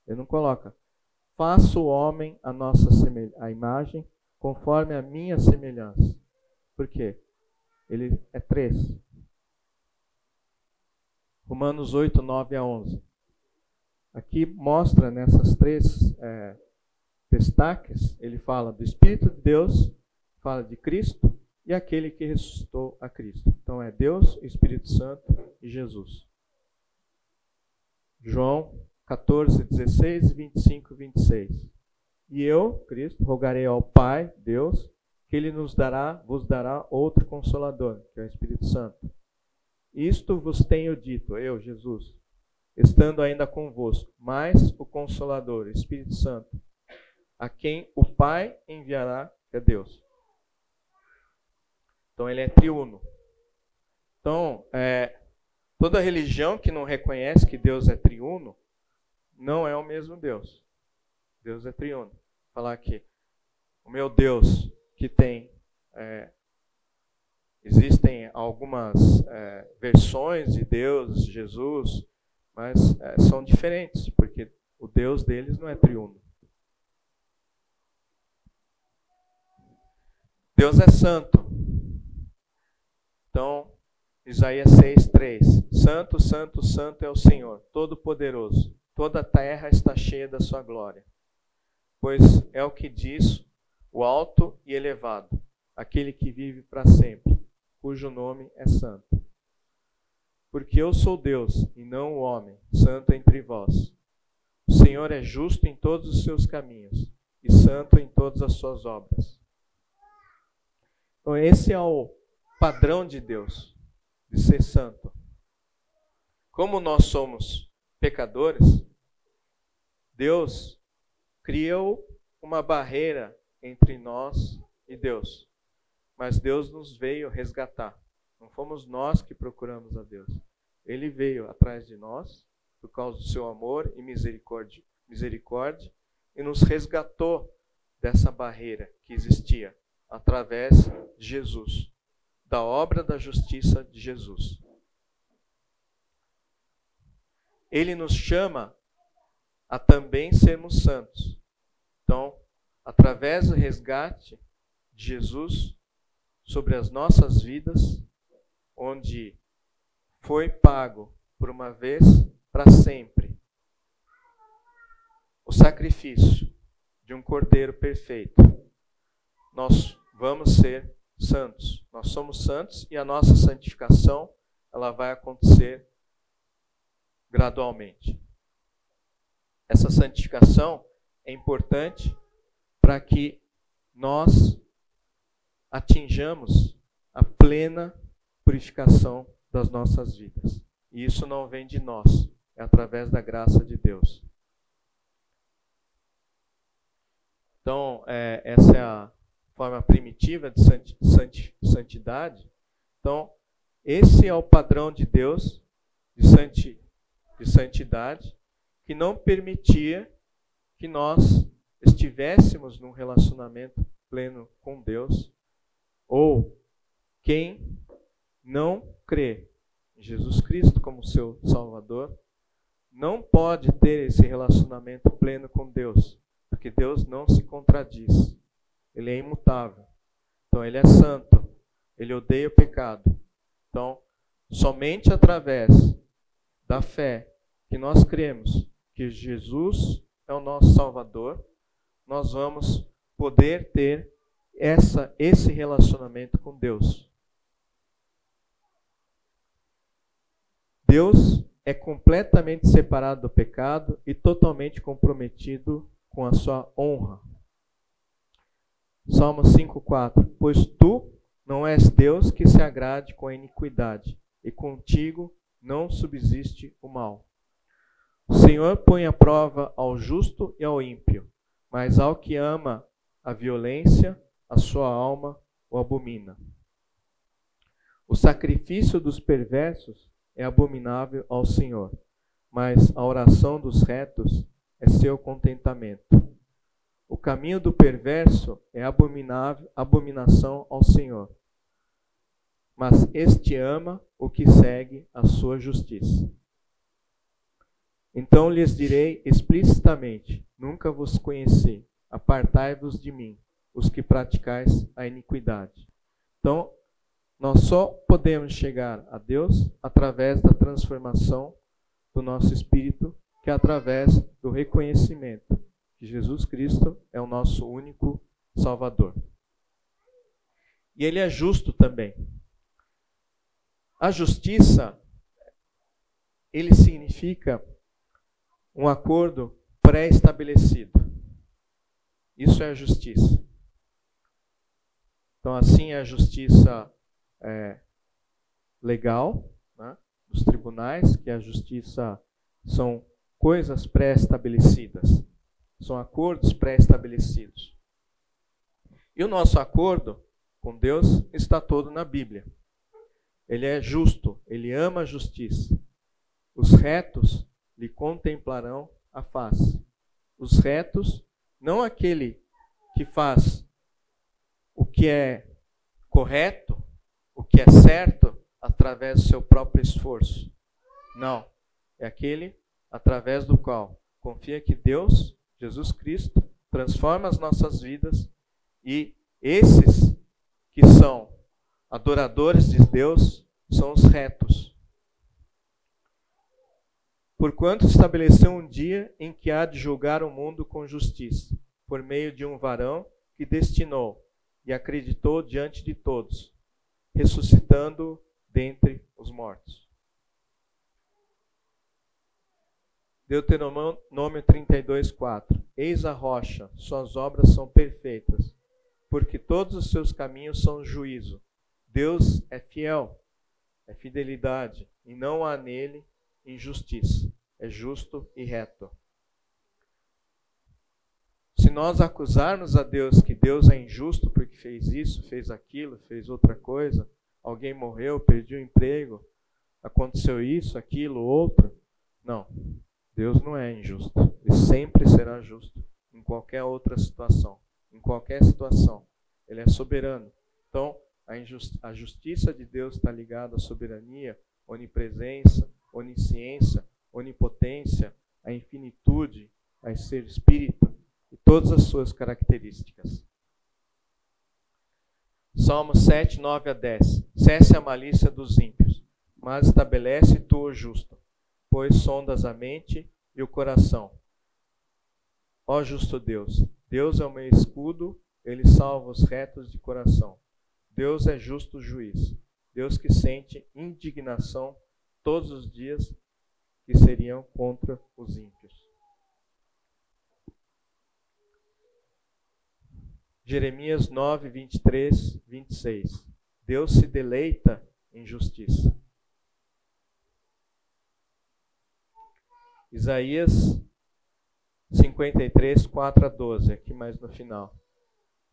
Ele 0.04 0.16
não 0.16 0.26
coloca: 0.26 0.74
faça 1.38 1.78
o 1.78 1.86
homem 1.86 2.36
a 2.42 2.52
nossa 2.52 2.88
a 3.38 3.48
imagem, 3.48 4.04
conforme 4.40 4.92
a 4.92 5.00
minha 5.00 5.38
semelhança. 5.38 6.16
Por 6.76 6.88
quê? 6.88 7.16
Ele 7.88 8.20
é 8.32 8.40
três. 8.40 8.76
Romanos 11.48 11.94
8, 11.94 12.20
9 12.20 12.56
a 12.56 12.64
11. 12.64 13.00
Aqui 14.12 14.44
mostra 14.44 15.12
nessas 15.12 15.54
três 15.54 16.12
é, 16.18 16.56
destaques, 17.30 18.16
ele 18.18 18.38
fala 18.38 18.72
do 18.72 18.82
Espírito 18.82 19.30
de 19.30 19.40
Deus, 19.40 19.92
fala 20.40 20.64
de 20.64 20.76
Cristo 20.76 21.32
e 21.64 21.72
aquele 21.72 22.10
que 22.10 22.26
ressuscitou 22.26 22.98
a 23.00 23.08
Cristo. 23.08 23.48
Então 23.62 23.80
é 23.80 23.92
Deus, 23.92 24.36
Espírito 24.42 24.88
Santo 24.88 25.22
e 25.62 25.70
Jesus. 25.70 26.26
João 28.20 28.88
14, 29.08 29.64
16, 29.64 30.32
25 30.32 30.94
e 30.94 30.96
26. 30.96 31.66
E 32.30 32.42
eu, 32.42 32.74
Cristo, 32.86 33.24
rogarei 33.24 33.66
ao 33.66 33.82
Pai, 33.82 34.32
Deus, 34.38 34.90
que 35.28 35.36
Ele 35.36 35.50
nos 35.50 35.74
dará, 35.74 36.22
vos 36.26 36.46
dará 36.46 36.86
outro 36.90 37.26
consolador, 37.26 38.00
que 38.14 38.20
é 38.20 38.24
o 38.24 38.26
Espírito 38.26 38.66
Santo 38.66 39.10
isto 39.98 40.38
vos 40.38 40.64
tenho 40.64 40.96
dito, 40.96 41.36
eu, 41.36 41.58
Jesus, 41.58 42.14
estando 42.76 43.20
ainda 43.20 43.48
convosco, 43.48 44.12
mais 44.16 44.70
o 44.78 44.86
Consolador, 44.86 45.66
Espírito 45.66 46.14
Santo, 46.14 46.48
a 47.36 47.48
quem 47.48 47.90
o 47.96 48.04
Pai 48.04 48.56
enviará, 48.68 49.28
que 49.50 49.56
é 49.56 49.60
Deus. 49.60 50.00
Então 52.14 52.30
ele 52.30 52.42
é 52.42 52.48
triuno. 52.48 53.00
Então, 54.20 54.64
é, 54.72 55.18
toda 55.78 56.00
religião 56.00 56.56
que 56.56 56.70
não 56.70 56.84
reconhece 56.84 57.44
que 57.44 57.58
Deus 57.58 57.88
é 57.88 57.96
triuno, 57.96 58.56
não 59.38 59.66
é 59.66 59.74
o 59.76 59.84
mesmo 59.84 60.16
Deus. 60.16 60.62
Deus 61.42 61.64
é 61.64 61.72
triuno. 61.72 62.12
Falar 62.52 62.76
que 62.76 63.02
o 63.84 63.90
meu 63.90 64.10
Deus 64.10 64.70
que 64.96 65.08
tem 65.08 65.50
é, 65.94 66.30
Existem 67.70 68.30
algumas 68.32 69.20
é, 69.26 69.68
versões 69.80 70.54
de 70.54 70.64
Deus, 70.64 71.26
Jesus, 71.26 72.06
mas 72.56 72.98
é, 73.00 73.18
são 73.18 73.44
diferentes, 73.44 74.08
porque 74.10 74.50
o 74.78 74.88
Deus 74.88 75.22
deles 75.22 75.58
não 75.58 75.68
é 75.68 75.74
triuno. 75.74 76.18
Deus 80.56 80.80
é 80.80 80.90
santo. 80.90 81.46
Então, 83.28 83.70
Isaías 84.24 84.70
6:3. 84.70 85.66
Santo, 85.70 86.18
santo, 86.18 86.62
santo 86.62 87.04
é 87.04 87.10
o 87.10 87.16
Senhor, 87.16 87.60
todo-poderoso. 87.72 88.74
Toda 88.98 89.20
a 89.20 89.24
terra 89.24 89.68
está 89.68 89.94
cheia 89.94 90.26
da 90.26 90.40
sua 90.40 90.60
glória. 90.60 91.04
Pois 92.00 92.20
é 92.52 92.64
o 92.64 92.70
que 92.72 92.88
diz 92.88 93.46
o 93.92 94.02
alto 94.02 94.58
e 94.66 94.74
elevado, 94.74 95.40
aquele 95.76 96.12
que 96.12 96.32
vive 96.32 96.62
para 96.62 96.84
sempre 96.84 97.38
cujo 97.80 98.10
nome 98.10 98.50
é 98.56 98.66
santo. 98.66 99.24
Porque 100.50 100.82
eu 100.82 100.92
sou 100.92 101.16
Deus 101.16 101.64
e 101.76 101.84
não 101.84 102.14
o 102.14 102.18
homem, 102.18 102.58
santo 102.72 103.12
entre 103.12 103.40
vós. 103.40 103.94
O 104.66 104.72
Senhor 104.72 105.12
é 105.12 105.22
justo 105.22 105.68
em 105.68 105.76
todos 105.76 106.08
os 106.08 106.24
seus 106.24 106.44
caminhos 106.44 107.14
e 107.40 107.52
santo 107.52 108.00
em 108.00 108.08
todas 108.08 108.42
as 108.42 108.54
suas 108.54 108.84
obras. 108.84 109.38
Então, 111.20 111.36
esse 111.36 111.72
é 111.72 111.78
o 111.78 112.12
padrão 112.58 113.06
de 113.06 113.20
Deus, 113.20 113.78
de 114.28 114.40
ser 114.40 114.60
santo. 114.60 115.12
Como 116.50 116.80
nós 116.80 117.04
somos 117.04 117.70
pecadores, 118.00 118.87
Deus 120.18 120.76
criou 121.44 122.04
uma 122.42 122.60
barreira 122.60 123.38
entre 123.62 123.96
nós 123.96 124.60
e 124.88 124.96
Deus. 124.96 125.48
Mas 126.16 126.40
Deus 126.40 126.72
nos 126.72 126.96
veio 126.96 127.28
resgatar. 127.28 127.96
Não 128.40 128.50
fomos 128.50 128.84
nós 128.84 129.22
que 129.22 129.32
procuramos 129.32 129.96
a 129.96 130.02
Deus. 130.02 130.28
Ele 130.84 131.08
veio 131.08 131.48
atrás 131.48 131.86
de 131.86 131.96
nós 131.96 132.44
por 132.80 132.88
causa 132.88 133.18
do 133.18 133.28
seu 133.28 133.46
amor 133.46 133.92
e 133.96 134.02
misericórdia, 134.02 134.82
misericórdia 135.08 135.92
e 136.34 136.42
nos 136.42 136.62
resgatou 136.62 137.56
dessa 138.00 138.32
barreira 138.32 138.92
que 139.04 139.12
existia 139.12 139.72
através 140.10 140.90
de 141.16 141.26
Jesus, 141.28 141.92
da 142.44 142.60
obra 142.60 143.04
da 143.04 143.18
justiça 143.18 143.84
de 143.84 144.00
Jesus. 144.00 144.58
Ele 147.70 147.94
nos 147.94 148.14
chama 148.14 148.76
a 149.68 149.78
também 149.78 150.32
sermos 150.32 150.82
santos. 150.82 151.38
Então, 152.02 152.34
através 152.84 153.48
do 153.48 153.54
resgate 153.54 154.38
de 154.92 155.06
Jesus, 155.06 155.76
sobre 156.48 156.74
as 156.74 156.90
nossas 156.90 157.42
vidas, 157.42 158.02
onde 158.74 159.38
foi 160.20 160.48
pago 160.48 161.14
por 161.38 161.50
uma 161.50 161.70
vez 161.70 162.02
para 162.50 162.70
sempre 162.70 163.38
o 165.44 165.52
sacrifício 165.52 166.50
de 167.04 167.14
um 167.14 167.22
cordeiro 167.22 167.72
perfeito. 167.74 168.42
Nós 169.54 169.98
vamos 170.14 170.56
ser 170.56 170.94
santos. 171.18 171.84
Nós 171.92 172.10
somos 172.10 172.44
santos 172.44 172.86
e 172.90 172.96
a 172.96 173.04
nossa 173.04 173.34
santificação 173.36 174.30
ela 174.72 174.90
vai 174.90 175.10
acontecer 175.10 175.86
gradualmente. 177.30 178.20
Essa 179.68 179.90
santificação 179.90 180.82
é 181.24 181.32
importante 181.32 182.16
para 182.80 182.98
que 182.98 183.38
nós 183.94 184.58
atinjamos 185.70 186.74
a 187.12 187.22
plena 187.22 187.94
purificação 188.44 189.26
das 189.52 189.68
nossas 189.68 190.16
vidas. 190.16 190.62
E 190.90 191.04
isso 191.04 191.26
não 191.26 191.46
vem 191.46 191.66
de 191.66 191.78
nós, 191.78 192.30
é 192.56 192.62
através 192.62 193.10
da 193.10 193.20
graça 193.20 193.62
de 193.62 193.76
Deus. 193.76 194.24
Então, 197.60 198.02
é, 198.06 198.40
essa 198.44 198.74
é 198.74 198.80
a 198.80 199.12
forma 199.54 199.82
primitiva 199.82 200.50
de 200.50 200.62
santidade. 201.62 202.50
Então, 203.00 203.30
esse 203.84 204.26
é 204.26 204.32
o 204.32 204.42
padrão 204.42 204.90
de 204.90 205.04
Deus 205.04 205.62
de, 206.16 206.26
santi, 206.26 206.80
de 207.38 207.50
santidade 207.50 208.37
que 208.88 208.94
não 208.94 209.14
permitia 209.14 210.10
que 210.78 210.88
nós 210.88 211.46
estivéssemos 211.82 212.80
num 212.80 212.90
relacionamento 212.90 213.84
pleno 214.08 214.48
com 214.62 214.80
Deus, 214.80 215.30
ou 216.08 216.58
quem 217.22 217.78
não 218.42 218.82
crê 219.06 219.46
em 219.94 220.00
Jesus 220.00 220.40
Cristo 220.40 220.80
como 220.80 221.04
seu 221.04 221.38
Salvador, 221.44 222.18
não 222.90 223.20
pode 223.20 223.70
ter 223.72 224.06
esse 224.06 224.26
relacionamento 224.26 225.10
pleno 225.10 225.50
com 225.50 225.70
Deus, 225.70 226.18
porque 226.48 226.70
Deus 226.70 227.04
não 227.04 227.28
se 227.28 227.42
contradiz. 227.42 228.34
Ele 228.94 229.10
é 229.10 229.18
imutável. 229.18 229.84
Então, 230.48 230.64
ele 230.64 230.78
é 230.78 230.86
santo. 230.86 231.46
Ele 231.98 232.14
odeia 232.14 232.48
o 232.48 232.52
pecado. 232.52 233.04
Então, 233.68 234.00
somente 234.50 235.12
através 235.12 235.94
da 236.66 236.80
fé 236.80 237.30
que 237.68 237.76
nós 237.76 238.02
cremos 238.02 238.67
que 238.98 239.10
Jesus 239.10 240.02
é 240.26 240.34
o 240.34 240.40
nosso 240.40 240.74
Salvador, 240.74 241.46
nós 242.04 242.32
vamos 242.32 242.84
poder 243.16 243.70
ter 243.70 244.12
essa, 244.56 245.14
esse 245.16 245.52
relacionamento 245.52 246.36
com 246.36 246.58
Deus. 246.58 247.08
Deus 250.84 251.44
é 251.64 251.72
completamente 251.72 252.66
separado 252.66 253.20
do 253.20 253.30
pecado 253.30 254.00
e 254.04 254.12
totalmente 254.12 254.80
comprometido 254.80 255.88
com 256.10 256.24
a 256.24 256.32
sua 256.32 256.68
honra. 256.76 257.20
Salmo 259.08 259.42
5,4: 259.42 260.28
Pois 260.40 260.66
tu 260.66 261.08
não 261.46 261.64
és 261.64 261.88
Deus 261.88 262.32
que 262.32 262.48
se 262.48 262.60
agrade 262.60 263.14
com 263.14 263.28
a 263.28 263.34
iniquidade, 263.34 264.18
e 264.42 264.50
contigo 264.50 265.32
não 265.62 265.88
subsiste 265.88 266.76
o 266.82 266.88
mal. 266.88 267.27
O 268.30 268.34
Senhor 268.34 268.76
põe 268.76 269.06
à 269.06 269.12
prova 269.12 269.72
ao 269.74 269.96
justo 269.96 270.54
e 270.58 270.64
ao 270.64 270.82
ímpio, 270.82 271.26
mas 271.72 271.98
ao 271.98 272.14
que 272.14 272.36
ama 272.36 272.84
a 273.24 273.32
violência, 273.32 274.20
a 274.46 274.58
sua 274.58 274.86
alma 274.86 275.40
o 275.70 275.78
abomina. 275.78 276.36
O 278.06 278.14
sacrifício 278.14 279.00
dos 279.00 279.18
perversos 279.18 280.10
é 280.36 280.44
abominável 280.44 281.24
ao 281.26 281.46
Senhor, 281.46 281.90
mas 282.50 282.94
a 282.94 283.02
oração 283.02 283.58
dos 283.58 283.82
retos 283.82 284.46
é 284.78 284.86
seu 284.90 285.16
contentamento. 285.16 286.28
O 287.08 287.16
caminho 287.16 287.58
do 287.58 287.72
perverso 287.72 288.60
é 288.74 288.84
abominável, 288.84 289.70
abominação 289.74 290.66
ao 290.68 290.82
Senhor, 290.82 291.30
mas 292.76 293.08
este 293.14 293.56
ama 293.56 294.02
o 294.18 294.28
que 294.28 294.46
segue 294.46 295.08
a 295.14 295.24
sua 295.24 295.58
justiça. 295.58 296.30
Então 298.14 298.50
lhes 298.50 298.76
direi 298.76 299.22
explicitamente: 299.24 300.44
Nunca 300.58 300.90
vos 300.90 301.18
conheci, 301.18 301.86
apartai-vos 302.10 302.98
de 302.98 303.12
mim, 303.12 303.38
os 303.72 303.88
que 303.88 304.02
praticais 304.02 304.86
a 304.96 305.06
iniquidade. 305.06 305.88
Então, 306.40 306.70
nós 307.38 307.60
só 307.60 307.86
podemos 308.08 308.52
chegar 308.52 309.06
a 309.10 309.18
Deus 309.18 309.70
através 309.82 310.40
da 310.40 310.52
transformação 310.52 311.54
do 312.12 312.20
nosso 312.20 312.52
espírito, 312.52 313.14
que 313.44 313.50
é 313.50 313.52
através 313.52 314.20
do 314.42 314.50
reconhecimento 314.50 315.58
que 315.98 316.06
Jesus 316.06 316.44
Cristo 316.44 316.96
é 317.12 317.20
o 317.20 317.26
nosso 317.26 317.68
único 317.68 318.20
Salvador. 318.56 319.14
E 320.96 321.04
ele 321.04 321.18
é 321.18 321.28
justo 321.28 321.72
também. 321.72 322.14
A 324.00 324.10
justiça, 324.10 324.98
ele 326.52 326.74
significa 326.74 327.64
um 328.78 328.86
acordo 328.86 329.58
pré-estabelecido. 329.82 330.92
Isso 332.36 332.62
é 332.62 332.70
a 332.70 332.74
justiça. 332.74 333.44
Então, 335.40 335.56
assim 335.56 335.90
é 335.90 335.98
a 335.98 336.04
justiça 336.04 336.88
é, 337.40 337.80
legal 338.80 339.52
né, 339.76 339.96
dos 340.28 340.44
tribunais, 340.44 341.16
que 341.16 341.28
a 341.28 341.40
justiça 341.40 342.22
são 342.64 343.04
coisas 343.36 343.84
pré-estabelecidas, 343.84 345.24
são 345.80 345.98
acordos 345.98 346.52
pré-estabelecidos. 346.52 347.76
E 349.16 349.24
o 349.24 349.28
nosso 349.28 349.58
acordo 349.58 350.22
com 350.60 350.78
Deus 350.78 351.24
está 351.32 351.60
todo 351.60 351.90
na 351.90 352.04
Bíblia. 352.04 352.46
Ele 353.48 353.66
é 353.66 353.80
justo, 353.80 354.40
ele 354.46 354.70
ama 354.70 355.00
a 355.00 355.04
justiça. 355.04 355.76
Os 356.54 356.70
retos 356.74 357.47
lhe 357.78 357.88
contemplarão 357.88 358.90
a 359.12 359.22
face. 359.22 359.80
Os 360.36 360.58
retos, 360.58 361.24
não 361.60 361.80
aquele 361.80 362.42
que 362.94 363.04
faz 363.04 363.64
o 364.74 364.84
que 364.84 365.08
é 365.08 365.46
correto, 366.10 366.82
o 367.34 367.44
que 367.44 367.60
é 367.60 367.70
certo, 367.70 368.36
através 368.60 369.22
do 369.22 369.28
seu 369.28 369.40
próprio 369.40 369.82
esforço. 369.82 370.52
Não. 371.16 371.48
É 371.98 372.06
aquele 372.06 372.56
através 372.90 373.44
do 373.44 373.56
qual 373.56 374.00
confia 374.20 374.60
que 374.60 374.74
Deus, 374.74 375.36
Jesus 375.60 375.92
Cristo, 375.92 376.42
transforma 376.70 377.28
as 377.28 377.38
nossas 377.38 377.80
vidas 377.80 378.30
e 378.84 379.14
esses 379.40 380.16
que 380.72 380.86
são 380.86 381.32
adoradores 381.90 382.70
de 382.70 382.78
Deus 382.78 383.46
são 383.70 383.92
os 383.92 384.04
retos. 384.04 384.67
Porquanto 387.38 387.86
estabeleceu 387.86 388.50
um 388.50 388.66
dia 388.66 389.14
em 389.20 389.32
que 389.32 389.48
há 389.48 389.64
de 389.64 389.78
julgar 389.78 390.24
o 390.24 390.30
mundo 390.30 390.64
com 390.64 390.88
justiça, 390.88 391.56
por 391.86 392.02
meio 392.02 392.32
de 392.32 392.44
um 392.44 392.58
varão 392.58 393.06
que 393.36 393.46
destinou 393.46 394.20
e 394.66 394.72
acreditou 394.72 395.40
diante 395.40 395.84
de 395.84 395.94
todos, 395.94 396.52
ressuscitando 397.14 398.20
dentre 398.50 399.00
os 399.16 399.30
mortos. 399.30 399.88
Deuteronômio 403.28 404.42
32, 404.44 405.12
4. 405.12 405.62
Eis 405.76 406.04
a 406.04 406.12
rocha, 406.12 406.68
suas 406.74 407.14
obras 407.14 407.54
são 407.54 407.68
perfeitas, 407.68 408.52
porque 409.08 409.38
todos 409.38 409.76
os 409.76 409.92
seus 409.92 410.10
caminhos 410.10 410.60
são 410.60 410.84
juízo. 410.84 411.40
Deus 411.86 412.42
é 412.50 412.58
fiel, 412.58 413.16
é 413.86 413.94
fidelidade, 413.94 414.88
e 415.06 415.14
não 415.14 415.44
há 415.44 415.56
nele 415.56 416.04
injustiça. 416.52 417.32
É 417.58 417.68
justo 417.68 418.28
e 418.36 418.44
reto. 418.44 418.90
Se 421.58 421.70
nós 421.70 422.00
acusarmos 422.00 422.76
a 422.76 422.82
Deus 422.82 423.20
que 423.20 423.34
Deus 423.34 423.68
é 423.68 423.80
injusto 423.82 424.30
porque 424.30 424.56
fez 424.56 424.88
isso, 424.92 425.28
fez 425.28 425.50
aquilo, 425.50 425.98
fez 426.06 426.28
outra 426.28 426.54
coisa, 426.54 427.08
alguém 427.42 427.74
morreu, 427.74 428.20
perdi 428.20 428.54
o 428.54 428.60
emprego, 428.60 429.24
aconteceu 429.82 430.40
isso, 430.42 430.78
aquilo, 430.78 431.20
outro, 431.20 431.72
não. 432.24 432.46
Deus 433.14 433.42
não 433.42 433.56
é 433.56 433.72
injusto. 433.72 434.12
Ele 434.44 434.54
sempre 434.54 435.08
será 435.08 435.40
justo 435.40 435.84
em 436.12 436.22
qualquer 436.22 436.62
outra 436.62 436.96
situação. 436.96 437.58
Em 437.92 437.98
qualquer 437.98 438.44
situação. 438.44 439.04
Ele 439.48 439.60
é 439.60 439.66
soberano. 439.66 440.30
Então, 440.68 440.96
a, 441.26 441.34
a 441.88 441.92
justiça 441.92 442.54
de 442.54 442.64
Deus 442.64 442.94
está 442.94 443.10
ligada 443.10 443.56
à 443.56 443.58
soberania, 443.58 444.38
onipresença, 444.66 445.68
onisciência, 445.98 446.84
onipotência, 447.12 448.14
a 448.42 448.52
infinitude, 448.52 449.50
a 449.82 449.94
ser 449.96 450.24
espírito 450.24 450.92
e 451.30 451.36
todas 451.36 451.72
as 451.72 451.84
suas 451.84 452.12
características. 452.12 453.24
Salmo 455.56 455.94
7, 455.94 456.40
9 456.40 456.70
a 456.70 456.72
10. 456.72 457.24
Cesse 457.36 457.76
a 457.76 457.80
malícia 457.80 458.30
dos 458.30 458.58
ímpios, 458.58 459.02
mas 459.36 459.66
estabelece 459.66 460.40
tu 460.40 460.58
o 460.58 460.74
justo, 460.74 461.16
pois 461.70 461.96
sondas 461.96 462.44
a 462.44 462.54
mente 462.54 463.10
e 463.34 463.42
o 463.42 463.48
coração. 463.48 464.10
Ó 465.66 465.82
justo 465.82 466.18
Deus, 466.18 466.64
Deus 466.88 467.20
é 467.20 467.26
o 467.26 467.32
meu 467.32 467.46
escudo, 467.48 468.18
ele 468.44 468.66
salva 468.66 469.10
os 469.10 469.24
retos 469.24 469.70
de 469.70 469.78
coração. 469.78 470.38
Deus 470.90 471.26
é 471.26 471.38
justo 471.38 471.82
juiz. 471.82 472.34
Deus 472.72 472.96
que 472.96 473.12
sente 473.12 473.66
indignação 473.74 474.76
todos 475.28 475.50
os 475.50 475.70
dias 475.70 476.16
que 476.86 476.96
seriam 476.96 477.42
contra 477.54 478.00
os 478.16 478.38
ímpios. 478.38 478.88
Jeremias 483.44 484.08
9, 484.08 484.48
23, 484.48 485.36
26. 485.46 486.24
Deus 486.62 486.94
se 486.94 487.06
deleita 487.06 487.86
em 488.10 488.24
justiça. 488.24 488.98
Isaías 492.90 493.52
53, 494.90 495.86
4 495.88 496.24
a 496.24 496.28
12, 496.30 496.72
aqui 496.72 496.94
mais 496.94 497.20
no 497.20 497.28
final. 497.28 497.76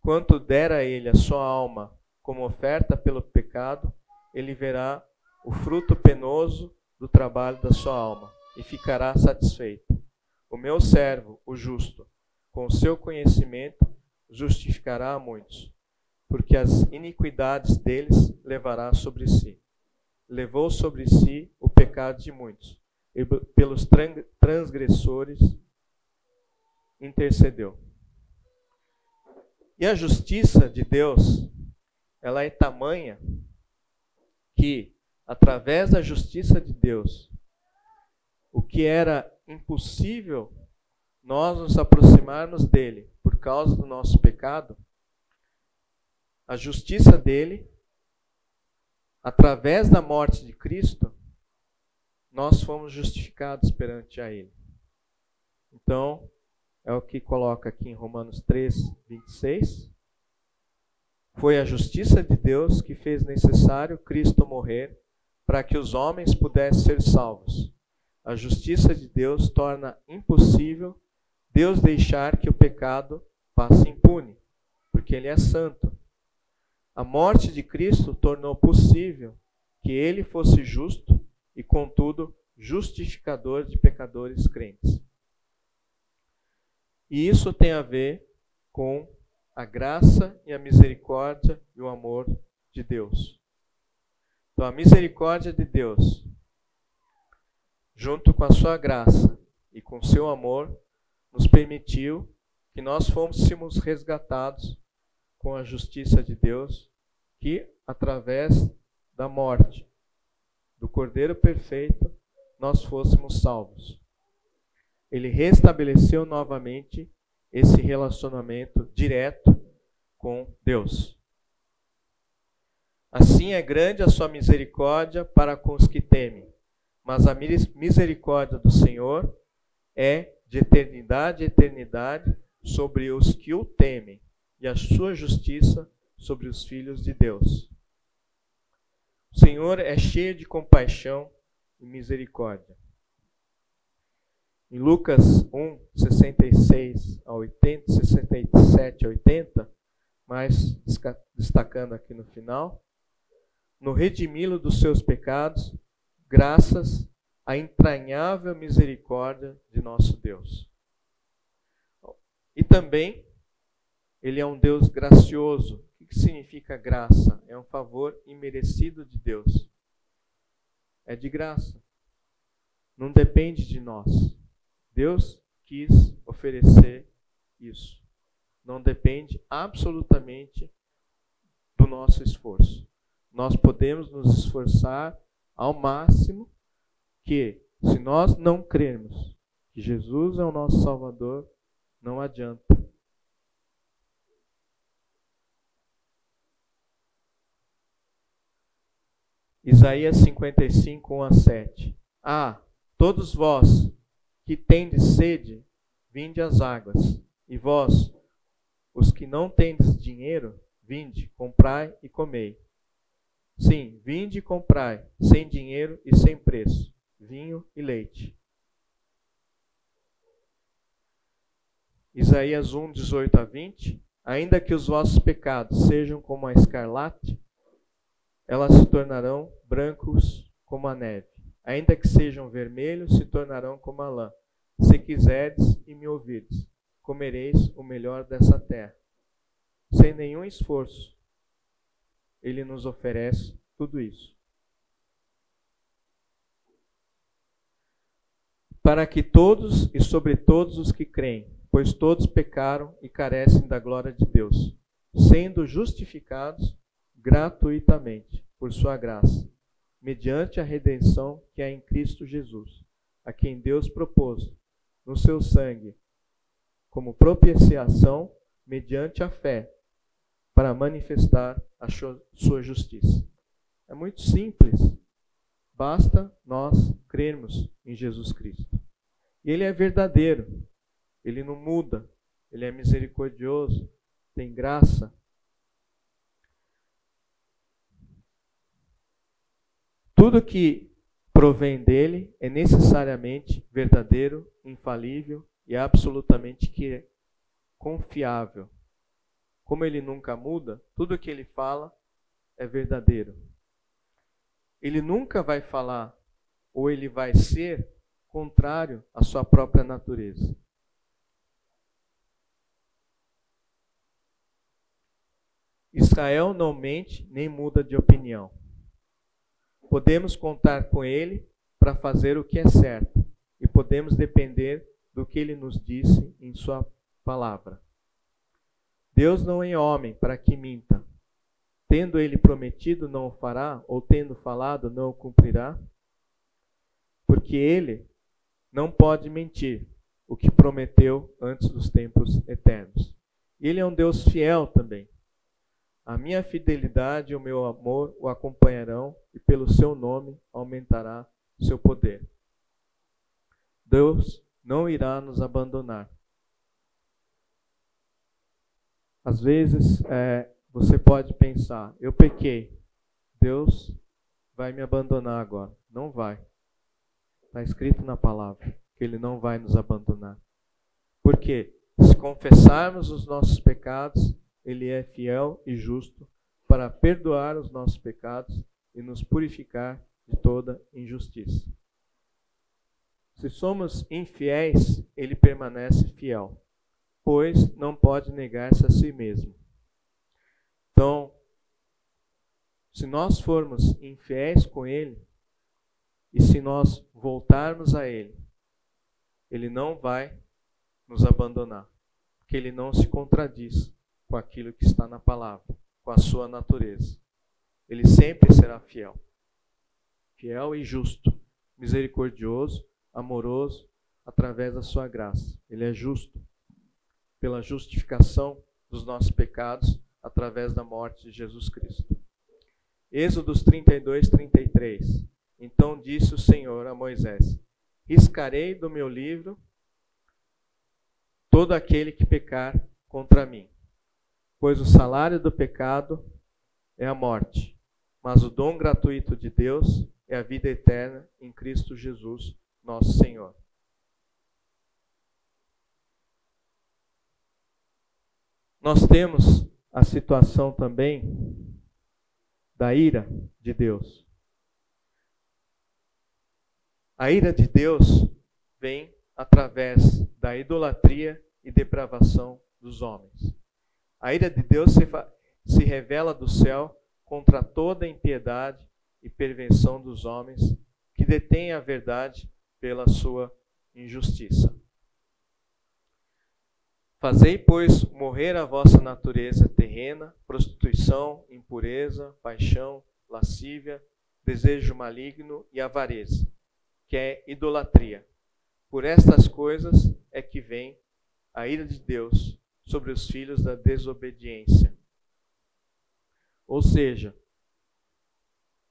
Quanto 0.02 0.42
dera 0.42 0.84
ele 0.84 1.08
a 1.08 1.16
sua 1.16 1.42
alma 1.42 1.98
como 2.22 2.46
oferta 2.46 2.98
pelo 2.98 3.22
pecado, 3.22 3.94
ele 4.34 4.54
verá 4.54 5.02
o 5.46 5.52
fruto 5.52 5.96
penoso 5.96 6.76
do 7.00 7.08
trabalho 7.08 7.62
da 7.62 7.72
sua 7.72 7.96
alma 7.96 8.34
e 8.58 8.64
ficará 8.64 9.16
satisfeito. 9.16 9.86
O 10.50 10.58
meu 10.58 10.82
servo, 10.82 11.40
o 11.46 11.56
justo, 11.56 12.08
com 12.52 12.66
o 12.66 12.72
seu 12.72 12.98
conhecimento, 12.98 13.86
justificará 14.28 15.14
a 15.14 15.20
muitos, 15.20 15.72
porque 16.28 16.58
as 16.58 16.82
iniquidades 16.92 17.78
deles 17.78 18.34
levará 18.44 18.92
sobre 18.94 19.28
si. 19.28 19.62
Levou 20.28 20.72
sobre 20.72 21.08
si 21.08 21.54
o 21.60 21.70
pecado 21.70 22.24
de 22.24 22.32
muitos, 22.32 22.80
e 23.14 23.24
pelos 23.24 23.88
transgressores 24.40 25.40
intercedeu. 27.00 27.78
E 29.78 29.86
a 29.86 29.94
justiça 29.94 30.68
de 30.68 30.84
Deus, 30.84 31.48
ela 32.20 32.44
é 32.44 32.50
tamanha 32.50 33.20
que, 34.56 34.95
através 35.26 35.92
da 35.92 36.02
justiça 36.02 36.62
de 36.62 36.74
Deus, 36.74 37.32
o 38.52 38.62
que 38.62 38.86
era 38.86 39.32
impossível 39.48 40.54
nós 41.24 41.58
nos 41.58 41.78
aproximarmos 41.78 42.66
dele 42.66 43.10
por 43.24 43.38
causa 43.38 43.76
do 43.76 43.86
nosso 43.86 44.20
pecado, 44.20 44.78
a 46.48 46.56
justiça 46.56 47.18
dele, 47.18 47.68
através 49.24 49.90
da 49.90 50.02
morte 50.02 50.46
de 50.46 50.54
Cristo, 50.54 51.12
nós 52.32 52.62
fomos 52.62 52.94
justificados 52.94 53.72
perante 53.72 54.22
a 54.22 54.32
ele. 54.32 54.54
Então, 55.74 56.30
é 56.84 56.94
o 56.94 57.02
que 57.02 57.20
coloca 57.20 57.70
aqui 57.70 57.90
em 57.90 57.96
Romanos 57.96 58.42
3, 58.42 58.92
26. 59.10 59.90
Foi 61.34 61.60
a 61.60 61.66
justiça 61.66 62.22
de 62.22 62.38
Deus 62.38 62.82
que 62.82 62.94
fez 62.94 63.26
necessário 63.26 63.98
Cristo 63.98 64.46
morrer 64.46 65.02
para 65.46 65.64
que 65.64 65.78
os 65.78 65.94
homens 65.94 66.34
pudessem 66.34 66.82
ser 66.84 67.02
salvos. 67.02 67.72
A 68.24 68.36
justiça 68.36 68.94
de 68.96 69.08
Deus 69.08 69.50
torna 69.50 69.98
impossível 70.08 70.96
Deus 71.56 71.80
deixar 71.80 72.36
que 72.36 72.50
o 72.50 72.54
pecado 72.54 73.24
passe 73.56 73.88
impune, 73.88 74.36
porque 74.92 75.16
ele 75.16 75.30
é 75.30 75.38
santo. 75.38 75.90
A 76.94 77.02
morte 77.02 77.50
de 77.50 77.64
Cristo 77.64 78.14
tornou 78.14 78.54
possível 78.54 79.34
que 79.82 79.94
ele 79.94 80.22
fosse 80.22 80.66
justo 80.66 81.18
e, 81.56 81.64
contudo, 81.64 82.36
justificador 82.58 83.64
de 83.64 83.78
pecadores 83.78 84.46
crentes. 84.48 85.02
E 87.10 87.26
isso 87.26 87.54
tem 87.54 87.72
a 87.72 87.82
ver 87.82 88.28
com 88.74 89.08
a 89.56 89.64
graça 89.64 90.38
e 90.46 90.52
a 90.52 90.60
misericórdia 90.60 91.62
e 91.74 91.82
o 91.82 91.88
amor 91.88 92.28
de 92.74 92.84
Deus. 92.84 93.40
Então, 94.56 94.66
a 94.66 94.72
misericórdia 94.72 95.52
de 95.52 95.66
Deus, 95.66 96.26
junto 97.94 98.34
com 98.34 98.46
a 98.46 98.54
sua 98.54 98.78
graça 98.78 99.38
e 99.74 99.82
com 99.82 100.02
seu 100.02 100.30
amor, 100.30 100.80
nos 101.34 101.46
permitiu 101.46 102.26
que 102.74 102.82
nós 102.82 103.10
fôssemos 103.10 103.80
resgatados 103.80 104.78
com 105.40 105.56
a 105.56 105.64
justiça 105.66 106.24
de 106.24 106.38
Deus, 106.38 106.90
que 107.42 107.70
através 107.86 108.74
da 109.14 109.28
morte 109.28 109.86
do 110.80 110.88
Cordeiro 110.88 111.36
perfeito 111.36 112.10
nós 112.58 112.82
fôssemos 112.82 113.42
salvos. 113.42 114.00
Ele 115.12 115.28
restabeleceu 115.28 116.26
novamente 116.26 117.12
esse 117.52 117.82
relacionamento 117.82 118.90
direto 118.94 119.62
com 120.18 120.48
Deus. 120.64 121.20
Assim 123.18 123.54
é 123.54 123.62
grande 123.62 124.04
a 124.04 124.10
sua 124.10 124.28
misericórdia 124.28 125.24
para 125.24 125.56
com 125.56 125.74
os 125.74 125.88
que 125.88 126.02
temem, 126.02 126.46
mas 127.02 127.26
a 127.26 127.34
misericórdia 127.34 128.60
do 128.60 128.70
Senhor 128.70 129.34
é 129.96 130.34
de 130.50 130.58
eternidade 130.58 131.42
a 131.42 131.48
eternidade 131.48 132.36
sobre 132.62 133.10
os 133.12 133.34
que 133.34 133.54
o 133.54 133.64
temem, 133.64 134.20
e 134.60 134.68
a 134.68 134.76
sua 134.76 135.16
justiça 135.16 135.90
sobre 136.18 136.50
os 136.50 136.66
filhos 136.66 137.02
de 137.02 137.14
Deus. 137.14 137.70
O 139.32 139.40
Senhor 139.40 139.80
é 139.80 139.98
cheio 139.98 140.36
de 140.36 140.44
compaixão 140.44 141.32
e 141.80 141.86
misericórdia. 141.86 142.76
Em 144.70 144.78
Lucas 144.78 145.48
1, 145.54 145.80
66 145.96 147.22
a 147.26 147.34
80, 147.34 147.94
67 147.94 149.06
a 149.06 149.08
80, 149.08 149.70
mas 150.28 150.78
destacando 151.34 151.94
aqui 151.94 152.14
no 152.14 152.26
final, 152.26 152.82
no 153.86 153.94
redimi-lo 153.94 154.58
dos 154.58 154.80
seus 154.80 155.00
pecados, 155.00 155.72
graças 156.28 157.08
à 157.46 157.56
entranhável 157.56 158.56
misericórdia 158.56 159.56
de 159.72 159.80
nosso 159.80 160.18
Deus. 160.18 160.68
E 162.56 162.64
também, 162.64 163.24
ele 164.24 164.40
é 164.40 164.46
um 164.46 164.58
Deus 164.58 164.90
gracioso. 164.90 165.86
O 166.02 166.08
que 166.08 166.18
significa 166.18 166.76
graça? 166.76 167.40
É 167.48 167.56
um 167.56 167.64
favor 167.64 168.20
imerecido 168.26 169.06
de 169.06 169.20
Deus. 169.20 169.70
É 171.06 171.16
de 171.16 171.30
graça. 171.30 171.80
Não 172.98 173.12
depende 173.12 173.68
de 173.68 173.80
nós. 173.80 174.36
Deus 174.96 175.40
quis 175.64 175.92
oferecer 176.26 177.08
isso. 177.60 178.02
Não 178.64 178.82
depende 178.82 179.40
absolutamente 179.48 180.68
do 181.78 181.86
nosso 181.86 182.24
esforço. 182.24 182.88
Nós 183.36 183.54
podemos 183.58 184.10
nos 184.10 184.38
esforçar 184.38 185.20
ao 185.58 185.74
máximo 185.74 186.50
que, 187.26 187.62
se 187.84 188.00
nós 188.00 188.38
não 188.38 188.64
crermos 188.64 189.36
que 189.74 189.82
Jesus 189.82 190.40
é 190.40 190.46
o 190.46 190.54
nosso 190.54 190.82
Salvador, 190.82 191.46
não 192.02 192.22
adianta. 192.22 192.64
Isaías 199.62 200.16
55, 200.16 201.14
1 201.14 201.24
a 201.24 201.34
7. 201.34 202.00
Ah, 202.24 202.62
todos 202.98 203.36
vós 203.36 203.92
que 204.46 204.56
tendes 204.56 205.18
sede, 205.18 205.62
vinde 206.10 206.40
às 206.40 206.62
águas, 206.62 207.22
e 207.50 207.58
vós, 207.58 208.14
os 208.94 209.12
que 209.12 209.28
não 209.28 209.50
tendes 209.50 210.02
dinheiro, 210.02 210.58
vinde, 210.82 211.30
comprai 211.36 211.94
e 212.02 212.08
comei. 212.08 212.64
Sim, 213.58 214.00
vinde 214.04 214.40
e 214.40 214.42
comprai, 214.42 215.04
sem 215.20 215.48
dinheiro 215.48 216.00
e 216.06 216.16
sem 216.16 216.36
preço, 216.36 216.94
vinho 217.20 217.66
e 217.76 217.82
leite. 217.82 218.38
Isaías 222.14 222.74
1, 222.74 222.92
18 222.94 223.40
a 223.40 223.44
20. 223.44 224.02
Ainda 224.24 224.60
que 224.60 224.74
os 224.74 224.88
vossos 224.88 225.20
pecados 225.20 225.86
sejam 225.88 226.22
como 226.22 226.48
a 226.48 226.54
escarlate, 226.54 227.40
elas 228.48 228.74
se 228.74 228.86
tornarão 228.86 229.52
brancos 229.66 230.50
como 230.66 230.88
a 230.88 230.96
neve. 230.96 231.28
Ainda 231.64 231.96
que 231.96 232.08
sejam 232.08 232.50
vermelhos, 232.50 233.18
se 233.18 233.26
tornarão 233.26 233.78
como 233.78 234.02
a 234.02 234.10
lã. 234.10 234.32
Se 234.80 235.00
quiserdes 235.00 235.80
e 235.86 235.96
me 235.96 236.08
ouvirdes, 236.08 236.68
comereis 237.02 237.70
o 237.76 237.84
melhor 237.84 238.24
dessa 238.24 238.60
terra. 238.60 238.96
Sem 239.92 240.14
nenhum 240.14 240.44
esforço, 240.44 241.15
ele 242.46 242.64
nos 242.64 242.86
oferece 242.86 243.54
tudo 243.78 244.00
isso. 244.00 244.34
Para 248.82 249.06
que 249.06 249.22
todos 249.22 249.94
e 249.94 250.00
sobre 250.02 250.38
todos 250.38 250.78
os 250.78 250.94
que 250.94 251.06
creem 251.06 251.54
pois 251.76 251.92
todos 251.92 252.26
pecaram 252.26 252.96
e 253.02 253.10
carecem 253.10 253.68
da 253.68 253.78
glória 253.78 254.10
de 254.10 254.26
Deus, 254.26 254.74
sendo 255.14 255.68
justificados 255.68 256.74
gratuitamente 257.18 258.46
por 258.58 258.72
sua 258.72 258.96
graça, 258.96 259.46
mediante 260.02 260.62
a 260.62 260.64
redenção 260.64 261.44
que 261.54 261.62
há 261.62 261.70
em 261.70 261.82
Cristo 261.82 262.26
Jesus, 262.26 262.82
a 263.26 263.34
quem 263.34 263.60
Deus 263.60 263.90
propôs 263.90 264.54
no 265.06 265.18
seu 265.18 265.42
sangue 265.42 265.94
como 266.90 267.14
propiciação 267.14 268.32
mediante 268.66 269.22
a 269.22 269.30
fé, 269.30 269.70
para 270.56 270.74
manifestar 270.74 271.62
a 271.80 271.88
sua 271.90 272.64
justiça. 272.64 273.28
É 273.88 273.94
muito 273.94 274.22
simples. 274.22 274.80
Basta 275.74 276.34
nós 276.46 276.94
crermos 277.10 277.70
em 277.86 277.94
Jesus 277.94 278.32
Cristo. 278.32 278.80
E 279.44 279.52
Ele 279.52 279.64
é 279.64 279.74
verdadeiro. 279.74 280.66
Ele 281.24 281.44
não 281.44 281.56
muda. 281.56 282.10
Ele 282.52 282.64
é 282.64 282.72
misericordioso. 282.72 283.92
Tem 284.34 284.54
graça. 284.54 285.14
Tudo 290.16 290.42
que 290.42 290.90
provém 291.34 291.84
dele 291.84 292.34
é 292.40 292.50
necessariamente 292.50 293.64
verdadeiro, 293.72 294.50
infalível 294.64 295.46
e 295.68 295.76
absolutamente 295.76 296.68
que 296.68 296.94
é 296.94 297.08
confiável. 297.78 298.70
Como 299.66 299.84
ele 299.84 300.00
nunca 300.00 300.38
muda, 300.38 300.82
tudo 300.96 301.18
que 301.18 301.30
ele 301.30 301.44
fala 301.44 301.92
é 302.56 302.66
verdadeiro. 302.66 303.36
Ele 304.82 305.02
nunca 305.02 305.44
vai 305.44 305.60
falar 305.60 306.18
ou 306.74 306.90
ele 306.90 307.10
vai 307.10 307.36
ser 307.36 307.90
contrário 308.30 309.04
à 309.14 309.24
sua 309.24 309.44
própria 309.44 309.84
natureza. 309.84 310.56
Israel 315.92 316.54
não 316.54 316.74
mente 316.74 317.26
nem 317.32 317.50
muda 317.50 317.84
de 317.84 317.96
opinião. 317.96 318.52
Podemos 319.90 320.36
contar 320.36 320.90
com 320.90 321.04
ele 321.04 321.50
para 321.80 321.96
fazer 321.96 322.38
o 322.38 322.44
que 322.44 322.60
é 322.60 322.68
certo 322.68 323.26
e 323.60 323.68
podemos 323.68 324.16
depender 324.16 324.86
do 325.14 325.26
que 325.26 325.40
ele 325.40 325.56
nos 325.56 325.80
disse 325.80 326.36
em 326.40 326.54
sua 326.54 326.86
palavra. 327.24 327.82
Deus 329.16 329.46
não 329.46 329.64
é 329.64 329.78
homem 329.78 330.14
para 330.14 330.38
que 330.38 330.58
minta. 330.58 331.02
Tendo 331.88 332.20
ele 332.20 332.38
prometido, 332.38 333.08
não 333.08 333.28
o 333.28 333.32
fará, 333.32 333.82
ou 333.88 334.02
tendo 334.02 334.36
falado, 334.36 334.90
não 334.90 335.10
o 335.10 335.14
cumprirá? 335.14 335.80
Porque 337.26 337.56
ele 337.56 338.06
não 338.72 338.92
pode 338.92 339.30
mentir 339.30 339.88
o 340.28 340.36
que 340.36 340.52
prometeu 340.52 341.34
antes 341.40 341.70
dos 341.70 341.90
tempos 341.90 342.46
eternos. 342.48 343.16
Ele 343.62 343.80
é 343.80 343.86
um 343.86 343.94
Deus 343.94 344.24
fiel 344.26 344.68
também. 344.68 345.08
A 346.06 346.18
minha 346.18 346.44
fidelidade 346.44 347.32
e 347.32 347.36
o 347.36 347.40
meu 347.40 347.66
amor 347.66 348.16
o 348.20 348.28
acompanharão, 348.28 349.16
e 349.34 349.40
pelo 349.40 349.72
seu 349.72 349.96
nome 349.96 350.38
aumentará 350.52 351.26
seu 351.60 351.80
poder. 351.80 352.22
Deus 353.86 354.44
não 354.64 354.90
irá 354.90 355.22
nos 355.22 355.42
abandonar. 355.42 356.10
Às 359.26 359.42
vezes, 359.42 360.04
é, 360.06 360.48
você 360.72 361.00
pode 361.00 361.34
pensar: 361.34 361.96
eu 362.00 362.14
pequei, 362.14 362.72
Deus 363.42 363.92
vai 364.56 364.72
me 364.72 364.84
abandonar 364.84 365.42
agora. 365.42 365.76
Não 365.90 366.12
vai. 366.12 366.40
Está 367.48 367.64
escrito 367.64 368.04
na 368.04 368.16
palavra 368.16 368.78
que 368.96 369.04
Ele 369.04 369.18
não 369.18 369.40
vai 369.40 369.58
nos 369.58 369.76
abandonar. 369.76 370.38
Porque 371.24 371.74
se 372.00 372.16
confessarmos 372.16 373.10
os 373.10 373.26
nossos 373.26 373.60
pecados, 373.60 374.36
Ele 374.64 374.90
é 374.90 375.02
fiel 375.02 375.60
e 375.66 375.76
justo 375.76 376.28
para 376.68 376.88
perdoar 376.88 377.58
os 377.58 377.72
nossos 377.72 377.98
pecados 377.98 378.62
e 378.94 379.02
nos 379.02 379.24
purificar 379.24 380.00
de 380.28 380.36
toda 380.38 380.80
injustiça. 380.94 381.68
Se 383.34 383.50
somos 383.50 384.06
infiéis, 384.12 385.04
Ele 385.18 385.36
permanece 385.36 386.08
fiel 386.10 386.62
pois 387.26 387.76
não 387.76 387.96
pode 387.96 388.32
negar-se 388.32 388.86
a 388.86 388.90
si 388.90 389.12
mesmo. 389.12 389.52
Então, 390.92 391.34
se 392.94 393.08
nós 393.08 393.42
formos 393.42 394.00
infiéis 394.00 394.68
com 394.68 394.86
Ele, 394.86 395.20
e 396.32 396.42
se 396.42 396.62
nós 396.62 397.04
voltarmos 397.14 397.96
a 397.96 398.08
Ele, 398.08 398.38
Ele 399.50 399.70
não 399.70 399.96
vai 399.96 400.38
nos 401.08 401.26
abandonar, 401.26 401.90
porque 402.38 402.56
Ele 402.56 402.72
não 402.72 402.94
se 402.94 403.08
contradiz 403.08 403.92
com 404.28 404.38
aquilo 404.38 404.72
que 404.72 404.86
está 404.86 405.08
na 405.08 405.20
palavra, 405.20 405.76
com 406.04 406.12
a 406.12 406.18
sua 406.20 406.48
natureza. 406.48 407.20
Ele 407.90 408.06
sempre 408.06 408.54
será 408.54 408.80
fiel. 408.80 409.20
Fiel 410.36 410.76
e 410.76 410.84
justo, 410.84 411.34
misericordioso, 411.78 412.86
amoroso, 413.12 413.90
através 414.26 414.76
da 414.76 414.84
sua 414.84 415.08
graça. 415.08 415.60
Ele 415.70 415.86
é 415.86 415.94
justo 415.94 416.40
pela 417.46 417.62
justificação 417.62 418.60
dos 418.90 419.06
nossos 419.06 419.30
pecados 419.30 420.02
através 420.20 420.74
da 420.74 420.84
morte 420.84 421.26
de 421.26 421.32
Jesus 421.32 421.70
Cristo. 421.70 422.20
Êxodos 423.12 423.62
32, 423.62 424.32
33. 424.32 425.24
Então 425.60 425.96
disse 425.96 426.34
o 426.34 426.40
Senhor 426.40 426.88
a 426.88 426.96
Moisés: 426.96 427.60
Riscarei 428.10 428.74
do 428.74 428.90
meu 428.90 429.08
livro 429.08 429.60
todo 431.52 431.76
aquele 431.76 432.12
que 432.12 432.26
pecar 432.26 432.84
contra 433.08 433.46
mim, 433.46 433.70
pois 434.60 434.82
o 434.82 434.86
salário 434.86 435.40
do 435.40 435.52
pecado 435.52 436.26
é 436.98 437.06
a 437.06 437.14
morte, 437.14 437.80
mas 438.24 438.44
o 438.44 438.50
dom 438.50 438.76
gratuito 438.76 439.36
de 439.36 439.52
Deus 439.52 440.10
é 440.28 440.36
a 440.36 440.42
vida 440.42 440.68
eterna 440.68 441.30
em 441.40 441.52
Cristo 441.52 441.96
Jesus, 441.96 442.58
nosso 442.84 443.12
Senhor. 443.20 443.54
Nós 448.86 449.08
temos 449.08 449.66
a 449.92 450.04
situação 450.04 450.72
também 450.72 451.24
da 452.76 452.94
ira 452.94 453.28
de 453.60 453.74
Deus. 453.74 454.24
A 457.18 457.32
ira 457.32 457.52
de 457.52 457.68
Deus 457.68 458.30
vem 458.80 459.12
através 459.36 460.20
da 460.38 460.56
idolatria 460.56 461.44
e 461.64 461.72
depravação 461.72 462.62
dos 462.80 463.02
homens. 463.02 463.56
A 464.20 464.36
ira 464.36 464.52
de 464.52 464.62
Deus 464.62 464.94
se, 464.94 465.08
se 465.66 465.84
revela 465.84 466.32
do 466.32 466.48
céu 466.48 466.96
contra 467.24 467.64
toda 467.64 468.08
impiedade 468.08 468.78
e 469.24 469.32
pervenção 469.32 470.00
dos 470.00 470.26
homens 470.26 470.62
que 471.16 471.26
detêm 471.26 471.72
a 471.72 471.80
verdade 471.80 472.48
pela 472.80 473.08
sua 473.08 473.52
injustiça. 473.96 474.75
Fazei, 477.20 477.58
pois, 477.58 478.04
morrer 478.06 478.56
a 478.56 478.66
vossa 478.66 479.00
natureza 479.00 479.68
terrena, 479.70 480.36
prostituição, 480.46 481.44
impureza, 481.50 482.36
paixão, 482.44 483.04
lascívia, 483.30 484.04
desejo 484.44 484.94
maligno 484.94 485.66
e 485.72 485.82
avareza, 485.82 486.48
que 487.08 487.18
é 487.18 487.44
idolatria. 487.48 488.26
Por 488.90 489.04
estas 489.04 489.48
coisas 489.48 490.14
é 490.32 490.42
que 490.42 490.62
vem 490.62 490.98
a 491.54 491.68
ira 491.68 491.86
de 491.86 492.00
Deus 492.00 492.60
sobre 492.86 493.12
os 493.12 493.28
filhos 493.28 493.64
da 493.64 493.76
desobediência. 493.76 494.94
Ou 496.68 496.82
seja, 496.82 497.36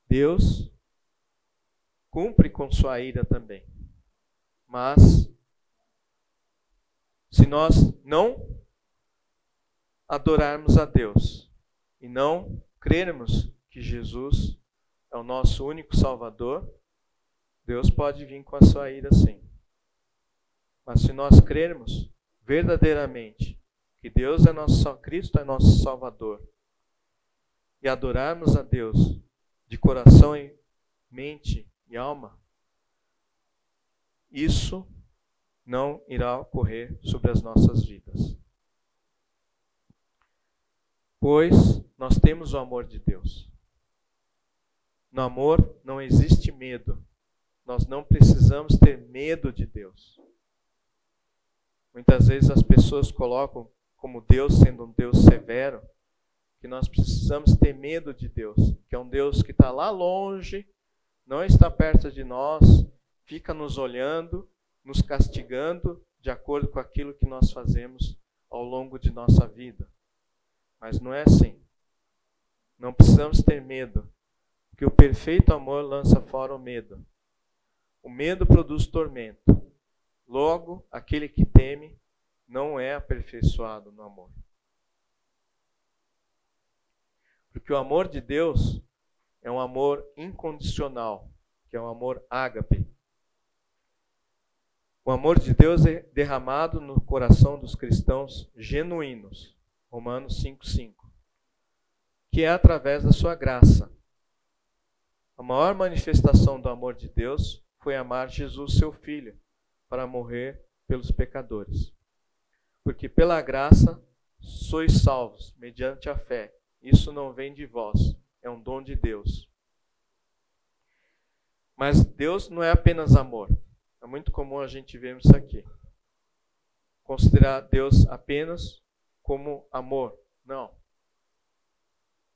Deus 0.09 0.71
cumpre 2.11 2.49
com 2.49 2.71
sua 2.71 3.01
ira 3.01 3.25
também. 3.25 3.65
Mas 4.67 5.29
se 7.35 7.47
nós 7.47 7.93
não 8.05 8.49
adorarmos 10.07 10.79
a 10.79 10.85
Deus 10.85 11.51
e 12.01 12.09
não 12.09 12.63
crermos 12.79 13.53
que 13.69 13.83
Jesus 13.83 14.57
é 15.13 15.17
o 15.17 15.25
nosso 15.25 15.67
único 15.67 15.97
Salvador, 15.97 16.73
Deus 17.65 17.91
pode 17.91 18.25
vir 18.25 18.45
com 18.45 18.55
a 18.55 18.63
sua 18.63 18.89
ira 18.93 19.13
sim. 19.13 19.43
Mas 20.87 21.01
se 21.01 21.13
nós 21.13 21.41
crermos 21.41 22.09
verdadeiramente 22.43 23.61
que 24.01 24.09
Deus 24.09 24.47
é 24.47 24.53
nosso 24.53 24.97
Cristo 24.99 25.41
é 25.41 25.45
nosso 25.45 25.83
Salvador 25.83 26.41
e 27.83 27.89
adorarmos 27.89 28.57
a 28.57 28.63
Deus 28.63 29.21
de 29.67 29.77
coração 29.77 30.37
e 30.37 30.57
mente 31.11 31.69
e 31.89 31.97
alma, 31.97 32.39
isso 34.31 34.87
não 35.65 36.03
irá 36.09 36.39
ocorrer 36.39 36.99
sobre 37.03 37.31
as 37.31 37.43
nossas 37.43 37.85
vidas. 37.85 38.37
Pois 41.19 41.83
nós 41.97 42.19
temos 42.19 42.53
o 42.53 42.59
amor 42.59 42.85
de 42.85 42.99
Deus. 42.99 43.49
No 45.11 45.23
amor 45.23 45.77
não 45.83 46.01
existe 46.01 46.53
medo. 46.53 47.03
Nós 47.65 47.87
não 47.87 48.05
precisamos 48.05 48.77
ter 48.77 48.99
medo 48.99 49.51
de 49.51 49.65
Deus. 49.65 50.21
Muitas 51.95 52.29
vezes 52.29 52.51
as 52.51 52.63
pessoas 52.63 53.11
colocam 53.11 53.71
como 53.97 54.21
Deus 54.21 54.59
sendo 54.59 54.85
um 54.85 54.93
Deus 54.93 55.23
severo, 55.23 55.81
que 56.61 56.69
nós 56.69 56.89
precisamos 56.89 57.57
ter 57.57 57.73
medo 57.73 58.13
de 58.13 58.29
Deus, 58.29 58.75
que 58.89 58.95
é 58.95 58.99
um 58.99 59.09
Deus 59.09 59.43
que 59.43 59.53
está 59.53 59.71
lá 59.71 59.89
longe, 59.89 60.67
não 61.27 61.43
está 61.43 61.71
perto 61.71 62.11
de 62.11 62.23
nós, 62.23 62.85
fica 63.25 63.55
nos 63.55 63.79
olhando 63.79 64.47
nos 64.85 65.01
castigando 65.01 66.05
de 66.21 66.31
acordo 66.31 66.69
com 66.69 66.79
aquilo 66.79 67.15
que 67.15 67.27
nós 67.27 67.51
fazemos 67.51 68.19
ao 68.51 68.63
longo 68.63 68.99
de 68.99 69.11
nossa 69.11 69.47
vida. 69.47 69.89
Mas 70.81 71.01
não 71.01 71.13
é 71.13 71.23
assim. 71.23 71.59
Não 72.79 72.93
precisamos 72.93 73.43
ter 73.43 73.63
medo, 73.63 74.09
porque 74.71 74.85
o 74.85 74.91
perfeito 74.91 75.55
amor 75.55 75.83
lança 75.83 76.21
fora 76.21 76.55
o 76.55 76.59
medo. 76.59 77.05
O 78.03 78.11
medo 78.11 78.45
produz 78.45 78.87
tormento. 78.87 79.63
Logo, 80.27 80.85
aquele 80.91 81.29
que 81.29 81.47
teme 81.47 81.99
não 82.47 82.79
é 82.79 82.95
aperfeiçoado 82.95 83.91
no 83.91 84.03
amor. 84.03 84.31
Porque 87.53 87.73
o 87.73 87.77
amor 87.77 88.09
de 88.09 88.21
Deus 88.21 88.83
é 89.41 89.51
um 89.51 89.61
amor 89.61 90.05
incondicional, 90.17 91.31
que 91.71 91.77
é 91.77 91.81
um 91.81 91.89
amor 91.89 92.25
ágape. 92.29 92.87
O 95.07 95.11
amor 95.11 95.39
de 95.39 95.53
Deus 95.53 95.85
é 95.85 96.01
derramado 96.15 96.81
no 96.81 96.99
coração 96.99 97.61
dos 97.61 97.75
cristãos 97.75 98.51
genuínos. 98.57 99.55
Romanos 99.91 100.43
5:5. 100.43 100.95
Que 102.33 102.45
é 102.45 102.49
através 102.49 103.05
da 103.05 103.13
sua 103.13 103.35
graça. 103.35 103.93
A 105.37 105.43
maior 105.43 105.75
manifestação 105.75 106.59
do 106.59 106.71
amor 106.71 106.95
de 106.95 107.07
Deus 107.11 107.63
foi 107.81 107.95
amar 107.95 108.31
Jesus, 108.31 108.79
seu 108.79 108.93
filho, 108.93 109.39
para 109.91 110.07
morrer 110.07 110.65
pelos 110.87 111.11
pecadores. 111.11 111.93
Porque 112.83 113.07
pela 113.07 113.43
graça 113.43 114.03
sois 114.41 115.03
salvos 115.03 115.55
mediante 115.59 116.09
a 116.09 116.17
fé. 116.17 116.57
Isso 116.81 117.13
não 117.13 117.31
vem 117.31 117.53
de 117.53 117.67
vós, 117.67 118.17
é 118.41 118.49
um 118.49 118.59
dom 118.59 118.83
de 118.83 118.97
Deus. 118.97 119.47
Mas 121.77 122.03
Deus 122.03 122.49
não 122.49 122.63
é 122.63 122.71
apenas 122.71 123.15
amor. 123.15 123.51
É 124.05 124.07
muito 124.07 124.31
comum 124.31 124.59
a 124.59 124.67
gente 124.67 124.99
ver 124.99 125.17
isso 125.17 125.35
aqui. 125.35 125.65
Considerar 127.05 127.63
Deus 127.63 128.07
apenas 128.07 128.83
como 129.23 129.67
amor. 129.73 130.15
Não. 130.45 130.71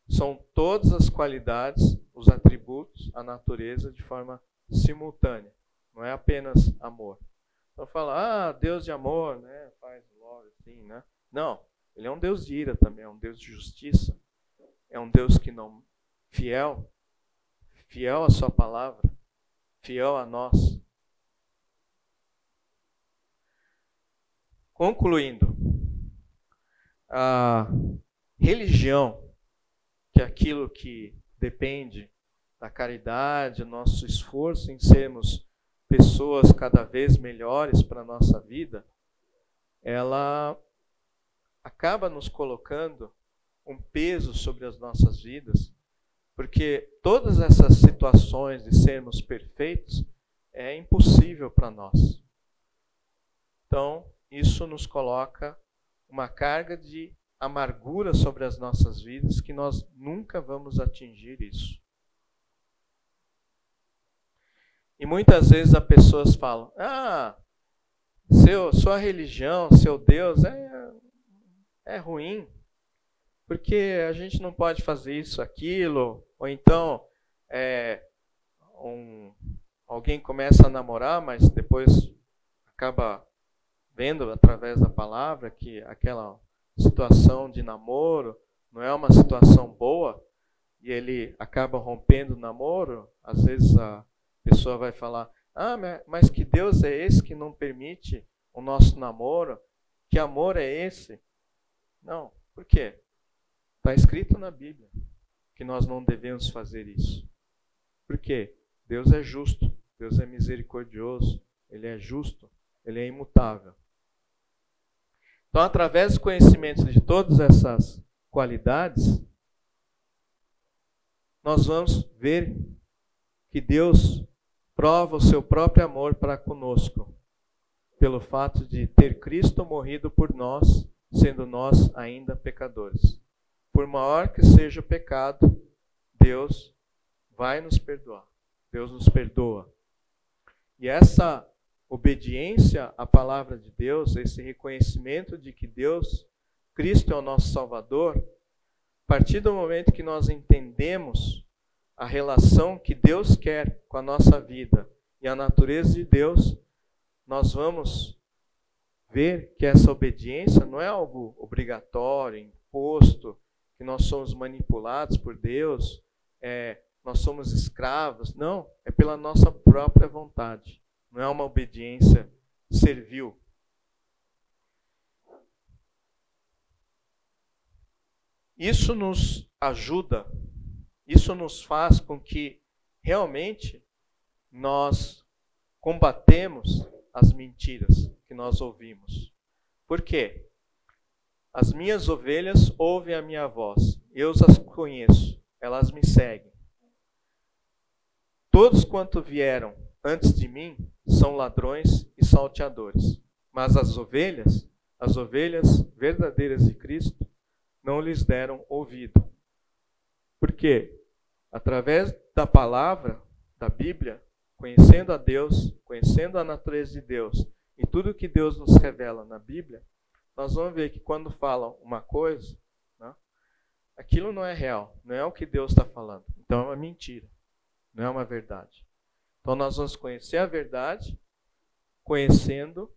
São 0.08 0.42
todas 0.54 0.94
as 0.94 1.10
qualidades, 1.10 1.98
os 2.14 2.26
atributos, 2.30 3.10
a 3.14 3.22
natureza 3.22 3.92
de 3.92 4.02
forma 4.02 4.42
simultânea. 4.70 5.52
Não 5.94 6.02
é 6.02 6.10
apenas 6.10 6.74
amor. 6.80 7.18
Então 7.74 7.86
fala, 7.86 8.48
ah, 8.48 8.52
Deus 8.52 8.82
de 8.86 8.90
amor, 8.90 9.38
né? 9.38 9.70
Faz 9.78 10.02
love, 10.18 10.48
assim, 10.58 10.82
né? 10.84 11.04
Não. 11.30 11.62
Ele 11.94 12.06
é 12.06 12.10
um 12.10 12.18
Deus 12.18 12.46
de 12.46 12.54
ira 12.54 12.74
também, 12.74 13.04
é 13.04 13.08
um 13.10 13.18
Deus 13.18 13.38
de 13.38 13.44
justiça. 13.44 14.18
É 14.88 14.98
um 14.98 15.10
Deus 15.10 15.36
que 15.36 15.52
não 15.52 15.84
fiel, 16.30 16.90
fiel 17.88 18.24
à 18.24 18.30
sua 18.30 18.50
palavra, 18.50 19.02
fiel 19.82 20.16
a 20.16 20.24
nós. 20.24 20.77
Concluindo, 24.78 25.56
a 27.08 27.66
religião, 28.38 29.20
que 30.12 30.22
é 30.22 30.24
aquilo 30.24 30.70
que 30.70 31.12
depende 31.36 32.08
da 32.60 32.70
caridade, 32.70 33.64
nosso 33.64 34.06
esforço 34.06 34.70
em 34.70 34.78
sermos 34.78 35.44
pessoas 35.88 36.52
cada 36.52 36.84
vez 36.84 37.18
melhores 37.18 37.82
para 37.82 38.02
a 38.02 38.04
nossa 38.04 38.38
vida, 38.38 38.86
ela 39.82 40.56
acaba 41.64 42.08
nos 42.08 42.28
colocando 42.28 43.12
um 43.66 43.82
peso 43.82 44.32
sobre 44.32 44.64
as 44.64 44.78
nossas 44.78 45.20
vidas, 45.20 45.74
porque 46.36 46.88
todas 47.02 47.40
essas 47.40 47.78
situações 47.78 48.62
de 48.62 48.72
sermos 48.76 49.20
perfeitos 49.20 50.04
é 50.52 50.76
impossível 50.76 51.50
para 51.50 51.68
nós. 51.68 52.22
Então, 53.66 54.06
isso 54.30 54.66
nos 54.66 54.86
coloca 54.86 55.58
uma 56.08 56.28
carga 56.28 56.76
de 56.76 57.12
amargura 57.38 58.12
sobre 58.14 58.44
as 58.44 58.58
nossas 58.58 59.00
vidas 59.00 59.40
que 59.40 59.52
nós 59.52 59.86
nunca 59.94 60.40
vamos 60.40 60.80
atingir 60.80 61.40
isso. 61.40 61.80
E 64.98 65.06
muitas 65.06 65.50
vezes 65.50 65.74
as 65.74 65.84
pessoas 65.84 66.34
falam: 66.34 66.72
"Ah, 66.76 67.36
seu, 68.30 68.72
sua 68.72 68.98
religião, 68.98 69.70
seu 69.70 69.96
Deus 69.96 70.44
é 70.44 70.68
é 71.88 71.96
ruim, 71.96 72.46
porque 73.46 73.98
a 74.06 74.12
gente 74.12 74.42
não 74.42 74.52
pode 74.52 74.82
fazer 74.82 75.18
isso, 75.18 75.40
aquilo, 75.40 76.22
ou 76.38 76.46
então 76.46 77.02
é, 77.48 78.02
um, 78.74 79.32
alguém 79.86 80.20
começa 80.20 80.66
a 80.66 80.70
namorar, 80.70 81.22
mas 81.22 81.48
depois 81.48 82.12
acaba 82.66 83.26
vendo 83.98 84.30
através 84.30 84.78
da 84.80 84.88
palavra 84.88 85.50
que 85.50 85.82
aquela 85.82 86.40
situação 86.78 87.50
de 87.50 87.64
namoro 87.64 88.38
não 88.70 88.80
é 88.80 88.94
uma 88.94 89.10
situação 89.10 89.66
boa 89.66 90.24
e 90.80 90.92
ele 90.92 91.34
acaba 91.36 91.78
rompendo 91.78 92.34
o 92.34 92.38
namoro, 92.38 93.10
às 93.24 93.42
vezes 93.42 93.76
a 93.76 94.04
pessoa 94.44 94.78
vai 94.78 94.92
falar: 94.92 95.28
"Ah, 95.52 95.76
mas 96.06 96.30
que 96.30 96.44
Deus 96.44 96.84
é 96.84 96.94
esse 96.94 97.20
que 97.20 97.34
não 97.34 97.52
permite 97.52 98.24
o 98.54 98.62
nosso 98.62 98.96
namoro? 98.96 99.58
Que 100.08 100.16
amor 100.16 100.56
é 100.56 100.86
esse?" 100.86 101.20
Não. 102.00 102.30
Por 102.54 102.64
quê? 102.64 103.00
Está 103.78 103.92
escrito 103.94 104.38
na 104.38 104.52
Bíblia 104.52 104.88
que 105.56 105.64
nós 105.64 105.88
não 105.88 106.04
devemos 106.04 106.48
fazer 106.50 106.86
isso. 106.86 107.28
Por 108.06 108.16
quê? 108.16 108.54
Deus 108.86 109.10
é 109.10 109.24
justo, 109.24 109.76
Deus 109.98 110.20
é 110.20 110.24
misericordioso, 110.24 111.42
Ele 111.68 111.88
é 111.88 111.98
justo, 111.98 112.48
Ele 112.84 113.00
é 113.00 113.06
imutável. 113.08 113.74
Então, 115.50 115.62
através 115.62 116.14
do 116.14 116.20
conhecimento 116.20 116.84
de 116.84 117.00
todas 117.00 117.40
essas 117.40 118.02
qualidades, 118.30 119.22
nós 121.42 121.66
vamos 121.66 122.02
ver 122.18 122.54
que 123.50 123.60
Deus 123.60 124.22
prova 124.74 125.16
o 125.16 125.20
seu 125.20 125.42
próprio 125.42 125.84
amor 125.84 126.14
para 126.14 126.36
conosco, 126.36 127.12
pelo 127.98 128.20
fato 128.20 128.64
de 128.66 128.86
ter 128.86 129.18
Cristo 129.18 129.64
morrido 129.64 130.10
por 130.10 130.32
nós, 130.34 130.86
sendo 131.12 131.46
nós 131.46 131.92
ainda 131.96 132.36
pecadores. 132.36 133.20
Por 133.72 133.86
maior 133.86 134.28
que 134.28 134.44
seja 134.44 134.80
o 134.80 134.84
pecado, 134.84 135.60
Deus 136.20 136.74
vai 137.36 137.60
nos 137.60 137.78
perdoar. 137.78 138.24
Deus 138.70 138.92
nos 138.92 139.08
perdoa. 139.08 139.72
E 140.78 140.86
essa 140.86 141.48
obediência 141.88 142.92
à 142.96 143.06
palavra 143.06 143.58
de 143.58 143.70
Deus, 143.70 144.16
esse 144.16 144.42
reconhecimento 144.42 145.38
de 145.38 145.52
que 145.52 145.66
Deus, 145.66 146.26
Cristo 146.74 147.12
é 147.12 147.16
o 147.16 147.22
nosso 147.22 147.52
Salvador, 147.52 148.16
a 148.16 149.06
partir 149.06 149.40
do 149.40 149.52
momento 149.52 149.92
que 149.92 150.02
nós 150.02 150.28
entendemos 150.28 151.44
a 151.96 152.06
relação 152.06 152.78
que 152.78 152.94
Deus 152.94 153.36
quer 153.36 153.82
com 153.88 153.96
a 153.96 154.02
nossa 154.02 154.40
vida 154.40 154.88
e 155.20 155.26
a 155.26 155.34
natureza 155.34 155.94
de 155.94 156.04
Deus, 156.04 156.56
nós 157.26 157.54
vamos 157.54 158.18
ver 159.10 159.54
que 159.58 159.66
essa 159.66 159.90
obediência 159.90 160.64
não 160.64 160.80
é 160.80 160.86
algo 160.86 161.34
obrigatório, 161.38 162.38
imposto, 162.38 163.36
que 163.76 163.84
nós 163.84 164.04
somos 164.04 164.34
manipulados 164.34 165.16
por 165.16 165.36
Deus, 165.36 166.02
é, 166.42 166.78
nós 167.04 167.20
somos 167.20 167.52
escravos. 167.52 168.34
Não, 168.34 168.68
é 168.84 168.90
pela 168.90 169.16
nossa 169.16 169.50
própria 169.50 170.06
vontade. 170.06 170.82
Não 171.10 171.22
é 171.22 171.28
uma 171.28 171.44
obediência 171.44 172.30
servil. 172.70 173.38
Isso 178.56 178.94
nos 178.94 179.48
ajuda, 179.60 180.26
isso 181.06 181.34
nos 181.34 181.62
faz 181.62 182.00
com 182.00 182.18
que 182.18 182.60
realmente 183.00 183.82
nós 184.50 185.24
combatemos 185.80 186.86
as 187.12 187.32
mentiras 187.32 188.10
que 188.26 188.34
nós 188.34 188.60
ouvimos. 188.60 189.32
Por 189.86 190.02
quê? 190.02 190.48
As 191.52 191.72
minhas 191.72 192.08
ovelhas 192.08 192.72
ouvem 192.78 193.14
a 193.14 193.22
minha 193.22 193.46
voz, 193.46 194.00
eu 194.12 194.30
as 194.30 194.58
conheço, 194.58 195.42
elas 195.60 195.90
me 195.90 196.06
seguem. 196.06 196.52
Todos 198.50 198.84
quanto 198.84 199.20
vieram 199.20 199.74
antes 200.04 200.32
de 200.32 200.46
mim 200.46 200.76
são 201.08 201.34
ladrões 201.34 202.06
e 202.16 202.24
salteadores. 202.24 203.20
Mas 203.52 203.76
as 203.76 203.96
ovelhas, 203.96 204.68
as 204.98 205.16
ovelhas 205.16 205.82
verdadeiras 205.96 206.66
de 206.66 206.74
Cristo, 206.74 207.26
não 207.82 208.00
lhes 208.00 208.24
deram 208.24 208.64
ouvido. 208.68 209.24
Por 210.38 210.52
quê? 210.52 211.00
Através 211.50 212.14
da 212.34 212.46
palavra, 212.46 213.20
da 213.58 213.68
Bíblia, 213.68 214.22
conhecendo 214.56 215.12
a 215.12 215.16
Deus, 215.16 215.74
conhecendo 215.84 216.38
a 216.38 216.44
natureza 216.44 216.92
de 216.92 217.00
Deus 217.00 217.46
e 217.76 217.86
tudo 217.86 218.14
que 218.14 218.28
Deus 218.28 218.58
nos 218.58 218.76
revela 218.76 219.24
na 219.24 219.38
Bíblia, 219.38 219.82
nós 220.36 220.54
vamos 220.54 220.74
ver 220.74 220.90
que 220.90 221.00
quando 221.00 221.30
falam 221.30 221.76
uma 221.82 222.00
coisa, 222.00 222.56
né, 222.98 223.14
aquilo 223.96 224.32
não 224.32 224.44
é 224.44 224.52
real, 224.52 224.96
não 225.04 225.14
é 225.14 225.24
o 225.24 225.32
que 225.32 225.46
Deus 225.46 225.72
está 225.72 225.84
falando. 225.84 226.24
Então 226.38 226.60
é 226.60 226.64
uma 226.66 226.76
mentira, 226.76 227.26
não 227.94 228.04
é 228.04 228.10
uma 228.10 228.24
verdade. 228.24 228.87
Então 229.48 229.56
nós 229.56 229.78
vamos 229.78 229.96
conhecer 229.96 230.36
a 230.36 230.44
verdade 230.44 231.18
conhecendo 232.04 232.92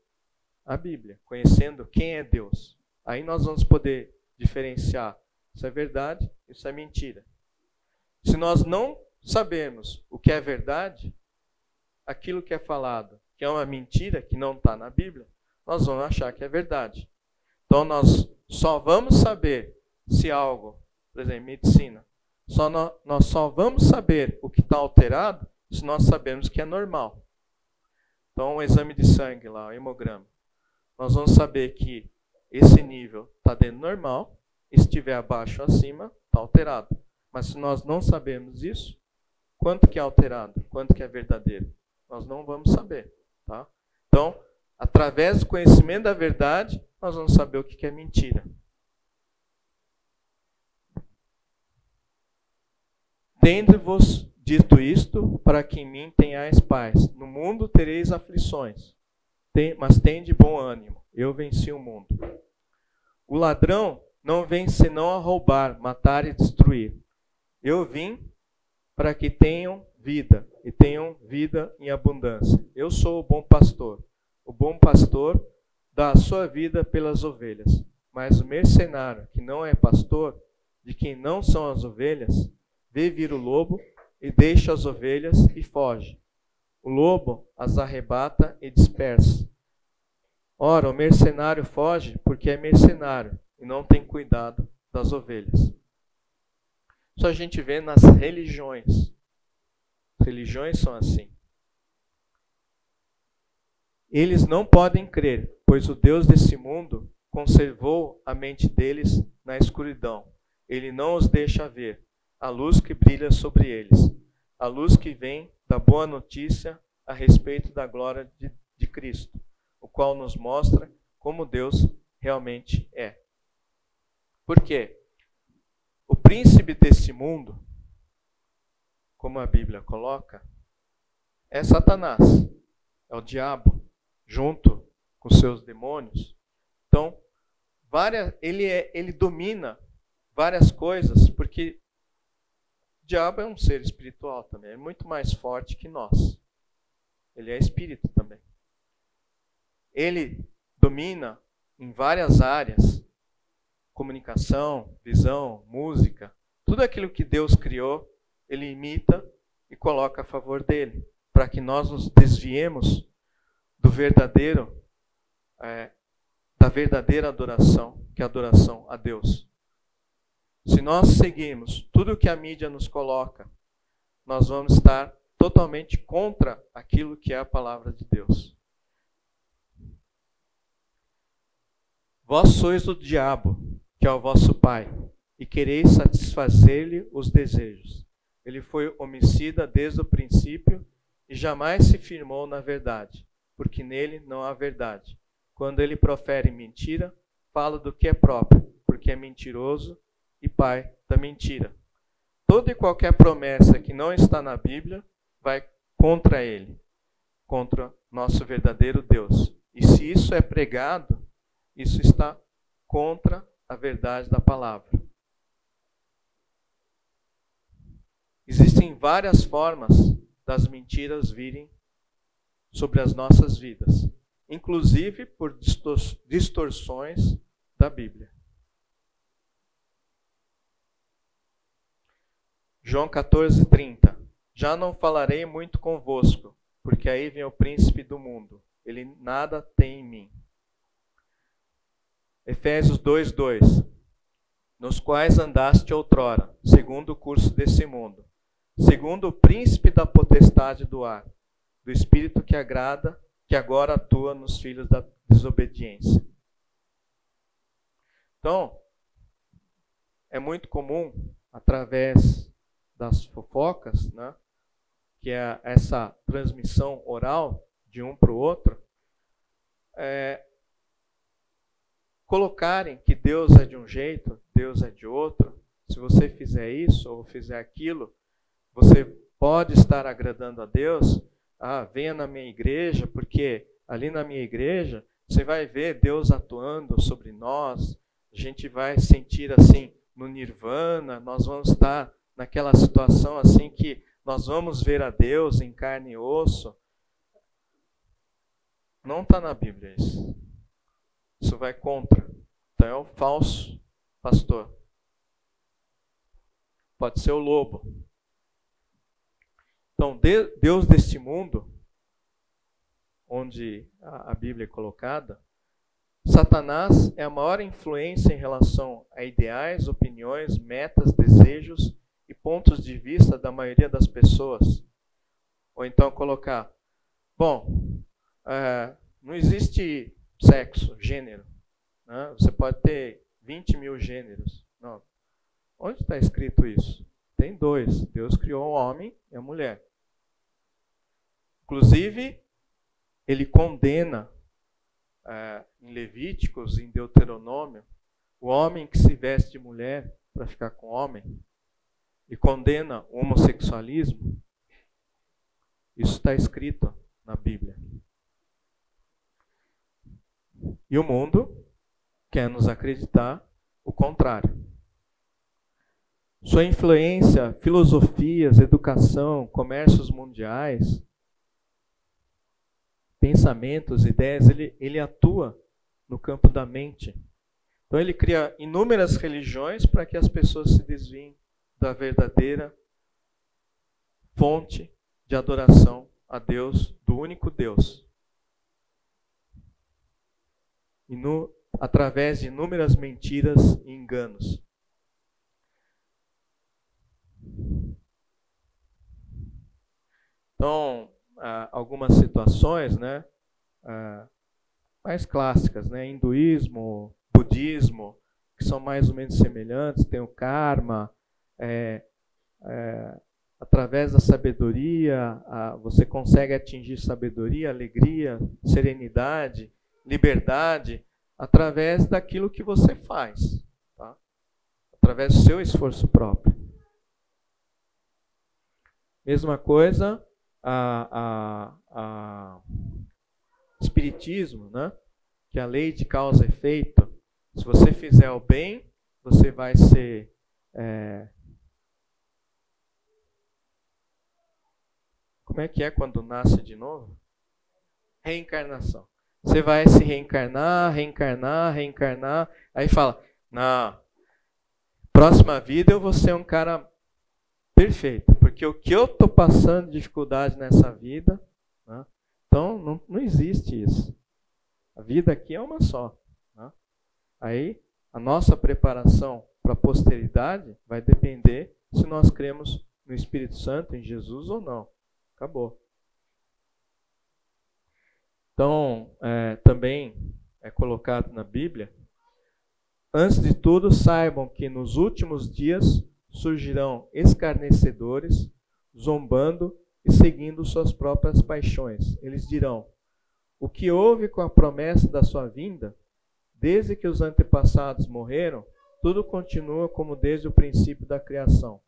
a 0.66 0.76
Bíblia, 0.76 1.18
conhecendo 1.24 1.86
quem 1.86 2.18
é 2.18 2.26
Deus. 2.26 2.78
Aí 3.06 3.24
nós 3.24 3.46
vamos 3.46 3.64
poder 3.64 4.14
diferenciar 4.38 5.18
isso 5.56 5.66
é 5.66 5.72
verdade, 5.72 6.30
isso 6.50 6.68
é 6.68 6.74
mentira. 6.74 7.26
Se 8.22 8.36
nós 8.36 8.66
não 8.66 9.00
sabermos 9.24 10.04
o 10.10 10.20
que 10.20 10.30
é 10.30 10.42
verdade, 10.42 11.16
aquilo 12.06 12.42
que 12.42 12.54
é 12.54 12.60
falado, 12.60 13.18
que 13.38 13.46
é 13.46 13.50
uma 13.50 13.66
mentira, 13.66 14.22
que 14.22 14.36
não 14.36 14.52
está 14.52 14.76
na 14.76 14.90
Bíblia, 14.90 15.26
nós 15.66 15.86
vamos 15.86 16.04
achar 16.04 16.34
que 16.34 16.44
é 16.44 16.50
verdade. 16.50 17.08
Então 17.66 17.86
nós 17.86 18.30
só 18.50 18.78
vamos 18.78 19.22
saber 19.22 19.74
se 20.10 20.30
algo, 20.30 20.78
por 21.14 21.22
exemplo, 21.22 21.46
medicina, 21.46 22.06
só 22.46 22.70
nós, 22.70 22.92
nós 23.06 23.26
só 23.28 23.48
vamos 23.48 23.88
saber 23.88 24.38
o 24.42 24.50
que 24.50 24.60
está 24.60 24.76
alterado 24.76 25.48
se 25.72 25.86
nós 25.86 26.04
sabemos 26.04 26.50
que 26.50 26.62
é 26.62 26.66
normal. 26.66 27.26
Então, 28.32 28.56
o 28.56 28.62
exame 28.62 28.94
de 28.94 29.06
sangue 29.06 29.50
lá, 29.50 29.68
o 29.68 29.72
hemograma, 29.72 30.26
nós 30.98 31.14
vamos 31.14 31.32
saber 31.32 31.74
que 31.74 32.10
esse 32.52 32.82
nível 32.82 33.32
está 33.38 33.54
dentro 33.54 33.80
normal, 33.80 34.38
e 34.72 34.78
se 34.78 34.86
estiver 34.86 35.16
abaixo 35.16 35.62
ou 35.62 35.68
acima, 35.68 36.12
está 36.26 36.40
alterado. 36.40 36.98
Mas 37.32 37.48
se 37.48 37.58
nós 37.58 37.84
não 37.84 38.02
sabemos 38.02 38.64
isso, 38.64 38.98
quanto 39.58 39.88
que 39.88 40.00
é 40.00 40.02
alterado, 40.02 40.62
quanto 40.70 40.94
que 40.94 41.04
é 41.04 41.08
verdadeiro, 41.08 41.74
nós 42.10 42.26
não 42.26 42.46
vamos 42.46 42.72
saber. 42.72 43.14
Tá? 43.46 43.68
Então, 44.08 44.38
através 44.78 45.40
do 45.40 45.46
conhecimento 45.46 46.04
da 46.04 46.14
verdade, 46.14 46.82
nós 47.02 47.16
vamos 47.16 47.34
saber 47.34 47.58
o 47.58 47.64
que 47.64 47.86
é 47.86 47.92
mentira. 47.92 48.44
Tende-vos 53.42 54.31
dito 54.44 54.80
isto, 54.80 55.40
para 55.44 55.64
que 55.64 55.80
em 55.80 55.90
mim 55.90 56.12
tenhais 56.18 56.60
paz. 56.60 57.14
No 57.16 57.28
mundo 57.28 57.68
tereis 57.68 58.12
aflições, 58.12 58.96
mas 59.78 60.00
tende 60.00 60.34
bom 60.34 60.60
ânimo. 60.60 61.02
Eu 61.14 61.34
venci 61.34 61.72
o 61.72 61.80
mundo. 61.80 62.08
O 63.28 63.38
ladrão 63.38 64.02
não 64.24 64.46
vem 64.46 64.68
senão 64.68 65.12
a 65.12 65.18
roubar, 65.18 65.80
matar 65.80 66.26
e 66.26 66.34
destruir. 66.34 66.94
Eu 67.62 67.86
vim 67.86 68.20
para 68.96 69.14
que 69.14 69.30
tenham 69.30 69.86
vida 69.98 70.48
e 70.64 70.72
tenham 70.72 71.16
vida 71.28 71.74
em 71.80 71.90
abundância. 71.90 72.60
Eu 72.76 72.90
sou 72.90 73.20
o 73.20 73.24
bom 73.24 73.42
pastor. 73.42 74.04
O 74.46 74.52
bom 74.52 74.78
pastor 74.78 75.44
dá 75.94 76.12
a 76.12 76.18
sua 76.18 76.48
vida 76.48 76.84
pelas 76.84 77.24
ovelhas. 77.24 77.84
Mas 78.14 78.42
o 78.42 78.46
mercenário, 78.46 79.28
que 79.32 79.42
não 79.42 79.66
é 79.66 79.74
pastor, 79.74 80.38
de 80.84 80.94
quem 80.94 81.16
não 81.16 81.42
são 81.42 81.72
as 81.72 81.84
ovelhas, 81.84 82.52
vê 82.92 83.10
vir 83.10 83.32
o 83.32 83.38
lobo 83.38 83.80
e 84.22 84.32
deixa 84.32 84.72
as 84.72 84.86
ovelhas 84.86 85.48
e 85.56 85.64
foge. 85.64 86.20
O 86.84 86.90
lobo 86.90 87.48
as 87.58 87.78
arrebata 87.78 88.58
e 88.62 88.70
dispersa. 88.70 89.50
Ora, 90.58 90.90
o 90.90 90.94
mercenário 90.94 91.66
foge 91.66 92.18
porque 92.24 92.52
é 92.52 92.58
mercenário 92.58 93.40
e 93.60 93.66
não 93.66 93.84
tem 93.84 94.06
cuidado 94.06 94.68
das 94.92 95.12
ovelhas. 95.12 95.74
Isso 97.18 97.28
a 97.28 97.34
gente 97.34 97.62
vê 97.62 97.82
nas 97.82 98.04
religiões. 98.04 99.12
As 100.20 100.28
religiões 100.28 100.80
são 100.80 100.94
assim. 100.94 101.30
Eles 104.10 104.46
não 104.46 104.66
podem 104.66 105.08
crer, 105.08 105.52
pois 105.66 105.90
o 105.90 105.96
Deus 105.96 106.28
desse 106.28 106.56
mundo 106.58 107.12
conservou 107.32 108.22
a 108.26 108.36
mente 108.36 108.68
deles 108.68 109.24
na 109.44 109.58
escuridão. 109.58 110.28
Ele 110.68 110.92
não 110.92 111.16
os 111.16 111.28
deixa 111.28 111.68
ver 111.68 112.04
a 112.42 112.50
luz 112.50 112.82
que 112.82 112.96
brilha 112.96 113.32
sobre 113.32 113.70
eles, 113.70 114.12
a 114.58 114.66
luz 114.66 114.98
que 114.98 115.14
vem 115.14 115.54
da 115.68 115.78
boa 115.78 116.08
notícia 116.08 116.80
a 117.06 117.14
respeito 117.14 117.72
da 117.72 117.86
glória 117.86 118.32
de, 118.40 118.52
de 118.76 118.88
Cristo, 118.88 119.40
o 119.80 119.88
qual 119.88 120.16
nos 120.16 120.36
mostra 120.36 120.92
como 121.20 121.46
Deus 121.46 121.88
realmente 122.20 122.90
é. 122.94 123.22
Por 124.44 124.60
quê? 124.60 125.00
O 126.08 126.16
príncipe 126.16 126.74
desse 126.74 127.14
mundo, 127.14 127.64
como 129.18 129.38
a 129.38 129.46
Bíblia 129.46 129.84
coloca, 129.84 130.44
é 131.48 131.64
Satanás, 131.64 132.20
é 133.08 133.16
o 133.16 133.22
diabo, 133.22 133.88
junto 134.26 134.84
com 135.20 135.30
seus 135.30 135.62
demônios. 135.62 136.36
Então, 136.88 137.16
várias, 137.84 138.34
ele, 138.42 138.66
é, 138.66 138.90
ele 138.96 139.14
domina 139.14 139.78
várias 140.36 140.72
coisas, 140.72 141.30
porque 141.30 141.81
diabo 143.12 143.42
é 143.42 143.46
um 143.46 143.58
ser 143.58 143.82
espiritual 143.82 144.46
também, 144.46 144.72
é 144.72 144.78
muito 144.78 145.06
mais 145.06 145.34
forte 145.34 145.76
que 145.76 145.90
nós. 145.90 146.40
Ele 147.36 147.52
é 147.52 147.58
espírito 147.58 148.08
também. 148.16 148.40
Ele 149.94 150.40
domina 150.78 151.38
em 151.78 151.92
várias 151.92 152.40
áreas: 152.40 153.04
comunicação, 153.94 154.98
visão, 155.04 155.66
música, 155.68 156.34
tudo 156.66 156.84
aquilo 156.84 157.10
que 157.10 157.26
Deus 157.26 157.54
criou, 157.54 158.10
ele 158.48 158.72
imita 158.72 159.26
e 159.70 159.76
coloca 159.76 160.22
a 160.22 160.26
favor 160.26 160.64
dele, 160.64 161.06
para 161.34 161.50
que 161.50 161.60
nós 161.60 161.92
nos 161.92 162.10
desviemos 162.10 163.06
do 163.78 163.90
verdadeiro, 163.90 164.74
é, 165.62 165.92
da 166.58 166.70
verdadeira 166.70 167.28
adoração, 167.28 168.08
que 168.16 168.22
é 168.22 168.24
a 168.24 168.30
adoração 168.30 168.86
a 168.90 168.96
Deus. 168.96 169.51
Se 170.66 170.82
nós 170.82 171.08
seguirmos 171.18 171.90
tudo 171.92 172.12
o 172.14 172.18
que 172.18 172.30
a 172.30 172.36
mídia 172.36 172.70
nos 172.70 172.88
coloca, 172.88 173.50
nós 174.26 174.50
vamos 174.50 174.74
estar 174.74 175.16
totalmente 175.38 175.98
contra 175.98 176.64
aquilo 176.74 177.18
que 177.18 177.34
é 177.34 177.40
a 177.40 177.46
palavra 177.46 177.92
de 177.92 178.06
Deus. 178.06 178.56
Vós 182.24 182.50
sois 182.50 182.88
o 182.88 182.96
diabo, 182.96 183.58
que 184.00 184.06
é 184.06 184.12
o 184.12 184.20
vosso 184.20 184.54
pai, 184.54 184.88
e 185.38 185.46
quereis 185.46 185.90
satisfazer-lhe 185.96 187.10
os 187.12 187.32
desejos. 187.32 188.06
Ele 188.46 188.62
foi 188.62 188.96
homicida 189.00 189.66
desde 189.66 190.02
o 190.02 190.06
princípio 190.06 190.86
e 191.28 191.36
jamais 191.36 191.86
se 191.86 191.98
firmou 191.98 192.46
na 192.46 192.62
verdade, 192.62 193.26
porque 193.58 193.84
nele 193.84 194.20
não 194.20 194.44
há 194.44 194.54
verdade. 194.54 195.18
Quando 195.56 195.80
ele 195.80 195.96
profere 195.96 196.52
mentira, 196.52 197.14
fala 197.52 197.80
do 197.80 197.92
que 197.92 198.08
é 198.08 198.14
próprio, 198.14 198.62
porque 198.86 199.12
é 199.12 199.16
mentiroso 199.16 199.98
e 200.42 200.50
pai 200.50 200.92
da 201.08 201.18
mentira. 201.18 201.74
Toda 202.48 202.72
e 202.72 202.76
qualquer 202.76 203.14
promessa 203.14 203.80
que 203.80 203.94
não 203.94 204.12
está 204.12 204.42
na 204.42 204.58
Bíblia 204.58 205.04
vai 205.42 205.66
contra 205.96 206.44
ele, 206.44 206.80
contra 207.46 207.94
nosso 208.12 208.44
verdadeiro 208.44 209.02
Deus. 209.02 209.54
E 209.74 209.86
se 209.86 210.12
isso 210.12 210.34
é 210.34 210.42
pregado, 210.42 211.22
isso 211.76 212.02
está 212.02 212.38
contra 212.88 213.48
a 213.70 213.76
verdade 213.76 214.30
da 214.30 214.42
palavra. 214.42 214.90
Existem 218.46 218.94
várias 218.96 219.46
formas 219.46 219.96
das 220.46 220.68
mentiras 220.68 221.32
virem 221.32 221.70
sobre 222.70 223.00
as 223.00 223.14
nossas 223.14 223.58
vidas, 223.58 224.10
inclusive 224.50 225.26
por 225.26 225.58
distorções 226.28 227.38
da 227.78 227.90
Bíblia. 227.90 228.30
João 232.92 233.08
14, 233.08 233.68
30. 233.68 234.20
Já 234.54 234.76
não 234.76 234.94
falarei 234.94 235.46
muito 235.46 235.80
convosco, 235.80 236.54
porque 236.84 237.10
aí 237.10 237.30
vem 237.30 237.46
o 237.46 237.50
príncipe 237.50 238.04
do 238.04 238.20
mundo. 238.20 238.62
Ele 238.86 239.06
nada 239.18 239.62
tem 239.78 240.02
em 240.02 240.04
mim. 240.04 240.32
Efésios 242.46 242.98
2, 242.98 243.32
2. 243.32 243.62
Nos 244.78 245.00
quais 245.00 245.40
andaste 245.40 245.94
outrora, 245.94 246.54
segundo 246.66 247.12
o 247.12 247.16
curso 247.16 247.56
desse 247.56 247.86
mundo, 247.86 248.26
segundo 248.78 249.30
o 249.30 249.32
príncipe 249.32 249.90
da 249.90 250.06
potestade 250.06 250.84
do 250.84 251.06
ar, 251.06 251.26
do 251.86 251.94
espírito 251.94 252.44
que 252.44 252.58
agrada, 252.58 253.18
que 253.48 253.56
agora 253.56 253.94
atua 253.94 254.34
nos 254.34 254.60
filhos 254.60 254.90
da 254.90 255.02
desobediência. 255.30 256.22
Então, 258.38 258.78
é 260.30 260.40
muito 260.40 260.68
comum, 260.68 261.14
através 261.54 262.51
das 263.02 263.26
fofocas, 263.26 264.14
né? 264.14 264.32
que 265.24 265.32
é 265.32 265.60
essa 265.64 266.16
transmissão 266.24 267.02
oral 267.04 267.68
de 267.90 268.04
um 268.04 268.16
para 268.16 268.32
o 268.32 268.38
outro, 268.38 268.80
é, 269.98 270.46
colocarem 272.28 272.98
que 272.98 273.16
Deus 273.16 273.54
é 273.56 273.66
de 273.66 273.76
um 273.76 273.88
jeito, 273.88 274.40
Deus 274.56 274.84
é 274.84 274.92
de 274.92 275.08
outro. 275.08 275.60
Se 275.90 276.00
você 276.00 276.30
fizer 276.30 276.70
isso 276.70 277.12
ou 277.12 277.24
fizer 277.24 277.58
aquilo, 277.58 278.14
você 278.72 279.04
pode 279.40 279.74
estar 279.74 280.06
agradando 280.06 280.62
a 280.62 280.68
Deus. 280.68 281.20
Ah, 281.60 281.84
venha 281.84 282.14
na 282.14 282.28
minha 282.28 282.48
igreja, 282.48 283.08
porque 283.08 283.66
ali 283.88 284.12
na 284.12 284.24
minha 284.24 284.44
igreja 284.44 285.04
você 285.28 285.44
vai 285.44 285.66
ver 285.66 286.00
Deus 286.00 286.32
atuando 286.32 287.02
sobre 287.02 287.32
nós. 287.32 287.98
A 288.32 288.40
gente 288.40 288.70
vai 288.70 289.00
sentir 289.00 289.52
assim 289.60 289.92
no 290.16 290.28
nirvana, 290.28 291.20
nós 291.20 291.48
vamos 291.48 291.70
estar 291.70 292.14
naquela 292.36 292.74
situação 292.76 293.38
assim 293.38 293.70
que 293.70 294.04
nós 294.26 294.46
vamos 294.46 294.84
ver 294.84 295.02
a 295.02 295.10
Deus 295.10 295.62
em 295.62 295.72
carne 295.72 296.12
e 296.12 296.18
osso. 296.18 296.76
Não 299.04 299.24
está 299.24 299.42
na 299.42 299.54
Bíblia 299.54 299.96
isso. 299.98 300.36
Isso 301.40 301.58
vai 301.58 301.74
contra. 301.74 302.30
Então 302.76 302.88
é 302.88 302.96
o 302.96 303.06
falso 303.06 303.80
pastor. 304.22 304.72
pode 306.98 307.20
ser 307.20 307.32
o 307.32 307.40
lobo. 307.40 307.84
Então, 309.96 310.20
Deus 310.60 310.86
deste 310.86 311.18
mundo, 311.18 311.68
onde 313.28 313.88
a 314.02 314.34
Bíblia 314.36 314.66
é 314.66 314.68
colocada, 314.68 315.40
Satanás 316.26 317.12
é 317.18 317.24
a 317.24 317.30
maior 317.30 317.60
influência 317.62 318.34
em 318.34 318.38
relação 318.38 319.06
a 319.16 319.24
ideais, 319.24 319.88
opiniões, 319.88 320.58
metas, 320.60 321.12
desejos 321.12 321.96
e 322.32 322.34
pontos 322.34 322.82
de 322.82 322.98
vista 322.98 323.38
da 323.38 323.52
maioria 323.52 323.90
das 323.90 324.08
pessoas. 324.08 324.82
Ou 325.76 325.86
então 325.86 326.10
colocar, 326.10 326.74
bom, 327.38 328.02
é, 328.48 328.96
não 329.22 329.36
existe 329.36 330.16
sexo, 330.42 330.96
gênero. 330.98 331.46
Né? 332.08 332.34
Você 332.40 332.50
pode 332.50 332.82
ter 332.82 333.22
20 333.42 333.76
mil 333.76 334.00
gêneros. 334.00 334.66
Não. 334.80 335.02
Onde 335.78 336.02
está 336.02 336.18
escrito 336.18 336.66
isso? 336.66 337.06
Tem 337.36 337.54
dois. 337.54 338.06
Deus 338.06 338.38
criou 338.38 338.66
o 338.66 338.76
homem 338.76 339.14
e 339.30 339.36
a 339.36 339.42
mulher. 339.42 339.86
Inclusive, 341.66 342.40
ele 343.28 343.46
condena 343.46 344.32
é, 345.28 345.66
em 345.82 345.92
Levíticos, 345.92 346.80
em 346.80 346.90
Deuteronômio, 346.90 347.84
o 348.40 348.48
homem 348.48 348.88
que 348.88 348.98
se 348.98 349.16
veste 349.16 349.52
de 349.52 349.60
mulher 349.60 350.18
para 350.34 350.48
ficar 350.48 350.70
com 350.70 350.88
homem 350.88 351.24
e 352.32 352.38
condena 352.38 353.06
o 353.10 353.20
homossexualismo. 353.20 354.42
Isso 355.98 356.14
está 356.14 356.34
escrito 356.34 356.94
na 357.26 357.36
Bíblia. 357.36 357.76
E 360.90 360.98
o 360.98 361.04
mundo 361.04 361.68
quer 362.32 362.50
nos 362.50 362.70
acreditar 362.70 363.46
o 363.84 363.92
contrário. 363.92 364.50
Sua 366.42 366.64
influência, 366.64 367.54
filosofias, 367.60 368.60
educação, 368.60 369.46
comércios 369.46 370.10
mundiais, 370.10 371.04
pensamentos, 373.20 374.06
ideias, 374.06 374.50
ele, 374.50 374.74
ele 374.80 375.00
atua 375.00 375.62
no 376.08 376.18
campo 376.18 376.48
da 376.48 376.66
mente. 376.66 377.14
Então 377.88 378.00
ele 378.00 378.14
cria 378.14 378.56
inúmeras 378.58 379.18
religiões 379.18 379.86
para 379.86 380.06
que 380.06 380.16
as 380.16 380.30
pessoas 380.30 380.72
se 380.72 380.84
desviem 380.84 381.36
da 381.82 381.94
verdadeira 381.94 382.72
fonte 384.36 384.94
de 385.26 385.36
adoração 385.36 386.08
a 386.30 386.38
Deus, 386.38 386.96
do 387.08 387.18
único 387.18 387.50
Deus. 387.50 388.06
E 391.10 391.16
no, 391.16 391.52
através 391.80 392.40
de 392.40 392.48
inúmeras 392.48 392.96
mentiras 392.96 393.82
e 393.84 393.92
enganos. 393.92 394.62
Então, 400.54 401.12
ah, 401.40 401.68
algumas 401.72 402.14
situações, 402.14 402.96
né, 402.96 403.26
ah, 403.84 404.28
mais 405.04 405.26
clássicas, 405.26 405.90
né, 405.90 406.08
hinduísmo, 406.08 407.16
budismo, 407.36 408.16
que 408.56 408.64
são 408.64 408.80
mais 408.80 409.10
ou 409.10 409.16
menos 409.16 409.40
semelhantes, 409.40 410.06
tem 410.06 410.20
o 410.20 410.28
karma, 410.28 411.12
é, 411.62 412.04
é, 412.64 413.22
através 413.60 414.14
da 414.14 414.20
sabedoria, 414.20 415.42
a, 415.46 415.76
você 415.76 416.04
consegue 416.04 416.54
atingir 416.54 416.98
sabedoria, 416.98 417.70
alegria, 417.70 418.40
serenidade, 418.66 419.72
liberdade, 420.04 421.06
através 421.38 422.08
daquilo 422.08 422.50
que 422.50 422.64
você 422.64 422.96
faz, 422.96 423.64
tá? 423.96 424.18
através 424.98 425.36
do 425.36 425.42
seu 425.42 425.62
esforço 425.62 426.08
próprio. 426.08 426.52
Mesma 429.24 429.56
coisa, 429.56 430.26
a, 430.64 431.08
a, 431.12 431.76
a 431.92 432.62
espiritismo, 433.80 434.72
né? 434.72 434.92
que 435.52 435.60
a 435.60 435.66
lei 435.68 435.92
de 435.92 436.06
causa 436.06 436.44
e 436.44 436.48
efeito. 436.48 437.08
Se 437.56 437.64
você 437.64 437.92
fizer 437.92 438.32
o 438.32 438.40
bem, 438.40 438.84
você 439.24 439.52
vai 439.52 439.76
ser 439.76 440.34
é... 440.74 441.28
como 445.52 445.60
é 445.60 445.68
que 445.68 445.84
é 445.84 445.92
quando 445.92 446.24
nasce 446.24 446.62
de 446.62 446.78
novo? 446.78 447.14
Reencarnação. 448.24 449.06
Você 449.44 449.62
vai 449.62 449.86
se 449.86 450.02
reencarnar, 450.02 450.94
reencarnar, 450.94 451.74
reencarnar. 451.74 452.50
Aí 452.74 452.88
fala: 452.88 453.22
"Não. 453.52 454.00
Próxima 455.12 455.60
vida 455.60 455.92
eu 455.92 456.00
vou 456.00 456.14
ser 456.14 456.34
um 456.34 456.44
cara 456.44 456.90
perfeito, 457.76 458.34
porque 458.36 458.66
o 458.66 458.74
que 458.74 458.94
eu 458.96 459.04
estou 459.04 459.28
passando 459.28 459.88
de 459.88 459.98
dificuldade 459.98 460.58
nessa 460.58 460.90
vida, 460.90 461.38
né? 461.86 462.06
então 462.48 462.78
não, 462.78 463.02
não 463.10 463.20
existe 463.20 463.84
isso. 463.84 464.16
A 464.96 465.02
vida 465.02 465.34
aqui 465.34 465.54
é 465.54 465.60
uma 465.60 465.82
só. 465.82 466.18
Né? 466.56 466.72
Aí 467.42 467.82
a 468.14 468.20
nossa 468.20 468.56
preparação 468.56 469.44
para 469.62 469.74
a 469.74 469.76
posteridade 469.76 470.78
vai 470.88 471.02
depender 471.02 471.76
se 471.94 472.08
nós 472.08 472.30
cremos 472.30 472.86
no 473.06 473.14
Espírito 473.14 473.58
Santo, 473.58 473.96
em 473.98 474.02
Jesus 474.02 474.48
ou 474.48 474.62
não. 474.62 474.88
Acabou. 475.42 475.82
Então, 478.54 479.10
é, 479.24 479.56
também 479.56 480.14
é 480.62 480.70
colocado 480.70 481.34
na 481.34 481.44
Bíblia. 481.44 481.92
Antes 483.12 483.42
de 483.42 483.56
tudo, 483.56 483.92
saibam 483.92 484.48
que 484.48 484.70
nos 484.70 484.98
últimos 484.98 485.52
dias 485.52 486.08
surgirão 486.30 487.10
escarnecedores, 487.12 488.52
zombando 488.96 489.76
e 490.06 490.12
seguindo 490.12 490.64
suas 490.64 490.94
próprias 490.94 491.42
paixões. 491.42 492.20
Eles 492.22 492.48
dirão: 492.48 492.86
O 493.60 493.68
que 493.68 493.90
houve 493.90 494.28
com 494.28 494.42
a 494.42 494.50
promessa 494.50 495.10
da 495.10 495.24
sua 495.24 495.48
vinda? 495.48 495.98
Desde 496.54 496.96
que 496.96 497.08
os 497.08 497.20
antepassados 497.20 498.06
morreram, 498.06 498.64
tudo 499.02 499.24
continua 499.24 499.90
como 499.90 500.16
desde 500.16 500.48
o 500.48 500.52
princípio 500.52 501.08
da 501.08 501.20
criação. 501.20 501.82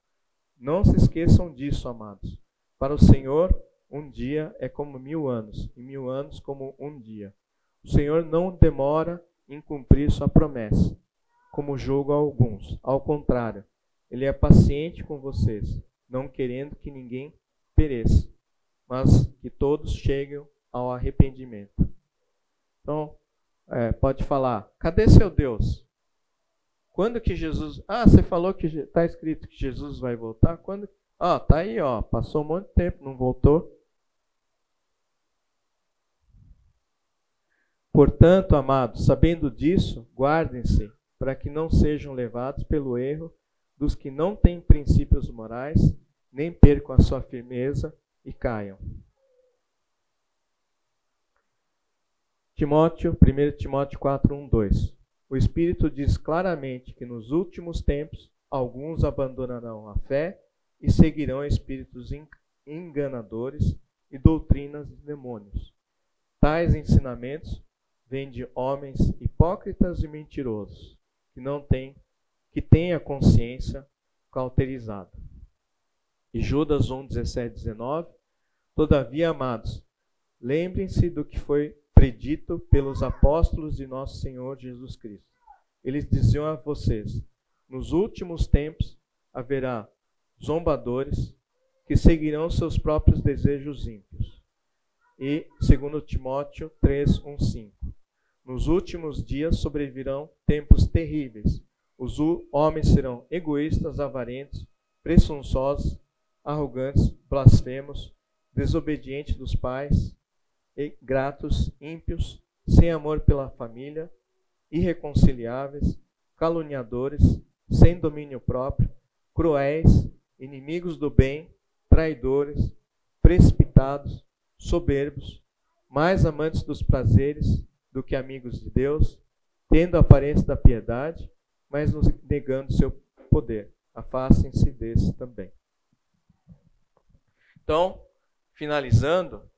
Não 0.59 0.83
se 0.83 0.95
esqueçam 0.95 1.53
disso, 1.53 1.87
amados. 1.87 2.42
Para 2.83 2.95
o 2.95 2.99
Senhor, 2.99 3.57
um 3.89 4.09
dia 4.09 4.53
é 4.59 4.67
como 4.67 4.99
mil 4.99 5.29
anos, 5.29 5.71
e 5.73 5.81
mil 5.81 6.09
anos 6.09 6.41
como 6.41 6.75
um 6.77 6.99
dia. 6.99 7.33
O 7.81 7.87
Senhor 7.87 8.25
não 8.25 8.53
demora 8.53 9.25
em 9.47 9.61
cumprir 9.61 10.11
sua 10.11 10.27
promessa, 10.27 10.93
como 11.53 11.77
julga 11.77 12.11
alguns. 12.11 12.77
Ao 12.83 12.99
contrário, 12.99 13.63
ele 14.11 14.25
é 14.25 14.33
paciente 14.33 15.01
com 15.01 15.17
vocês, 15.17 15.81
não 16.09 16.27
querendo 16.27 16.75
que 16.75 16.91
ninguém 16.91 17.33
pereça, 17.73 18.29
mas 18.85 19.27
que 19.41 19.49
todos 19.49 19.93
cheguem 19.93 20.45
ao 20.69 20.91
arrependimento. 20.91 21.89
Então, 22.81 23.15
é, 23.69 23.93
pode 23.93 24.25
falar: 24.25 24.69
cadê 24.77 25.07
seu 25.07 25.29
Deus? 25.29 25.87
Quando 26.91 27.21
que 27.21 27.33
Jesus. 27.33 27.81
Ah, 27.87 28.05
você 28.05 28.21
falou 28.21 28.53
que 28.53 28.67
está 28.67 29.05
escrito 29.05 29.47
que 29.47 29.55
Jesus 29.55 29.99
vai 29.99 30.17
voltar? 30.17 30.57
Quando. 30.57 30.89
Ah, 31.19 31.39
tá 31.39 31.57
aí, 31.57 31.79
ó. 31.79 32.01
Passou 32.01 32.43
um 32.43 32.47
monte 32.47 32.67
de 32.67 32.73
tempo, 32.73 33.03
não 33.03 33.15
voltou. 33.15 33.73
Portanto, 37.91 38.55
amados, 38.55 39.05
sabendo 39.05 39.51
disso, 39.51 40.07
guardem-se 40.15 40.91
para 41.19 41.35
que 41.35 41.49
não 41.49 41.69
sejam 41.69 42.13
levados 42.13 42.63
pelo 42.63 42.97
erro 42.97 43.31
dos 43.77 43.93
que 43.93 44.09
não 44.09 44.35
têm 44.35 44.59
princípios 44.59 45.29
morais, 45.29 45.95
nem 46.31 46.51
percam 46.51 46.95
a 46.95 46.99
sua 46.99 47.21
firmeza 47.21 47.95
e 48.25 48.33
caiam. 48.33 48.79
Timóteo, 52.55 53.15
1 53.21 53.57
Timóteo 53.57 53.99
4, 53.99 54.35
1, 54.35 54.47
2. 54.47 54.95
O 55.29 55.35
Espírito 55.35 55.89
diz 55.89 56.17
claramente 56.17 56.93
que 56.93 57.05
nos 57.05 57.31
últimos 57.31 57.81
tempos 57.81 58.31
alguns 58.49 59.03
abandonarão 59.03 59.87
a 59.87 59.95
fé 59.99 60.41
e 60.83 60.91
seguirão 60.91 61.45
espíritos 61.45 62.11
enganadores 62.67 63.79
e 64.11 64.17
doutrinas 64.17 64.85
de 64.89 64.97
demônios. 64.97 65.73
Tais 66.41 66.75
ensinamentos 66.75 67.63
vêm 68.05 68.29
de 68.29 68.45
homens 68.53 68.99
hipócritas 69.21 70.03
e 70.03 70.07
mentirosos, 70.09 70.99
que 71.33 71.39
não 71.39 71.61
têm 71.61 71.95
que 72.51 72.61
tenha 72.61 72.99
consciência 72.99 73.87
cauterizada. 74.31 75.09
E 76.31 76.41
Judas 76.41 76.91
1, 76.91 77.07
17, 77.07 77.55
19. 77.55 78.13
Todavia, 78.75 79.29
amados, 79.29 79.83
lembrem-se 80.39 81.09
do 81.09 81.25
que 81.25 81.39
foi 81.39 81.75
predito 81.95 82.59
pelos 82.69 83.01
apóstolos 83.01 83.77
de 83.77 83.87
nosso 83.87 84.17
Senhor 84.17 84.59
Jesus 84.59 84.95
Cristo. 84.95 85.25
Eles 85.83 86.07
diziam 86.07 86.45
a 86.45 86.55
vocês: 86.55 87.23
nos 87.67 87.91
últimos 87.91 88.45
tempos 88.45 88.99
haverá 89.33 89.89
zombadores 90.43 91.35
que 91.85 91.95
seguirão 91.95 92.49
seus 92.49 92.77
próprios 92.77 93.21
desejos 93.21 93.87
ímpios. 93.87 94.41
E, 95.19 95.47
segundo 95.61 96.01
Timóteo 96.01 96.71
3, 96.81 97.19
1, 97.19 97.39
5. 97.39 97.93
Nos 98.45 98.67
últimos 98.67 99.23
dias 99.23 99.59
sobrevirão 99.59 100.29
tempos 100.45 100.85
terríveis 100.85 101.63
os 101.97 102.17
homens 102.51 102.89
serão 102.89 103.25
egoístas, 103.29 103.99
avarentos, 103.99 104.67
presunçosos, 105.01 105.97
arrogantes, 106.43 107.09
blasfemos, 107.29 108.13
desobedientes 108.51 109.35
dos 109.35 109.55
pais, 109.55 110.13
gratos, 111.01 111.71
ímpios, 111.79 112.43
sem 112.67 112.91
amor 112.91 113.21
pela 113.21 113.49
família, 113.51 114.11
irreconciliáveis, 114.71 115.97
caluniadores, 116.35 117.41
sem 117.69 117.97
domínio 117.97 118.39
próprio, 118.39 118.89
cruéis, 119.33 120.09
inimigos 120.43 120.97
do 120.97 121.09
bem, 121.09 121.49
traidores, 121.89 122.71
precipitados, 123.21 124.25
soberbos, 124.57 125.41
mais 125.89 126.25
amantes 126.25 126.63
dos 126.63 126.81
prazeres 126.81 127.65
do 127.91 128.03
que 128.03 128.15
amigos 128.15 128.59
de 128.59 128.69
Deus, 128.69 129.17
tendo 129.69 129.95
a 129.95 130.01
aparência 130.01 130.45
da 130.45 130.57
piedade, 130.57 131.31
mas 131.69 131.91
negando 132.29 132.73
seu 132.73 132.91
poder. 133.29 133.71
Afastem-se 133.93 134.71
desses 134.71 135.13
também. 135.13 135.51
Então, 137.63 138.01
finalizando, 138.53 139.49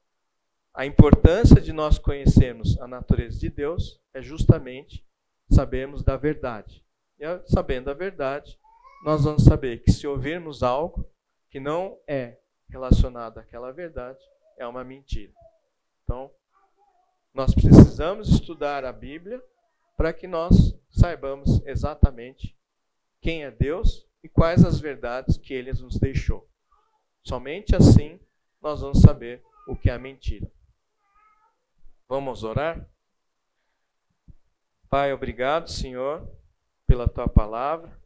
a 0.73 0.85
importância 0.85 1.59
de 1.59 1.73
nós 1.73 1.97
conhecermos 1.97 2.77
a 2.79 2.87
natureza 2.87 3.39
de 3.39 3.49
Deus 3.49 3.99
é 4.13 4.21
justamente 4.21 5.03
sabermos 5.49 6.03
da 6.03 6.15
verdade. 6.15 6.83
E 7.17 7.23
sabendo 7.47 7.89
a 7.89 7.93
verdade, 7.93 8.59
nós 9.03 9.23
vamos 9.23 9.43
saber 9.43 9.83
que 9.83 9.91
se 9.91 10.07
ouvirmos 10.07 10.63
algo 10.63 11.09
que 11.49 11.59
não 11.59 11.97
é 12.07 12.39
relacionado 12.69 13.37
àquela 13.37 13.71
verdade, 13.71 14.19
é 14.57 14.65
uma 14.67 14.83
mentira. 14.83 15.33
Então, 16.03 16.31
nós 17.33 17.53
precisamos 17.53 18.29
estudar 18.29 18.85
a 18.85 18.91
Bíblia 18.91 19.43
para 19.97 20.13
que 20.13 20.27
nós 20.27 20.77
saibamos 20.89 21.61
exatamente 21.65 22.57
quem 23.21 23.43
é 23.43 23.51
Deus 23.51 24.07
e 24.23 24.29
quais 24.29 24.63
as 24.63 24.79
verdades 24.79 25.37
que 25.37 25.53
ele 25.53 25.71
nos 25.73 25.99
deixou. 25.99 26.49
Somente 27.23 27.75
assim 27.75 28.19
nós 28.61 28.81
vamos 28.81 29.01
saber 29.01 29.43
o 29.67 29.75
que 29.75 29.89
é 29.89 29.93
a 29.93 29.99
mentira. 29.99 30.51
Vamos 32.07 32.43
orar? 32.43 32.87
Pai, 34.89 35.11
obrigado, 35.11 35.69
Senhor, 35.69 36.27
pela 36.87 37.07
tua 37.07 37.27
palavra, 37.27 37.99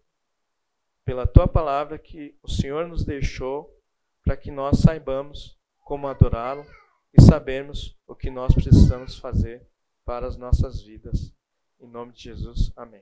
pela 1.10 1.26
tua 1.26 1.48
palavra 1.48 1.98
que 1.98 2.38
o 2.44 2.48
Senhor 2.48 2.88
nos 2.88 3.04
deixou 3.04 3.76
para 4.24 4.38
que 4.38 4.52
nós 4.52 4.78
saibamos 4.78 5.58
como 5.84 6.08
adorá-lo 6.08 6.64
e 7.12 7.20
sabermos 7.20 7.98
o 8.06 8.14
que 8.14 8.30
nós 8.30 8.54
precisamos 8.54 9.18
fazer 9.18 9.68
para 10.06 10.28
as 10.28 10.38
nossas 10.38 10.84
vidas. 10.84 11.34
Em 11.80 11.88
nome 11.88 12.14
de 12.14 12.22
Jesus, 12.22 12.72
amém. 12.76 13.02